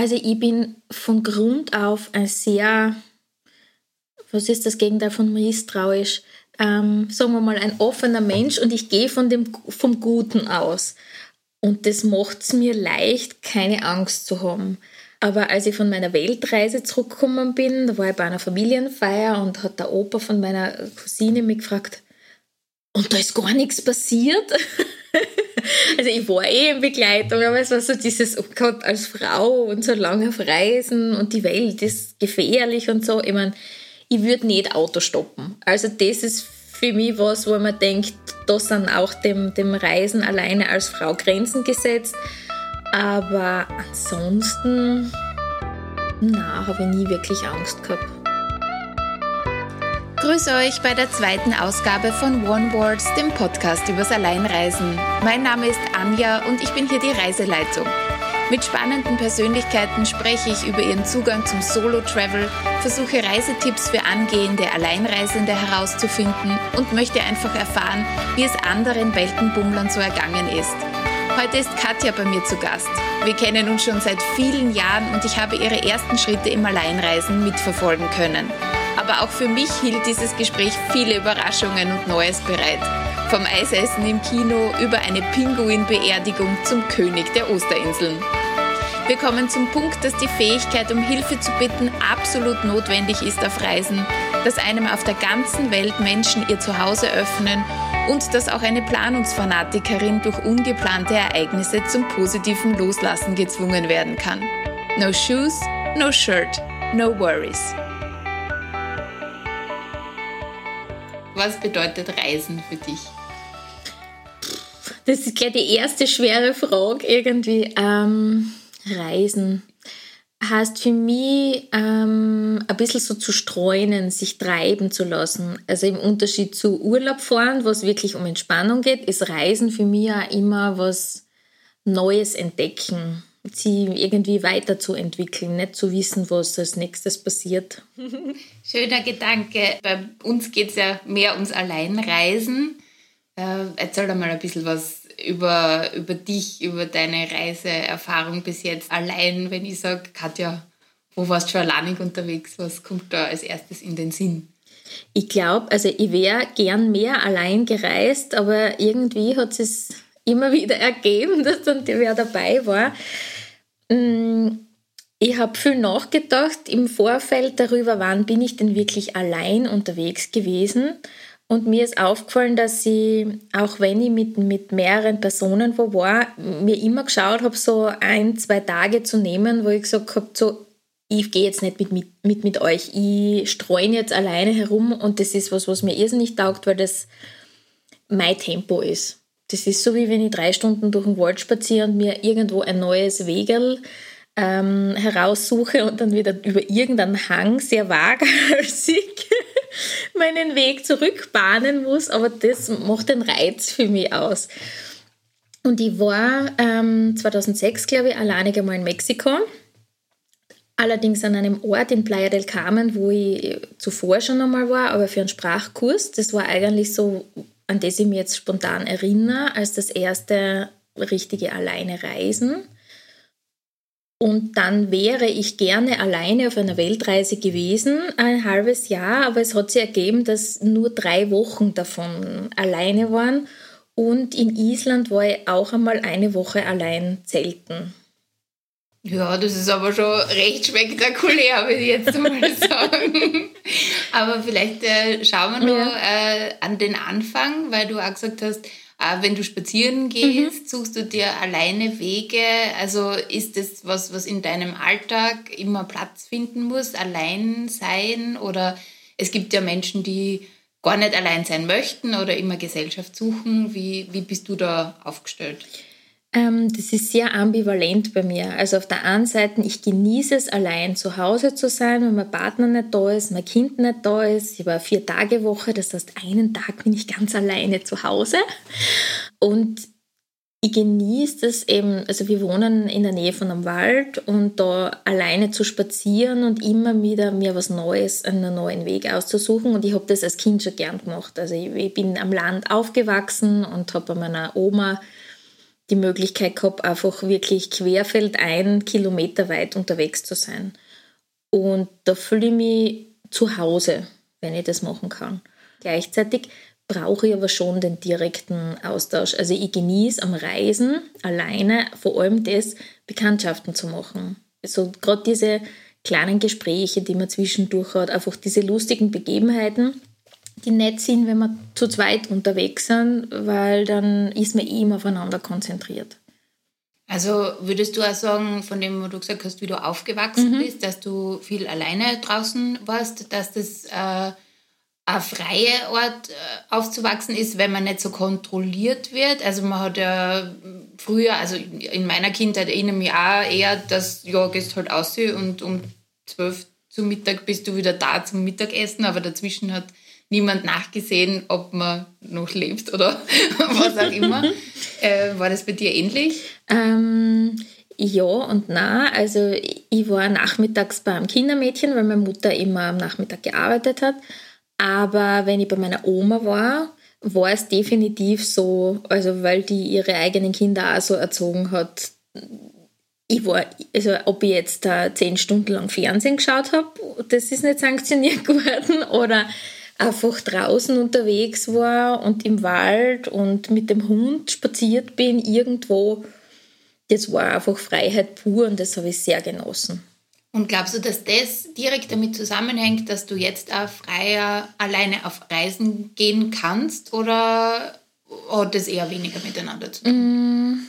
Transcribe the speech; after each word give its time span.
Also 0.00 0.14
ich 0.14 0.40
bin 0.40 0.76
von 0.90 1.22
Grund 1.22 1.76
auf 1.76 2.08
ein 2.14 2.26
sehr, 2.26 2.96
was 4.32 4.48
ist 4.48 4.64
das 4.64 4.78
Gegenteil 4.78 5.10
von 5.10 5.30
misstrauisch? 5.30 6.22
Ähm, 6.58 7.10
sagen 7.10 7.34
wir 7.34 7.42
mal, 7.42 7.58
ein 7.58 7.78
offener 7.80 8.22
Mensch 8.22 8.56
und 8.56 8.72
ich 8.72 8.88
gehe 8.88 9.10
von 9.10 9.28
dem, 9.28 9.52
vom 9.68 10.00
Guten 10.00 10.48
aus. 10.48 10.94
Und 11.60 11.84
das 11.84 12.02
macht 12.02 12.40
es 12.40 12.54
mir 12.54 12.72
leicht, 12.72 13.42
keine 13.42 13.84
Angst 13.84 14.24
zu 14.24 14.40
haben. 14.40 14.78
Aber 15.20 15.50
als 15.50 15.66
ich 15.66 15.76
von 15.76 15.90
meiner 15.90 16.14
Weltreise 16.14 16.82
zurückgekommen 16.82 17.54
bin, 17.54 17.86
da 17.86 17.98
war 17.98 18.08
ich 18.08 18.16
bei 18.16 18.24
einer 18.24 18.38
Familienfeier 18.38 19.42
und 19.42 19.62
hat 19.62 19.80
der 19.80 19.92
Opa 19.92 20.18
von 20.18 20.40
meiner 20.40 20.72
Cousine 20.96 21.42
mich 21.42 21.58
gefragt, 21.58 22.02
und 22.94 23.12
da 23.12 23.18
ist 23.18 23.34
gar 23.34 23.52
nichts 23.52 23.84
passiert. 23.84 24.50
also 25.98 26.10
ich 26.10 26.28
war 26.28 26.44
eh 26.44 26.70
in 26.70 26.80
Begleitung, 26.80 27.42
aber 27.42 27.60
es 27.60 27.70
war 27.70 27.80
so 27.80 27.94
dieses, 27.94 28.38
oh 28.38 28.44
Gott, 28.54 28.84
als 28.84 29.06
Frau 29.06 29.48
und 29.64 29.84
so 29.84 29.94
lange 29.94 30.28
auf 30.28 30.40
Reisen 30.40 31.14
und 31.14 31.32
die 31.32 31.44
Welt 31.44 31.82
ist 31.82 32.18
gefährlich 32.18 32.90
und 32.90 33.04
so. 33.04 33.22
Ich 33.22 33.32
meine, 33.32 33.52
ich 34.08 34.22
würde 34.22 34.46
nicht 34.46 34.74
Auto 34.74 35.00
stoppen. 35.00 35.56
Also 35.64 35.88
das 35.88 36.22
ist 36.22 36.46
für 36.80 36.92
mich 36.92 37.18
was, 37.18 37.46
wo 37.46 37.58
man 37.58 37.78
denkt, 37.78 38.14
da 38.46 38.58
sind 38.58 38.88
auch 38.88 39.12
dem, 39.14 39.54
dem 39.54 39.74
Reisen 39.74 40.22
alleine 40.22 40.68
als 40.68 40.88
Frau 40.88 41.14
Grenzen 41.14 41.62
gesetzt. 41.62 42.14
Aber 42.92 43.68
ansonsten, 43.68 45.12
na, 46.20 46.66
habe 46.66 46.82
ich 46.82 46.96
nie 46.96 47.08
wirklich 47.08 47.38
Angst 47.42 47.82
gehabt. 47.82 48.19
Grüße 50.20 50.54
euch 50.54 50.82
bei 50.82 50.92
der 50.92 51.10
zweiten 51.10 51.54
Ausgabe 51.54 52.12
von 52.12 52.46
One 52.46 52.70
Words, 52.74 53.06
dem 53.14 53.30
Podcast 53.30 53.88
übers 53.88 54.12
Alleinreisen. 54.12 54.94
Mein 55.24 55.42
Name 55.42 55.68
ist 55.68 55.80
Anja 55.98 56.44
und 56.44 56.62
ich 56.62 56.68
bin 56.74 56.86
hier 56.86 57.00
die 57.00 57.18
Reiseleitung. 57.18 57.86
Mit 58.50 58.62
spannenden 58.62 59.16
Persönlichkeiten 59.16 60.04
spreche 60.04 60.50
ich 60.50 60.66
über 60.66 60.82
ihren 60.82 61.06
Zugang 61.06 61.46
zum 61.46 61.62
Solo-Travel, 61.62 62.50
versuche 62.82 63.24
Reisetipps 63.24 63.88
für 63.88 64.04
angehende 64.04 64.70
Alleinreisende 64.70 65.52
herauszufinden 65.52 66.58
und 66.76 66.92
möchte 66.92 67.22
einfach 67.22 67.54
erfahren, 67.54 68.04
wie 68.36 68.44
es 68.44 68.52
anderen 68.70 69.14
Weltenbummlern 69.14 69.88
so 69.88 70.00
ergangen 70.00 70.48
ist. 70.48 70.76
Heute 71.42 71.56
ist 71.56 71.74
Katja 71.78 72.12
bei 72.12 72.26
mir 72.26 72.44
zu 72.44 72.56
Gast. 72.56 72.90
Wir 73.24 73.34
kennen 73.36 73.70
uns 73.70 73.84
schon 73.84 74.02
seit 74.02 74.20
vielen 74.36 74.74
Jahren 74.74 75.14
und 75.14 75.24
ich 75.24 75.38
habe 75.38 75.56
ihre 75.56 75.82
ersten 75.82 76.18
Schritte 76.18 76.50
im 76.50 76.66
Alleinreisen 76.66 77.42
mitverfolgen 77.42 78.10
können. 78.10 78.52
Aber 78.96 79.22
auch 79.22 79.30
für 79.30 79.48
mich 79.48 79.70
hielt 79.80 80.06
dieses 80.06 80.36
Gespräch 80.36 80.72
viele 80.92 81.16
Überraschungen 81.16 81.90
und 81.92 82.08
Neues 82.08 82.40
bereit. 82.40 82.80
Vom 83.30 83.44
Eisessen 83.46 84.06
im 84.08 84.20
Kino 84.22 84.72
über 84.80 84.98
eine 84.98 85.22
Pinguinbeerdigung 85.32 86.56
zum 86.64 86.86
König 86.88 87.32
der 87.32 87.50
Osterinseln. 87.50 88.18
Wir 89.10 89.16
kommen 89.16 89.48
zum 89.48 89.66
Punkt, 89.72 90.04
dass 90.04 90.16
die 90.18 90.28
Fähigkeit, 90.28 90.92
um 90.92 90.98
Hilfe 90.98 91.40
zu 91.40 91.50
bitten, 91.58 91.90
absolut 92.12 92.64
notwendig 92.64 93.22
ist 93.22 93.44
auf 93.44 93.60
Reisen, 93.60 94.06
dass 94.44 94.56
einem 94.56 94.86
auf 94.86 95.02
der 95.02 95.14
ganzen 95.14 95.72
Welt 95.72 95.98
Menschen 95.98 96.46
ihr 96.48 96.60
Zuhause 96.60 97.10
öffnen 97.10 97.64
und 98.08 98.32
dass 98.34 98.48
auch 98.48 98.62
eine 98.62 98.82
Planungsfanatikerin 98.82 100.22
durch 100.22 100.38
ungeplante 100.44 101.14
Ereignisse 101.14 101.82
zum 101.88 102.06
positiven 102.06 102.78
Loslassen 102.78 103.34
gezwungen 103.34 103.88
werden 103.88 104.14
kann. 104.14 104.42
No 104.98 105.12
shoes, 105.12 105.60
no 105.96 106.12
shirt, 106.12 106.62
no 106.94 107.18
worries. 107.18 107.74
Was 111.40 111.58
bedeutet 111.58 112.06
Reisen 112.18 112.62
für 112.68 112.76
dich? 112.76 112.98
Das 115.06 115.20
ist 115.20 115.34
gleich 115.34 115.52
die 115.52 115.74
erste 115.74 116.06
schwere 116.06 116.52
Frage 116.52 117.06
irgendwie. 117.06 117.72
Ähm, 117.78 118.52
Reisen 118.84 119.62
heißt 120.44 120.82
für 120.82 120.92
mich 120.92 121.66
ähm, 121.72 122.62
ein 122.68 122.76
bisschen 122.76 123.00
so 123.00 123.14
zu 123.14 123.32
streunen, 123.32 124.10
sich 124.10 124.36
treiben 124.36 124.90
zu 124.90 125.04
lassen. 125.04 125.58
Also 125.66 125.86
im 125.86 125.96
Unterschied 125.96 126.54
zu 126.54 126.78
Urlaub 126.78 127.22
fahren, 127.22 127.64
was 127.64 127.86
wirklich 127.86 128.16
um 128.16 128.26
Entspannung 128.26 128.82
geht, 128.82 129.06
ist 129.06 129.30
Reisen 129.30 129.70
für 129.70 129.86
mich 129.86 130.12
auch 130.12 130.30
immer 130.30 130.76
was 130.76 131.26
Neues 131.86 132.34
entdecken, 132.34 133.22
sie 133.44 133.86
irgendwie 133.86 134.42
weiterzuentwickeln, 134.42 135.56
nicht 135.56 135.76
zu 135.76 135.92
wissen, 135.92 136.28
was 136.30 136.58
als 136.58 136.76
nächstes 136.76 137.22
passiert. 137.22 137.82
Schöner 138.64 139.02
Gedanke. 139.02 139.78
Bei 139.82 140.04
uns 140.22 140.52
geht 140.52 140.70
es 140.70 140.76
ja 140.76 141.00
mehr 141.06 141.34
ums 141.34 141.52
Alleinreisen. 141.52 142.76
Äh, 143.36 143.66
erzähl 143.76 144.06
da 144.06 144.14
mal 144.14 144.30
ein 144.30 144.38
bisschen 144.38 144.64
was 144.64 145.02
über, 145.26 145.92
über 145.94 146.14
dich, 146.14 146.62
über 146.62 146.86
deine 146.86 147.30
Reiseerfahrung 147.30 148.42
bis 148.42 148.62
jetzt 148.62 148.90
allein, 148.90 149.50
wenn 149.50 149.64
ich 149.64 149.80
sage, 149.80 150.10
Katja, 150.12 150.66
wo 151.14 151.28
warst 151.28 151.48
du 151.48 151.52
schon 151.52 151.62
alleinig 151.62 152.00
unterwegs? 152.00 152.58
Was 152.58 152.82
kommt 152.82 153.12
da 153.12 153.24
als 153.24 153.42
erstes 153.42 153.82
in 153.82 153.96
den 153.96 154.10
Sinn? 154.10 154.48
Ich 155.12 155.28
glaube, 155.28 155.70
also 155.70 155.88
ich 155.88 156.12
wäre 156.12 156.46
gern 156.54 156.90
mehr 156.90 157.24
allein 157.24 157.64
gereist, 157.64 158.34
aber 158.34 158.80
irgendwie 158.80 159.36
hat 159.36 159.58
es 159.60 159.90
immer 160.30 160.52
wieder 160.52 160.76
ergeben, 160.76 161.44
dass 161.44 161.62
dann 161.62 161.86
wer 161.86 162.14
dabei 162.14 162.64
war. 162.64 162.94
Mm, 163.88 164.58
ich 165.18 165.36
habe 165.38 165.58
viel 165.58 165.76
nachgedacht 165.76 166.68
im 166.68 166.88
Vorfeld 166.88 167.60
darüber, 167.60 167.98
wann 167.98 168.24
bin 168.24 168.40
ich 168.40 168.56
denn 168.56 168.74
wirklich 168.74 169.16
allein 169.16 169.68
unterwegs 169.68 170.32
gewesen. 170.32 170.94
Und 171.46 171.66
mir 171.66 171.84
ist 171.84 171.98
aufgefallen, 171.98 172.54
dass 172.54 172.86
ich, 172.86 173.26
auch 173.52 173.80
wenn 173.80 174.00
ich 174.00 174.10
mit, 174.10 174.38
mit 174.38 174.72
mehreren 174.72 175.20
Personen 175.20 175.76
wo 175.76 175.92
war, 175.92 176.28
mir 176.38 176.80
immer 176.80 177.04
geschaut 177.04 177.42
habe, 177.42 177.56
so 177.56 177.90
ein, 178.00 178.38
zwei 178.38 178.60
Tage 178.60 179.02
zu 179.02 179.18
nehmen, 179.18 179.64
wo 179.64 179.68
ich 179.68 179.82
gesagt 179.82 180.14
habe, 180.14 180.28
so, 180.32 180.66
ich 181.08 181.32
gehe 181.32 181.42
jetzt 181.42 181.60
nicht 181.60 181.80
mit, 181.80 181.90
mit, 181.90 182.06
mit, 182.22 182.44
mit 182.44 182.60
euch, 182.60 182.92
ich 182.94 183.50
streue 183.50 183.88
jetzt 183.88 184.12
alleine 184.12 184.52
herum 184.52 184.92
und 184.92 185.18
das 185.18 185.34
ist 185.34 185.50
was, 185.50 185.66
was 185.66 185.82
mir 185.82 185.96
irrsinnig 185.96 186.36
taugt, 186.36 186.68
weil 186.68 186.76
das 186.76 187.08
mein 188.08 188.38
Tempo 188.38 188.80
ist. 188.80 189.19
Das 189.50 189.66
ist 189.66 189.82
so, 189.82 189.94
wie 189.94 190.08
wenn 190.08 190.24
ich 190.24 190.30
drei 190.30 190.52
Stunden 190.52 190.90
durch 190.90 191.04
den 191.04 191.18
Wald 191.18 191.40
spaziere 191.40 191.86
und 191.86 191.96
mir 191.96 192.22
irgendwo 192.24 192.62
ein 192.62 192.78
neues 192.78 193.26
Wegel 193.26 193.82
ähm, 194.36 194.94
heraussuche 194.96 195.84
und 195.84 196.00
dann 196.00 196.12
wieder 196.12 196.34
über 196.44 196.68
irgendeinen 196.70 197.28
Hang 197.28 197.58
sehr 197.58 197.88
waghalsig 197.88 199.28
meinen 200.14 200.54
Weg 200.54 200.86
zurückbahnen 200.86 201.82
muss, 201.82 202.08
aber 202.10 202.28
das 202.28 202.68
macht 202.68 203.08
den 203.08 203.22
Reiz 203.22 203.72
für 203.72 203.88
mich 203.88 204.12
aus. 204.12 204.48
Und 205.62 205.80
ich 205.80 205.98
war 205.98 206.50
ähm, 206.58 207.16
2006, 207.16 207.86
glaube 207.86 208.10
ich, 208.10 208.16
alleinig 208.16 208.58
einmal 208.58 208.76
in 208.76 208.84
Mexiko. 208.84 209.30
Allerdings 210.76 211.22
an 211.24 211.34
einem 211.34 211.62
Ort 211.62 211.92
in 211.92 212.04
Playa 212.04 212.30
del 212.30 212.44
Carmen, 212.44 212.94
wo 212.94 213.10
ich 213.10 213.60
zuvor 213.76 214.22
schon 214.22 214.40
einmal 214.40 214.70
war, 214.70 214.92
aber 214.92 215.08
für 215.08 215.20
einen 215.20 215.28
Sprachkurs. 215.28 216.12
Das 216.12 216.32
war 216.32 216.46
eigentlich 216.46 216.94
so, 216.94 217.26
an 217.70 217.80
das 217.80 218.00
ich 218.00 218.06
mich 218.06 218.18
jetzt 218.18 218.36
spontan 218.36 218.86
erinnere, 218.86 219.54
als 219.54 219.72
das 219.72 219.90
erste 219.90 220.70
richtige 220.98 221.52
alleine 221.52 222.02
Reisen. 222.02 222.64
Und 224.22 224.58
dann 224.58 224.90
wäre 224.90 225.24
ich 225.24 225.56
gerne 225.56 226.00
alleine 226.00 226.48
auf 226.48 226.58
einer 226.58 226.76
Weltreise 226.76 227.38
gewesen, 227.38 228.00
ein 228.18 228.44
halbes 228.44 228.90
Jahr, 228.90 229.24
aber 229.24 229.40
es 229.40 229.54
hat 229.54 229.70
sich 229.70 229.80
ergeben, 229.80 230.24
dass 230.24 230.60
nur 230.60 230.90
drei 230.90 231.30
Wochen 231.30 231.72
davon 231.72 232.50
alleine 232.56 233.12
waren. 233.12 233.48
Und 233.94 234.34
in 234.34 234.56
Island 234.56 235.10
war 235.10 235.24
ich 235.24 235.48
auch 235.48 235.72
einmal 235.72 236.00
eine 236.00 236.34
Woche 236.34 236.66
allein 236.66 237.18
zelten. 237.24 237.94
Ja, 239.02 239.38
das 239.38 239.56
ist 239.56 239.70
aber 239.70 239.94
schon 239.94 240.04
recht 240.04 240.66
spektakulär, 240.66 241.62
würde 241.66 241.80
ich 241.80 241.88
jetzt 241.88 242.18
mal 242.18 242.54
sagen. 242.54 243.48
aber 244.12 244.42
vielleicht 244.42 244.82
äh, 244.82 245.24
schauen 245.24 245.52
wir 245.52 245.66
nur 245.66 245.86
äh, 245.96 246.54
an 246.60 246.76
den 246.76 246.94
Anfang, 246.94 247.70
weil 247.70 247.86
du 247.86 247.98
auch 247.98 248.12
gesagt 248.12 248.42
hast, 248.42 248.66
äh, 249.00 249.22
wenn 249.22 249.34
du 249.34 249.42
spazieren 249.42 250.10
gehst, 250.10 250.64
mhm. 250.64 250.68
suchst 250.68 250.96
du 250.96 251.04
dir 251.04 251.40
alleine 251.40 251.98
Wege. 251.98 252.44
Also 252.78 253.12
ist 253.12 253.56
das 253.56 253.86
was, 253.86 254.12
was 254.12 254.26
in 254.26 254.42
deinem 254.42 254.74
Alltag 254.74 255.58
immer 255.58 255.84
Platz 255.84 256.26
finden 256.28 256.64
muss, 256.64 256.94
allein 256.94 257.70
sein? 257.70 258.36
Oder 258.36 258.78
es 259.16 259.30
gibt 259.30 259.54
ja 259.54 259.62
Menschen, 259.62 260.02
die 260.02 260.46
gar 260.82 260.98
nicht 260.98 261.14
allein 261.14 261.46
sein 261.46 261.66
möchten 261.66 262.14
oder 262.14 262.36
immer 262.36 262.56
Gesellschaft 262.56 263.16
suchen. 263.16 263.74
Wie, 263.74 264.08
wie 264.12 264.20
bist 264.20 264.48
du 264.50 264.56
da 264.56 264.98
aufgestellt? 265.04 265.64
Ähm, 266.32 266.72
das 266.72 266.92
ist 266.92 267.10
sehr 267.10 267.34
ambivalent 267.34 268.14
bei 268.14 268.22
mir. 268.22 268.52
Also 268.56 268.76
auf 268.76 268.86
der 268.86 269.04
einen 269.04 269.26
Seite, 269.26 269.62
ich 269.62 269.82
genieße 269.82 270.36
es, 270.36 270.48
allein 270.48 270.94
zu 270.94 271.16
Hause 271.16 271.56
zu 271.56 271.68
sein, 271.68 272.02
wenn 272.02 272.14
mein 272.14 272.30
Partner 272.30 272.68
nicht 272.68 272.94
da 272.94 273.10
ist, 273.10 273.32
mein 273.32 273.44
Kind 273.44 273.78
nicht 273.78 273.98
da 274.02 274.22
ist. 274.22 274.60
Ich 274.60 274.66
war 274.66 274.78
vier 274.78 275.04
Tage 275.04 275.42
Woche, 275.42 275.74
das 275.74 275.92
heißt, 275.92 276.12
einen 276.24 276.54
Tag 276.54 276.84
bin 276.84 276.92
ich 276.92 277.08
ganz 277.08 277.34
alleine 277.34 277.82
zu 277.82 278.04
Hause. 278.04 278.36
Und 279.40 279.88
ich 280.62 280.72
genieße 280.72 281.46
das 281.46 281.66
eben, 281.66 282.04
also 282.06 282.28
wir 282.28 282.42
wohnen 282.42 282.86
in 282.88 283.02
der 283.02 283.12
Nähe 283.12 283.32
von 283.32 283.50
einem 283.50 283.64
Wald 283.64 284.18
und 284.28 284.60
da 284.60 285.00
alleine 285.06 285.50
zu 285.50 285.64
spazieren 285.64 286.44
und 286.44 286.62
immer 286.62 287.02
wieder 287.02 287.32
mir 287.32 287.54
was 287.56 287.70
Neues, 287.70 288.24
einen 288.24 288.54
neuen 288.54 288.84
Weg 288.84 289.10
auszusuchen. 289.12 289.74
Und 289.74 289.84
ich 289.84 289.94
habe 289.94 290.04
das 290.06 290.22
als 290.22 290.36
Kind 290.36 290.62
schon 290.62 290.76
gern 290.76 290.98
gemacht. 290.98 291.38
Also 291.40 291.54
ich, 291.54 291.74
ich 291.74 291.94
bin 291.94 292.18
am 292.18 292.30
Land 292.30 292.70
aufgewachsen 292.70 293.64
und 293.64 293.92
habe 293.94 294.14
bei 294.14 294.20
meiner 294.20 294.54
Oma 294.54 295.00
die 295.90 295.96
Möglichkeit 295.96 296.56
gehabt, 296.56 296.84
einfach 296.84 297.22
wirklich 297.22 297.70
querfeldein 297.70 298.84
kilometerweit 298.84 299.76
unterwegs 299.76 300.22
zu 300.22 300.34
sein. 300.34 300.72
Und 301.50 301.88
da 302.04 302.14
fühle 302.14 302.46
ich 302.46 302.52
mich 302.52 303.06
zu 303.30 303.56
Hause, 303.56 304.06
wenn 304.40 304.54
ich 304.54 304.64
das 304.64 304.82
machen 304.82 305.08
kann. 305.08 305.40
Gleichzeitig 305.80 306.48
brauche 306.88 307.28
ich 307.28 307.34
aber 307.34 307.48
schon 307.48 307.80
den 307.80 308.00
direkten 308.00 308.76
Austausch. 308.82 309.34
Also 309.34 309.54
ich 309.54 309.72
genieße 309.72 310.22
am 310.22 310.34
Reisen 310.34 311.02
alleine 311.22 311.86
vor 312.00 312.20
allem 312.20 312.44
das, 312.44 312.74
Bekanntschaften 313.06 313.74
zu 313.74 313.86
machen. 313.86 314.36
So 314.64 314.92
gerade 315.00 315.22
diese 315.24 315.60
kleinen 316.04 316.38
Gespräche, 316.38 317.02
die 317.02 317.14
man 317.14 317.28
zwischendurch 317.28 317.94
hat, 317.94 318.10
einfach 318.10 318.36
diese 318.36 318.60
lustigen 318.60 319.10
Begebenheiten, 319.10 320.00
die 320.64 320.70
nett 320.70 321.00
sind, 321.00 321.26
wenn 321.26 321.38
wir 321.38 321.56
zu 321.74 321.88
zweit 321.88 322.30
unterwegs 322.30 322.86
sind, 322.86 323.28
weil 323.30 323.84
dann 323.84 324.32
ist 324.32 324.54
man 324.54 324.66
eh 324.66 324.82
immer 324.82 324.96
aufeinander 324.96 325.38
konzentriert. 325.38 326.16
Also 327.06 327.52
würdest 327.60 327.96
du 327.96 328.02
auch 328.02 328.14
sagen, 328.14 328.62
von 328.62 328.80
dem, 328.80 329.02
wo 329.02 329.08
du 329.08 329.18
gesagt 329.18 329.44
hast, 329.44 329.60
wie 329.60 329.66
du 329.66 329.82
aufgewachsen 329.82 330.52
mhm. 330.52 330.58
bist, 330.58 330.84
dass 330.84 331.00
du 331.00 331.38
viel 331.38 331.66
alleine 331.66 332.20
draußen 332.20 332.78
warst, 332.86 333.32
dass 333.32 333.52
das 333.52 333.86
äh, 333.86 334.32
ein 335.06 335.20
freier 335.20 335.90
Ort 335.90 336.28
äh, 336.28 336.32
aufzuwachsen 336.68 337.34
ist, 337.34 337.58
wenn 337.58 337.72
man 337.72 337.82
nicht 337.82 338.00
so 338.00 338.10
kontrolliert 338.10 339.12
wird? 339.12 339.44
Also 339.44 339.62
man 339.62 339.80
hat 339.80 339.96
ja 339.96 340.54
früher, 340.98 341.34
also 341.34 341.56
in 341.56 342.06
meiner 342.06 342.30
Kindheit 342.30 342.68
erinnere 342.68 342.94
mich 342.94 343.10
auch 343.10 343.42
eher, 343.42 343.74
dass 343.76 344.22
ja, 344.22 344.46
gehst 344.46 344.76
halt 344.76 344.92
aus 344.92 345.18
und 345.18 345.62
um 345.62 345.80
zwölf 346.26 346.66
zum 346.88 347.08
Mittag 347.08 347.44
bist 347.44 347.66
du 347.66 347.74
wieder 347.74 347.92
da 347.92 348.24
zum 348.24 348.44
Mittagessen, 348.44 349.04
aber 349.04 349.20
dazwischen 349.20 349.72
hat 349.72 349.86
niemand 350.30 350.64
nachgesehen, 350.64 351.44
ob 351.48 351.72
man 351.72 352.06
noch 352.20 352.54
lebt 352.54 352.94
oder 352.94 353.20
was 353.58 353.98
auch 353.98 354.10
immer. 354.12 354.44
äh, 355.00 355.38
war 355.38 355.50
das 355.50 355.66
bei 355.66 355.72
dir 355.72 355.92
ähnlich? 355.94 356.40
Ähm, 356.68 357.56
ja 357.98 358.24
und 358.24 358.68
nein. 358.68 359.12
Also 359.14 359.52
ich 359.52 360.08
war 360.08 360.28
nachmittags 360.28 361.00
beim 361.00 361.26
Kindermädchen, 361.26 361.94
weil 361.94 362.04
meine 362.04 362.22
Mutter 362.22 362.54
immer 362.54 362.84
am 362.84 362.96
Nachmittag 362.96 363.42
gearbeitet 363.42 364.00
hat. 364.02 364.14
Aber 364.78 365.44
wenn 365.44 365.60
ich 365.60 365.68
bei 365.68 365.76
meiner 365.76 366.06
Oma 366.06 366.42
war, 366.44 366.94
war 367.20 367.50
es 367.52 367.68
definitiv 367.68 368.46
so, 368.46 369.02
also 369.10 369.42
weil 369.42 369.62
die 369.62 369.82
ihre 369.82 370.14
eigenen 370.14 370.52
Kinder 370.52 370.96
auch 370.96 371.02
so 371.02 371.14
erzogen 371.14 371.70
hat. 371.70 372.12
Ich 373.28 373.44
war, 373.44 373.66
also 373.94 374.16
ob 374.24 374.42
ich 374.42 374.50
jetzt 374.50 374.84
da 374.86 375.14
zehn 375.14 375.36
Stunden 375.36 375.72
lang 375.72 375.90
Fernsehen 375.90 376.38
geschaut 376.38 376.72
habe, 376.72 376.88
das 377.28 377.52
ist 377.52 377.62
nicht 377.62 377.80
sanktioniert 377.80 378.44
geworden. 378.46 379.02
Oder 379.10 379.46
einfach 380.00 380.40
draußen 380.40 380.98
unterwegs 380.98 381.68
war 381.68 382.22
und 382.22 382.44
im 382.44 382.62
Wald 382.62 383.28
und 383.28 383.70
mit 383.70 383.90
dem 383.90 384.08
Hund 384.08 384.50
spaziert 384.50 385.16
bin, 385.16 385.38
irgendwo, 385.38 386.24
das 387.08 387.30
war 387.32 387.54
einfach 387.54 387.78
Freiheit 387.78 388.36
pur 388.36 388.66
und 388.66 388.80
das 388.80 388.96
habe 388.96 389.08
ich 389.08 389.22
sehr 389.22 389.42
genossen. 389.42 390.02
Und 390.52 390.68
glaubst 390.68 390.94
du, 390.94 390.98
dass 390.98 391.22
das 391.22 391.74
direkt 391.74 392.10
damit 392.10 392.34
zusammenhängt, 392.34 393.08
dass 393.08 393.26
du 393.26 393.36
jetzt 393.36 393.72
auch 393.72 393.88
freier 393.88 394.68
alleine 394.78 395.24
auf 395.24 395.42
Reisen 395.48 396.14
gehen 396.16 396.50
kannst 396.50 397.12
oder 397.12 398.00
hat 398.50 398.74
das 398.74 398.88
eher 398.88 399.10
weniger 399.10 399.38
miteinander 399.44 399.92
zu 399.92 400.04
tun? 400.04 400.72
Mm, 400.72 400.86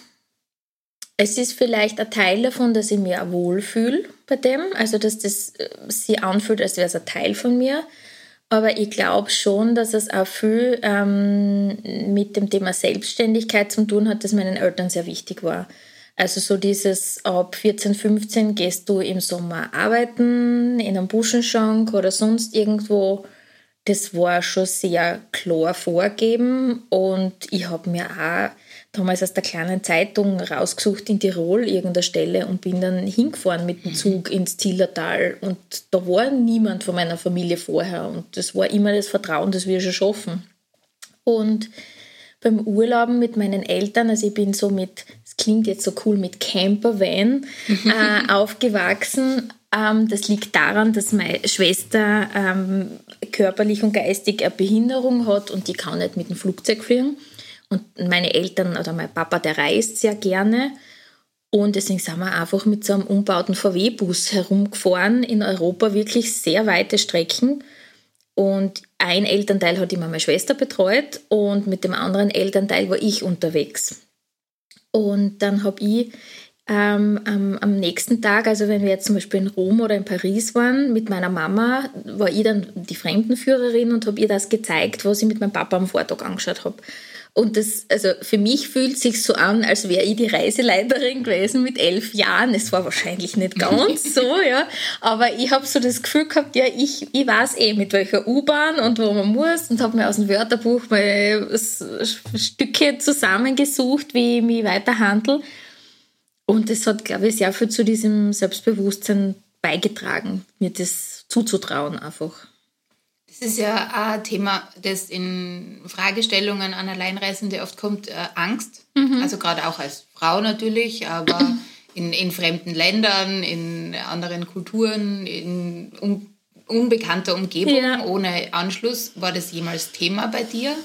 es 1.18 1.38
ist 1.38 1.54
vielleicht 1.54 2.00
ein 2.00 2.10
Teil 2.10 2.42
davon, 2.42 2.74
dass 2.74 2.90
ich 2.90 2.98
mich 2.98 3.16
auch 3.18 3.32
wohlfühle 3.32 4.06
bei 4.26 4.36
dem, 4.36 4.62
also 4.74 4.98
dass 4.98 5.20
das 5.20 5.50
äh, 5.50 5.70
sich 5.90 6.24
anfühlt, 6.24 6.62
als 6.62 6.78
wäre 6.78 6.88
es 6.88 6.96
ein 6.96 7.06
Teil 7.06 7.36
von 7.36 7.58
mir. 7.58 7.84
Aber 8.52 8.78
ich 8.78 8.90
glaube 8.90 9.30
schon, 9.30 9.76
dass 9.76 9.94
es 9.94 10.10
auch 10.10 10.28
viel 10.28 10.78
ähm, 10.84 11.78
mit 12.14 12.36
dem 12.36 12.50
Thema 12.50 12.74
Selbstständigkeit 12.74 13.72
zu 13.72 13.86
tun 13.86 14.10
hat, 14.10 14.26
das 14.26 14.34
meinen 14.34 14.58
Eltern 14.58 14.90
sehr 14.90 15.06
wichtig 15.06 15.42
war. 15.42 15.70
Also 16.18 16.42
so 16.42 16.58
dieses 16.58 17.24
ab 17.24 17.56
14, 17.56 17.96
15 17.96 18.56
gehst 18.56 18.90
du 18.90 19.00
im 19.00 19.22
Sommer 19.22 19.74
arbeiten, 19.74 20.82
in 20.82 20.98
einem 20.98 21.08
Buschenschank 21.08 21.94
oder 21.94 22.12
sonst 22.12 22.54
irgendwo. 22.54 23.24
Das 23.86 24.14
war 24.14 24.42
schon 24.42 24.66
sehr 24.66 25.22
klar 25.32 25.74
vorgegeben 25.74 26.84
und 26.90 27.34
ich 27.52 27.70
habe 27.70 27.90
mir 27.90 28.08
auch 28.08 28.50
damals 28.92 29.24
aus 29.24 29.34
der 29.34 29.44
kleinen 29.44 29.84
Zeitung 29.84 30.40
rausgesucht 30.42 31.10
in 31.10 31.20
Tirol 31.20 31.68
irgendeine 31.68 32.04
Stelle 32.04 32.46
und 32.48 32.62
bin 32.62 32.82
dann 32.82 33.08
hingefahren 33.08 33.66
mit 33.66 33.86
dem 33.86 33.94
Zug 33.94 34.30
ins 34.30 34.58
Zillertal. 34.58 35.38
Und 35.40 35.58
da 35.92 36.06
war 36.06 36.30
niemand 36.30 36.84
von 36.84 36.96
meiner 36.96 37.18
Familie 37.18 37.58
vorher. 37.58 38.08
Und 38.08 38.36
das 38.36 38.54
war 38.54 38.70
immer 38.70 38.94
das 38.94 39.08
Vertrauen, 39.08 39.52
dass 39.52 39.66
wir 39.66 39.80
schon 39.80 39.94
schaffen. 39.94 40.44
Und 41.24 41.70
beim 42.42 42.60
Urlauben 42.60 43.20
mit 43.20 43.38
meinen 43.38 43.64
Eltern, 43.64 44.10
also 44.10 44.28
ich 44.28 44.34
bin 44.34 44.54
so 44.54 44.70
mit, 44.70 45.06
es 45.24 45.38
klingt 45.38 45.68
jetzt 45.68 45.84
so 45.84 45.94
cool, 46.06 46.18
mit 46.18 46.40
Campervan 46.40 47.46
äh, 47.86 48.32
aufgewachsen. 48.32 49.54
Ähm, 49.74 50.10
das 50.10 50.28
liegt 50.28 50.54
daran, 50.56 50.92
dass 50.92 51.14
meine 51.14 51.48
Schwester 51.48 52.28
ähm, 52.36 52.92
körperlich 53.32 53.84
und 53.84 53.94
geistig 53.94 54.42
eine 54.42 54.52
Behinderung 54.52 55.28
hat 55.28 55.50
und 55.50 55.68
die 55.68 55.74
kann 55.74 56.00
nicht 56.00 56.18
mit 56.18 56.30
dem 56.30 56.36
Flugzeug 56.36 56.84
fliegen. 56.84 57.16
Und 57.72 58.10
meine 58.10 58.34
Eltern 58.34 58.76
oder 58.76 58.92
mein 58.92 59.14
Papa, 59.14 59.40
der 59.40 59.58
reist 59.58 59.98
sehr 59.98 60.14
gerne. 60.14 60.74
Und 61.50 61.76
deswegen 61.76 62.00
sind 62.00 62.20
wir 62.20 62.34
einfach 62.34 62.66
mit 62.66 62.84
so 62.84 62.94
einem 62.94 63.04
umbauten 63.04 63.56
VW-Bus 63.56 64.34
herumgefahren 64.34 65.24
in 65.24 65.42
Europa, 65.42 65.94
wirklich 65.94 66.34
sehr 66.34 66.66
weite 66.66 66.98
Strecken. 66.98 67.64
Und 68.36 68.82
ein 68.98 69.26
Elternteil 69.26 69.80
hat 69.80 69.94
immer 69.94 70.08
meine 70.08 70.20
Schwester 70.20 70.54
betreut 70.54 71.22
und 71.30 71.68
mit 71.68 71.84
dem 71.84 71.94
anderen 71.94 72.30
Elternteil 72.30 72.90
war 72.90 73.02
ich 73.02 73.24
unterwegs. 73.24 74.02
Und 74.92 75.40
dann 75.42 75.64
habe 75.64 75.82
ich 75.82 76.12
ähm, 76.68 77.20
am, 77.26 77.58
am, 77.58 77.76
nächsten 77.78 78.22
Tag, 78.22 78.48
also 78.48 78.68
wenn 78.68 78.82
wir 78.82 78.90
jetzt 78.90 79.06
zum 79.06 79.16
Beispiel 79.16 79.42
in 79.42 79.48
Rom 79.48 79.82
oder 79.82 79.96
in 79.96 80.06
Paris 80.06 80.56
waren, 80.56 80.94
mit 80.94 81.10
meiner 81.10 81.30
Mama, 81.30 81.90
war 82.06 82.30
ich 82.30 82.44
dann 82.44 82.68
die 82.76 82.96
Fremdenführerin 82.96 83.92
und 83.92 84.06
habe 84.06 84.20
ihr 84.20 84.28
das 84.28 84.50
gezeigt, 84.50 85.04
was 85.04 85.22
ich 85.22 85.28
mit 85.28 85.40
meinem 85.40 85.52
Papa 85.52 85.78
am 85.78 85.88
Vortag 85.88 86.22
angeschaut 86.22 86.64
habe. 86.64 86.78
Und 87.34 87.56
das, 87.56 87.86
also 87.90 88.10
für 88.22 88.38
mich 88.38 88.68
fühlt 88.68 89.00
sich 89.00 89.24
so 89.24 89.34
an, 89.36 89.64
als 89.64 89.88
wäre 89.88 90.04
ich 90.04 90.18
die 90.18 90.28
Reiseleiterin 90.28 91.24
gewesen 91.24 91.64
mit 91.64 91.80
elf 91.80 92.14
Jahren. 92.14 92.54
Es 92.54 92.74
war 92.74 92.84
wahrscheinlich 92.84 93.38
nicht 93.38 93.58
ganz 93.58 94.04
so, 94.14 94.42
ja. 94.42 94.68
Aber 95.00 95.34
ich 95.34 95.50
habe 95.52 95.66
so 95.66 95.80
das 95.80 96.04
Gefühl 96.04 96.28
gehabt, 96.28 96.58
ja, 96.58 96.66
ich, 96.66 97.08
ich 97.14 97.26
weiß 97.26 97.58
eh, 97.58 97.74
mit 97.74 97.94
welcher 97.94 98.28
U-Bahn 98.28 98.80
und 98.82 99.00
wo 99.00 99.14
man 99.14 99.28
muss 99.28 99.70
und 99.70 99.80
habe 99.80 99.96
mir 99.96 100.10
aus 100.10 100.18
dem 100.18 100.28
Wörterbuch 100.28 100.90
mal 100.90 101.58
Stücke 102.36 102.98
zusammengesucht, 102.98 104.14
wie 104.14 104.40
ich 104.40 104.44
mich 104.44 104.66
weiter 104.66 105.00
handle. 105.00 105.40
Und 106.46 106.70
das 106.70 106.86
hat, 106.86 107.06
glaube 107.06 107.30
ich, 107.30 107.38
sehr 107.38 107.54
viel 107.54 107.70
zu 107.70 107.86
diesem 107.86 108.34
Selbstbewusstsein 108.34 109.36
beigetragen, 109.62 110.46
mir 110.60 110.72
das 110.72 111.26
zuzutrauen 111.30 111.98
einfach. 111.98 112.51
Das 113.42 113.50
ist 113.50 113.58
ja 113.58 113.90
ein 113.92 114.24
Thema, 114.24 114.70
das 114.80 115.10
in 115.10 115.82
Fragestellungen 115.88 116.76
an 116.76 116.88
Alleinreisende 116.88 117.64
oft 117.64 117.76
kommt, 117.76 118.08
äh, 118.08 118.14
Angst. 118.36 118.86
Mhm. 118.94 119.20
Also 119.24 119.40
gerade 119.40 119.68
auch 119.68 119.80
als 119.80 120.06
Frau 120.14 120.42
natürlich, 120.42 121.08
aber 121.08 121.58
in, 121.96 122.14
in 122.14 122.32
fremden 122.32 122.76
Ländern, 122.76 123.42
in 123.42 123.96
anderen 123.96 124.46
Kulturen, 124.46 125.26
in 125.26 125.92
un, 126.00 126.28
unbekannter 126.68 127.34
Umgebung, 127.34 127.84
ja. 127.84 128.06
ohne 128.06 128.54
Anschluss. 128.54 129.14
War 129.16 129.32
das 129.32 129.52
jemals 129.52 129.92
Thema 129.92 130.28
bei 130.28 130.44
dir? 130.44 130.76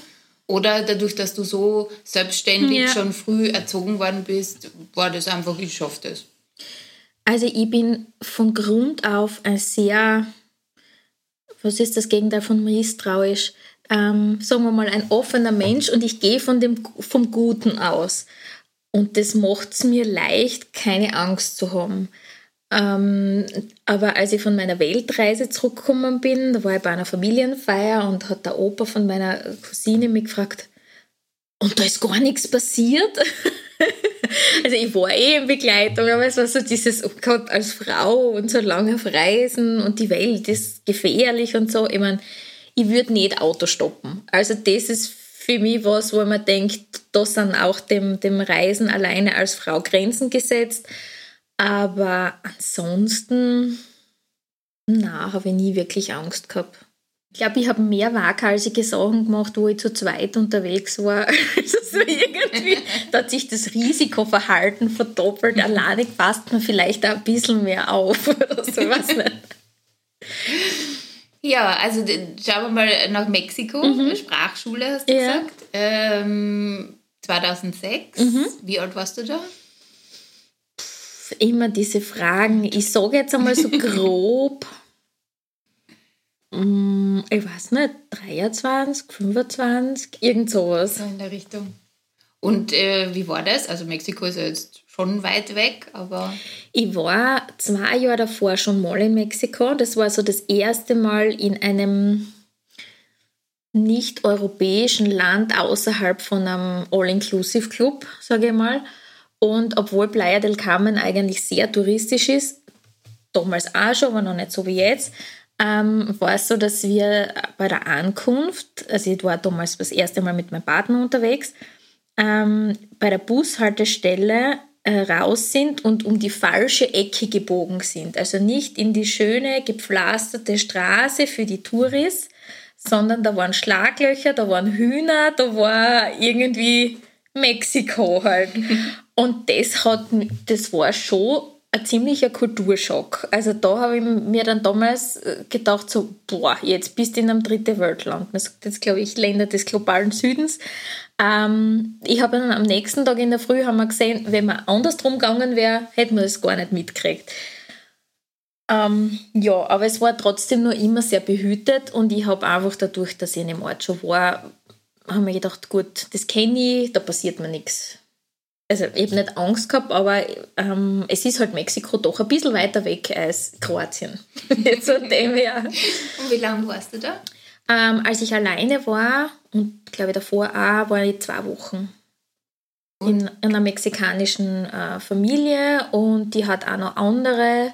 Oder 0.47 0.81
dadurch, 0.81 1.13
dass 1.13 1.35
du 1.35 1.43
so 1.43 1.91
selbstständig 2.03 2.79
ja. 2.79 2.87
schon 2.87 3.13
früh 3.13 3.49
erzogen 3.49 3.99
worden 3.99 4.23
bist, 4.23 4.71
war 4.95 5.11
das 5.11 5.27
einfach, 5.27 5.59
ich 5.59 5.77
schaffe 5.77 6.09
das? 6.09 6.25
Also 7.23 7.45
ich 7.45 7.69
bin 7.69 8.07
von 8.19 8.55
Grund 8.55 9.05
auf 9.05 9.41
ein 9.43 9.59
sehr 9.59 10.25
was 11.67 11.79
ist 11.79 11.97
das 11.97 12.09
Gegenteil 12.09 12.41
von 12.41 12.63
misstrauisch? 12.63 13.53
Ähm, 13.89 14.39
sagen 14.41 14.63
wir 14.63 14.71
mal, 14.71 14.87
ein 14.87 15.05
offener 15.09 15.51
Mensch 15.51 15.89
und 15.89 16.03
ich 16.03 16.19
gehe 16.19 16.39
von 16.39 16.59
dem, 16.59 16.83
vom 16.99 17.31
Guten 17.31 17.79
aus. 17.79 18.25
Und 18.91 19.17
das 19.17 19.35
macht 19.35 19.73
es 19.73 19.83
mir 19.83 20.05
leicht, 20.05 20.73
keine 20.73 21.13
Angst 21.13 21.57
zu 21.57 21.71
haben. 21.71 22.09
Ähm, 22.71 23.45
aber 23.85 24.17
als 24.17 24.33
ich 24.33 24.41
von 24.41 24.55
meiner 24.55 24.79
Weltreise 24.79 25.49
zurückgekommen 25.49 26.19
bin, 26.19 26.53
da 26.53 26.63
war 26.63 26.75
ich 26.75 26.81
bei 26.81 26.89
einer 26.89 27.05
Familienfeier 27.05 28.09
und 28.09 28.29
hat 28.29 28.45
der 28.45 28.59
Opa 28.59 28.85
von 28.85 29.07
meiner 29.07 29.37
Cousine 29.61 30.09
mich 30.09 30.25
gefragt, 30.25 30.69
und 31.59 31.79
da 31.79 31.83
ist 31.83 32.01
gar 32.01 32.19
nichts 32.19 32.47
passiert. 32.47 33.17
also 34.63 34.75
ich 34.75 34.93
war 34.93 35.11
eh 35.11 35.37
in 35.37 35.47
Begleitung, 35.47 36.09
aber 36.09 36.25
es 36.25 36.37
war 36.37 36.47
so 36.47 36.61
dieses, 36.61 37.03
oh 37.03 37.11
Gott, 37.21 37.49
als 37.49 37.73
Frau 37.73 38.29
und 38.29 38.49
so 38.49 38.59
lange 38.59 38.95
auf 38.95 39.05
Reisen 39.05 39.81
und 39.81 39.99
die 39.99 40.09
Welt 40.09 40.47
ist 40.47 40.85
gefährlich 40.85 41.55
und 41.55 41.71
so. 41.71 41.87
Ich 41.87 41.99
meine, 41.99 42.19
ich 42.75 42.89
würde 42.89 43.13
nicht 43.13 43.41
Auto 43.41 43.65
stoppen. 43.65 44.23
Also 44.31 44.53
das 44.53 44.89
ist 44.89 45.13
für 45.47 45.59
mich 45.59 45.83
was, 45.83 46.13
wo 46.13 46.23
man 46.25 46.43
denkt, 46.45 47.01
da 47.11 47.25
sind 47.25 47.55
auch 47.55 47.79
dem, 47.79 48.19
dem 48.19 48.41
Reisen 48.41 48.89
alleine 48.89 49.35
als 49.35 49.55
Frau 49.55 49.81
Grenzen 49.81 50.29
gesetzt. 50.29 50.87
Aber 51.57 52.39
ansonsten, 52.43 53.79
na, 54.85 55.33
habe 55.33 55.49
ich 55.49 55.55
nie 55.55 55.75
wirklich 55.75 56.13
Angst 56.13 56.49
gehabt. 56.49 56.86
Ich 57.37 57.39
glaube, 57.43 57.59
ich 57.59 57.69
habe 57.69 57.83
mehr 57.83 58.15
waghalsige 58.15 58.83
Sachen 58.83 59.25
gemacht, 59.25 59.57
wo 59.57 59.67
ich 59.67 59.77
zu 59.77 59.93
zweit 59.93 60.35
unterwegs 60.37 60.97
war. 60.97 61.27
Also 61.55 61.77
so 61.83 61.99
irgendwie, 61.99 62.79
da 63.11 63.19
hat 63.19 63.29
sich 63.29 63.47
das 63.47 63.75
Risikoverhalten 63.75 64.89
verdoppelt. 64.89 65.59
Alleine 65.59 66.03
passt 66.05 66.51
man 66.51 66.61
vielleicht 66.61 67.05
auch 67.05 67.11
ein 67.11 67.23
bisschen 67.23 67.63
mehr 67.63 67.93
auf 67.93 68.27
oder 68.27 68.63
so, 68.63 68.71
weiß 68.71 69.17
nicht. 69.17 69.31
Ja, 71.43 71.77
also 71.77 72.03
schauen 72.43 72.63
wir 72.63 72.69
mal 72.69 72.89
nach 73.11 73.27
Mexiko. 73.27 73.85
Mhm. 73.85 74.15
Sprachschule 74.15 74.93
hast 74.93 75.07
du 75.07 75.13
ja. 75.13 75.19
gesagt. 75.19 75.53
Ähm, 75.73 76.97
2006. 77.21 78.19
Mhm. 78.19 78.45
Wie 78.63 78.79
alt 78.79 78.95
warst 78.95 79.15
du 79.19 79.25
da? 79.25 79.39
Immer 81.37 81.69
diese 81.69 82.01
Fragen. 82.01 82.63
Ich 82.63 82.91
sage 82.91 83.17
jetzt 83.17 83.35
einmal 83.35 83.53
so 83.53 83.69
grob 83.77 84.65
Mm, 86.51 87.21
ich 87.29 87.45
weiß 87.45 87.71
nicht, 87.71 87.93
23, 88.11 89.11
25, 89.11 90.21
irgend 90.21 90.49
sowas. 90.49 90.97
So 90.97 91.03
in 91.03 91.19
der 91.19 91.31
Richtung. 91.31 91.73
Und 92.39 92.71
äh, 92.71 93.13
wie 93.13 93.27
war 93.27 93.43
das? 93.43 93.67
Also 93.67 93.85
Mexiko 93.85 94.25
ist 94.25 94.37
ja 94.37 94.43
jetzt 94.43 94.81
schon 94.87 95.23
weit 95.23 95.55
weg, 95.55 95.87
aber... 95.93 96.33
Ich 96.71 96.95
war 96.95 97.47
zwei 97.57 97.97
Jahre 97.97 98.17
davor 98.17 98.57
schon 98.57 98.81
mal 98.81 98.99
in 99.01 99.13
Mexiko. 99.13 99.73
Das 99.73 99.97
war 99.97 100.09
so 100.09 100.21
das 100.21 100.41
erste 100.41 100.95
Mal 100.95 101.39
in 101.39 101.61
einem 101.61 102.31
nicht-europäischen 103.73 105.07
Land 105.07 105.57
außerhalb 105.59 106.21
von 106.21 106.47
einem 106.47 106.85
All-Inclusive-Club, 106.91 108.05
sage 108.21 108.47
ich 108.47 108.53
mal. 108.53 108.81
Und 109.39 109.77
obwohl 109.77 110.07
Playa 110.07 110.39
del 110.39 110.55
Carmen 110.55 110.97
eigentlich 110.97 111.43
sehr 111.43 111.71
touristisch 111.71 112.29
ist, 112.29 112.61
damals 113.33 113.75
auch 113.75 113.93
schon, 113.93 114.09
aber 114.09 114.21
noch 114.21 114.33
nicht 114.35 114.51
so 114.51 114.65
wie 114.65 114.77
jetzt, 114.77 115.13
ähm, 115.59 116.15
war 116.19 116.35
es 116.35 116.47
so, 116.47 116.57
dass 116.57 116.83
wir 116.83 117.33
bei 117.57 117.67
der 117.67 117.87
Ankunft, 117.87 118.89
also 118.89 119.11
ich 119.11 119.23
war 119.23 119.37
damals 119.37 119.77
das 119.77 119.91
erste 119.91 120.21
Mal 120.21 120.33
mit 120.33 120.51
meinem 120.51 120.63
Partner 120.63 121.01
unterwegs, 121.01 121.53
ähm, 122.17 122.73
bei 122.99 123.09
der 123.09 123.17
Bushaltestelle 123.17 124.59
äh, 124.83 125.01
raus 125.01 125.51
sind 125.51 125.83
und 125.83 126.05
um 126.05 126.19
die 126.19 126.29
falsche 126.29 126.93
Ecke 126.93 127.27
gebogen 127.27 127.81
sind. 127.81 128.17
Also 128.17 128.39
nicht 128.39 128.77
in 128.77 128.93
die 128.93 129.05
schöne, 129.05 129.61
gepflasterte 129.63 130.57
Straße 130.57 131.27
für 131.27 131.45
die 131.45 131.63
Touris, 131.63 132.29
sondern 132.77 133.23
da 133.23 133.35
waren 133.35 133.53
Schlaglöcher, 133.53 134.33
da 134.33 134.47
waren 134.47 134.71
Hühner, 134.71 135.31
da 135.35 135.55
war 135.55 136.19
irgendwie 136.19 136.99
Mexiko 137.33 138.23
halt. 138.23 138.51
Und 139.15 139.49
das 139.49 139.83
hat, 139.83 140.05
das 140.45 140.71
war 140.71 140.93
schon 140.93 141.56
ein 141.71 141.85
ziemlicher 141.85 142.29
Kulturschock. 142.29 143.27
Also 143.31 143.53
da 143.53 143.79
habe 143.79 143.97
ich 143.97 144.03
mir 144.03 144.43
dann 144.43 144.63
damals 144.63 145.17
äh, 145.17 145.43
gedacht, 145.49 145.89
so, 145.89 146.15
boah, 146.27 146.57
jetzt 146.61 146.95
bist 146.95 147.15
du 147.15 147.21
in 147.21 147.29
einem 147.29 147.43
dritten 147.43 147.77
Weltland. 147.77 148.31
Man 148.31 148.39
sagt 148.39 148.65
jetzt, 148.65 148.81
glaube 148.81 149.01
ich, 149.01 149.17
Länder 149.17 149.47
des 149.47 149.65
globalen 149.65 150.11
Südens. 150.11 150.59
Ähm, 151.19 151.99
ich 152.05 152.21
habe 152.21 152.39
dann 152.39 152.51
am 152.51 152.63
nächsten 152.63 153.05
Tag 153.05 153.19
in 153.19 153.31
der 153.31 153.39
Früh 153.39 153.65
haben 153.65 153.77
wir 153.77 153.87
gesehen, 153.87 154.27
wenn 154.29 154.45
man 154.45 154.63
andersrum 154.65 155.13
gegangen 155.19 155.55
wäre, 155.55 155.87
hätten 155.93 156.15
wir 156.15 156.23
das 156.23 156.41
gar 156.41 156.55
nicht 156.55 156.71
mitgekriegt. 156.71 157.31
Ähm, 158.69 159.19
ja, 159.33 159.69
aber 159.69 159.85
es 159.85 160.01
war 160.01 160.17
trotzdem 160.17 160.63
nur 160.63 160.73
immer 160.73 161.01
sehr 161.01 161.21
behütet 161.21 161.91
und 161.91 162.11
ich 162.11 162.25
habe 162.25 162.45
einfach 162.45 162.75
dadurch, 162.75 163.17
dass 163.17 163.35
ich 163.35 163.41
in 163.41 163.47
dem 163.47 163.61
Ort 163.61 163.83
schon 163.83 164.03
war, 164.03 164.51
habe 165.07 165.21
mir 165.21 165.33
gedacht, 165.33 165.69
gut, 165.69 166.07
das 166.11 166.27
kenne 166.27 166.83
ich, 166.83 166.93
da 166.93 166.99
passiert 166.99 167.39
mir 167.39 167.47
nichts 167.47 167.99
also 168.69 168.85
eben 168.95 169.15
nicht 169.15 169.37
Angst 169.37 169.69
gehabt, 169.69 169.91
aber 169.91 170.23
ähm, 170.57 171.05
es 171.07 171.25
ist 171.25 171.39
halt 171.39 171.53
Mexiko 171.53 171.97
doch 171.97 172.19
ein 172.19 172.27
bisschen 172.27 172.53
weiter 172.53 172.83
weg 172.83 173.15
als 173.15 173.53
Kroatien. 173.59 174.19
Jetzt 174.63 174.89
von 174.89 175.07
dem 175.09 175.35
her. 175.35 175.63
Und 175.65 176.31
wie 176.31 176.37
lange 176.37 176.67
warst 176.67 176.93
du 176.93 176.99
da? 176.99 177.21
Ähm, 177.69 178.03
als 178.05 178.21
ich 178.21 178.33
alleine 178.33 178.85
war, 178.85 179.29
und 179.51 179.91
glaube 179.91 180.11
ich 180.11 180.15
davor 180.15 180.49
auch, 180.49 180.89
war 180.89 181.03
ich 181.03 181.21
zwei 181.21 181.45
Wochen. 181.45 181.93
In, 182.99 183.29
in, 183.41 183.49
einer 183.49 183.59
mexikanischen 183.59 184.65
äh, 184.65 184.99
Familie 184.99 185.85
und 185.91 186.31
die 186.31 186.47
hat 186.47 186.67
auch 186.67 186.77
noch 186.77 186.95
andere 186.95 187.71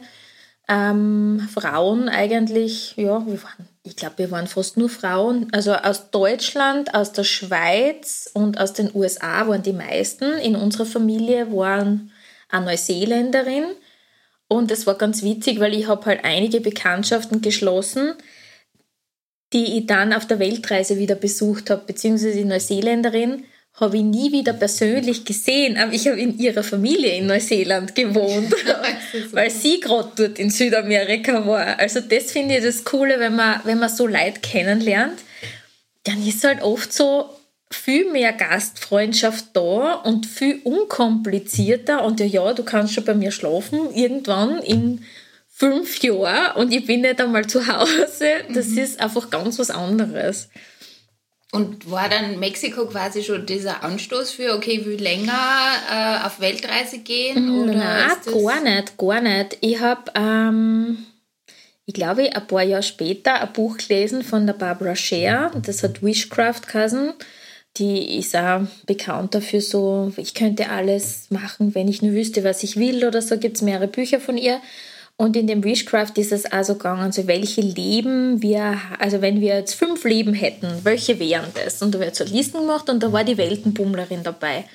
ähm, 0.67 1.47
Frauen 1.53 2.09
eigentlich, 2.09 2.95
ja, 2.97 3.25
wir 3.25 3.41
waren 3.41 3.69
ich 3.84 3.98
glaube, 3.98 4.18
wir 4.20 4.32
waren 4.32 4.48
fast 4.48 4.78
nur 4.78 4.90
Frauen. 4.90 5.48
Also 5.52 5.74
aus 5.74 6.10
Deutschland, 6.10 6.94
aus 6.96 7.12
der 7.12 7.25
Schweiz 7.25 8.30
und 8.34 8.58
aus 8.58 8.72
den 8.72 8.90
USA 8.96 9.48
waren 9.48 9.62
die 9.62 9.74
meisten. 9.74 10.38
In 10.40 10.56
unserer 10.56 10.86
Familie 10.86 11.52
waren 11.52 12.12
eine 12.50 12.68
Neuseeländerin. 12.68 13.66
Und 14.48 14.72
es 14.72 14.88
war 14.88 14.96
ganz 14.96 15.22
witzig, 15.22 15.60
weil 15.60 15.74
ich 15.74 15.88
habe 15.88 16.06
halt 16.06 16.24
einige 16.24 16.62
Bekanntschaften 16.62 17.42
geschlossen, 17.42 18.13
die 19.52 19.80
ich 19.80 19.86
dann 19.86 20.13
auf 20.13 20.28
der 20.28 20.40
Weltreise 20.40 20.98
wieder 20.98 21.16
besucht 21.16 21.70
habe, 21.70 21.84
beziehungsweise 21.86 22.36
die 22.36 22.46
Neuseeländerin 22.46 23.44
habe 23.75 23.98
ich 23.98 24.03
nie 24.03 24.32
wieder 24.32 24.53
persönlich 24.53 25.25
gesehen, 25.25 25.77
aber 25.77 25.94
ich 25.94 26.08
habe 26.08 26.20
in 26.20 26.38
ihrer 26.38 26.63
Familie 26.63 27.18
in 27.18 27.25
Neuseeland 27.25 27.96
gewohnt, 27.96 28.53
weil 29.32 29.50
sie 29.50 29.80
gerade 29.80 30.12
dort 30.15 30.39
in 30.39 30.50
Südamerika 30.50 31.46
war. 31.46 31.80
Also 31.80 32.00
das 32.00 32.32
finde 32.32 32.58
ich 32.58 32.63
das 32.63 32.84
Coole, 32.84 33.20
wenn 33.20 33.36
man, 33.36 33.62
wenn 33.63 33.80
man 33.80 33.89
so 33.89 34.06
Leute 34.06 34.42
kennenlernt, 34.42 35.20
dann 36.03 36.25
ist 36.25 36.44
halt 36.44 36.62
oft 36.62 36.94
so 36.94 37.30
viel 37.72 38.12
mehr 38.12 38.34
Gastfreundschaft 38.34 39.48
da 39.53 39.96
und 39.96 40.27
viel 40.27 40.62
unkomplizierter 40.63 42.03
und 42.03 42.20
ja, 42.20 42.25
ja, 42.27 42.53
du 42.53 42.63
kannst 42.63 42.94
schon 42.94 43.06
bei 43.06 43.15
mir 43.15 43.32
schlafen 43.32 43.94
irgendwann 43.96 44.60
in 44.62 45.03
fünf 45.50 46.01
Jahren 46.03 46.58
und 46.58 46.74
ich 46.74 46.86
bin 46.86 47.01
nicht 47.01 47.20
einmal 47.20 47.48
zu 47.48 47.68
Hause. 47.68 48.44
Das 48.53 48.68
mhm. 48.68 48.77
ist 48.77 49.00
einfach 49.00 49.30
ganz 49.30 49.58
was 49.60 49.72
anderes. 49.72 50.50
Und 51.53 51.91
war 51.91 52.10
dann 52.10 52.39
Mexiko 52.39 52.88
quasi 52.88 53.22
schon 53.24 53.45
dieser 53.45 53.83
Anstoß 53.83 54.31
für, 54.31 54.55
okay, 54.55 54.79
ich 54.79 54.86
will 54.88 55.00
länger 55.00 55.38
äh, 55.88 56.25
auf 56.25 56.39
Weltreise 56.39 56.98
gehen? 56.98 57.62
Oder 57.62 57.75
Nein, 57.75 58.12
gar 58.25 58.62
nicht, 58.62 58.98
gar 58.98 59.22
nicht. 59.22 59.57
Ich 59.62 59.79
habe, 59.79 60.12
ähm, 60.15 61.05
ich 61.86 61.93
glaube, 61.93 62.36
ein 62.36 62.48
paar 62.48 62.63
Jahre 62.63 62.81
später 62.81 63.39
ein 63.39 63.53
Buch 63.53 63.77
gelesen 63.77 64.24
von 64.24 64.48
der 64.48 64.55
Barbara 64.55 64.95
Scher, 64.95 65.51
das 65.63 65.83
hat 65.83 66.01
Wishcraft 66.01 66.62
geheißen. 66.72 67.13
Die 67.77 68.17
ist 68.17 68.36
auch 68.36 68.62
bekannt 68.88 69.36
dafür, 69.36 69.62
so, 69.62 70.12
ich 70.17 70.33
könnte 70.33 70.72
alles 70.72 71.27
machen, 71.29 71.75
wenn 71.75 71.88
ich 71.88 72.01
nur 72.01 72.13
wüsste, 72.13 72.43
was 72.43 72.63
ich 72.63 72.77
will 72.77 73.05
oder 73.05 73.22
so, 73.22 73.38
gibt 73.38 73.57
es 73.57 73.62
mehrere 73.62 73.88
Bücher 73.88 74.19
von 74.19 74.39
ihr. 74.39 74.60
Und 75.15 75.36
in 75.36 75.48
dem 75.48 75.63
Wishcraft 75.63 76.13
ist 76.17 76.32
es 76.32 76.46
also 76.46 76.74
gegangen, 76.74 77.01
also 77.01 77.27
welche 77.27 77.62
Leben 77.62 78.41
wir, 78.41 78.79
also 79.00 79.22
wenn 79.22 79.41
wir 79.41 79.55
jetzt 79.55 79.75
fünf 79.75 80.03
Leben 80.05 80.34
hätten, 80.34 80.84
welche 80.84 81.20
wären 81.20 81.51
das? 81.53 81.82
Und 81.82 81.93
da 81.93 82.00
wird 82.00 82.15
so 82.15 82.24
Listen 82.24 82.62
gemacht 82.62 82.89
und 82.89 83.01
da 83.03 83.12
war 83.12 83.24
die 83.24 83.38
Weltenbummlerin 83.38 84.24
dabei. 84.24 84.65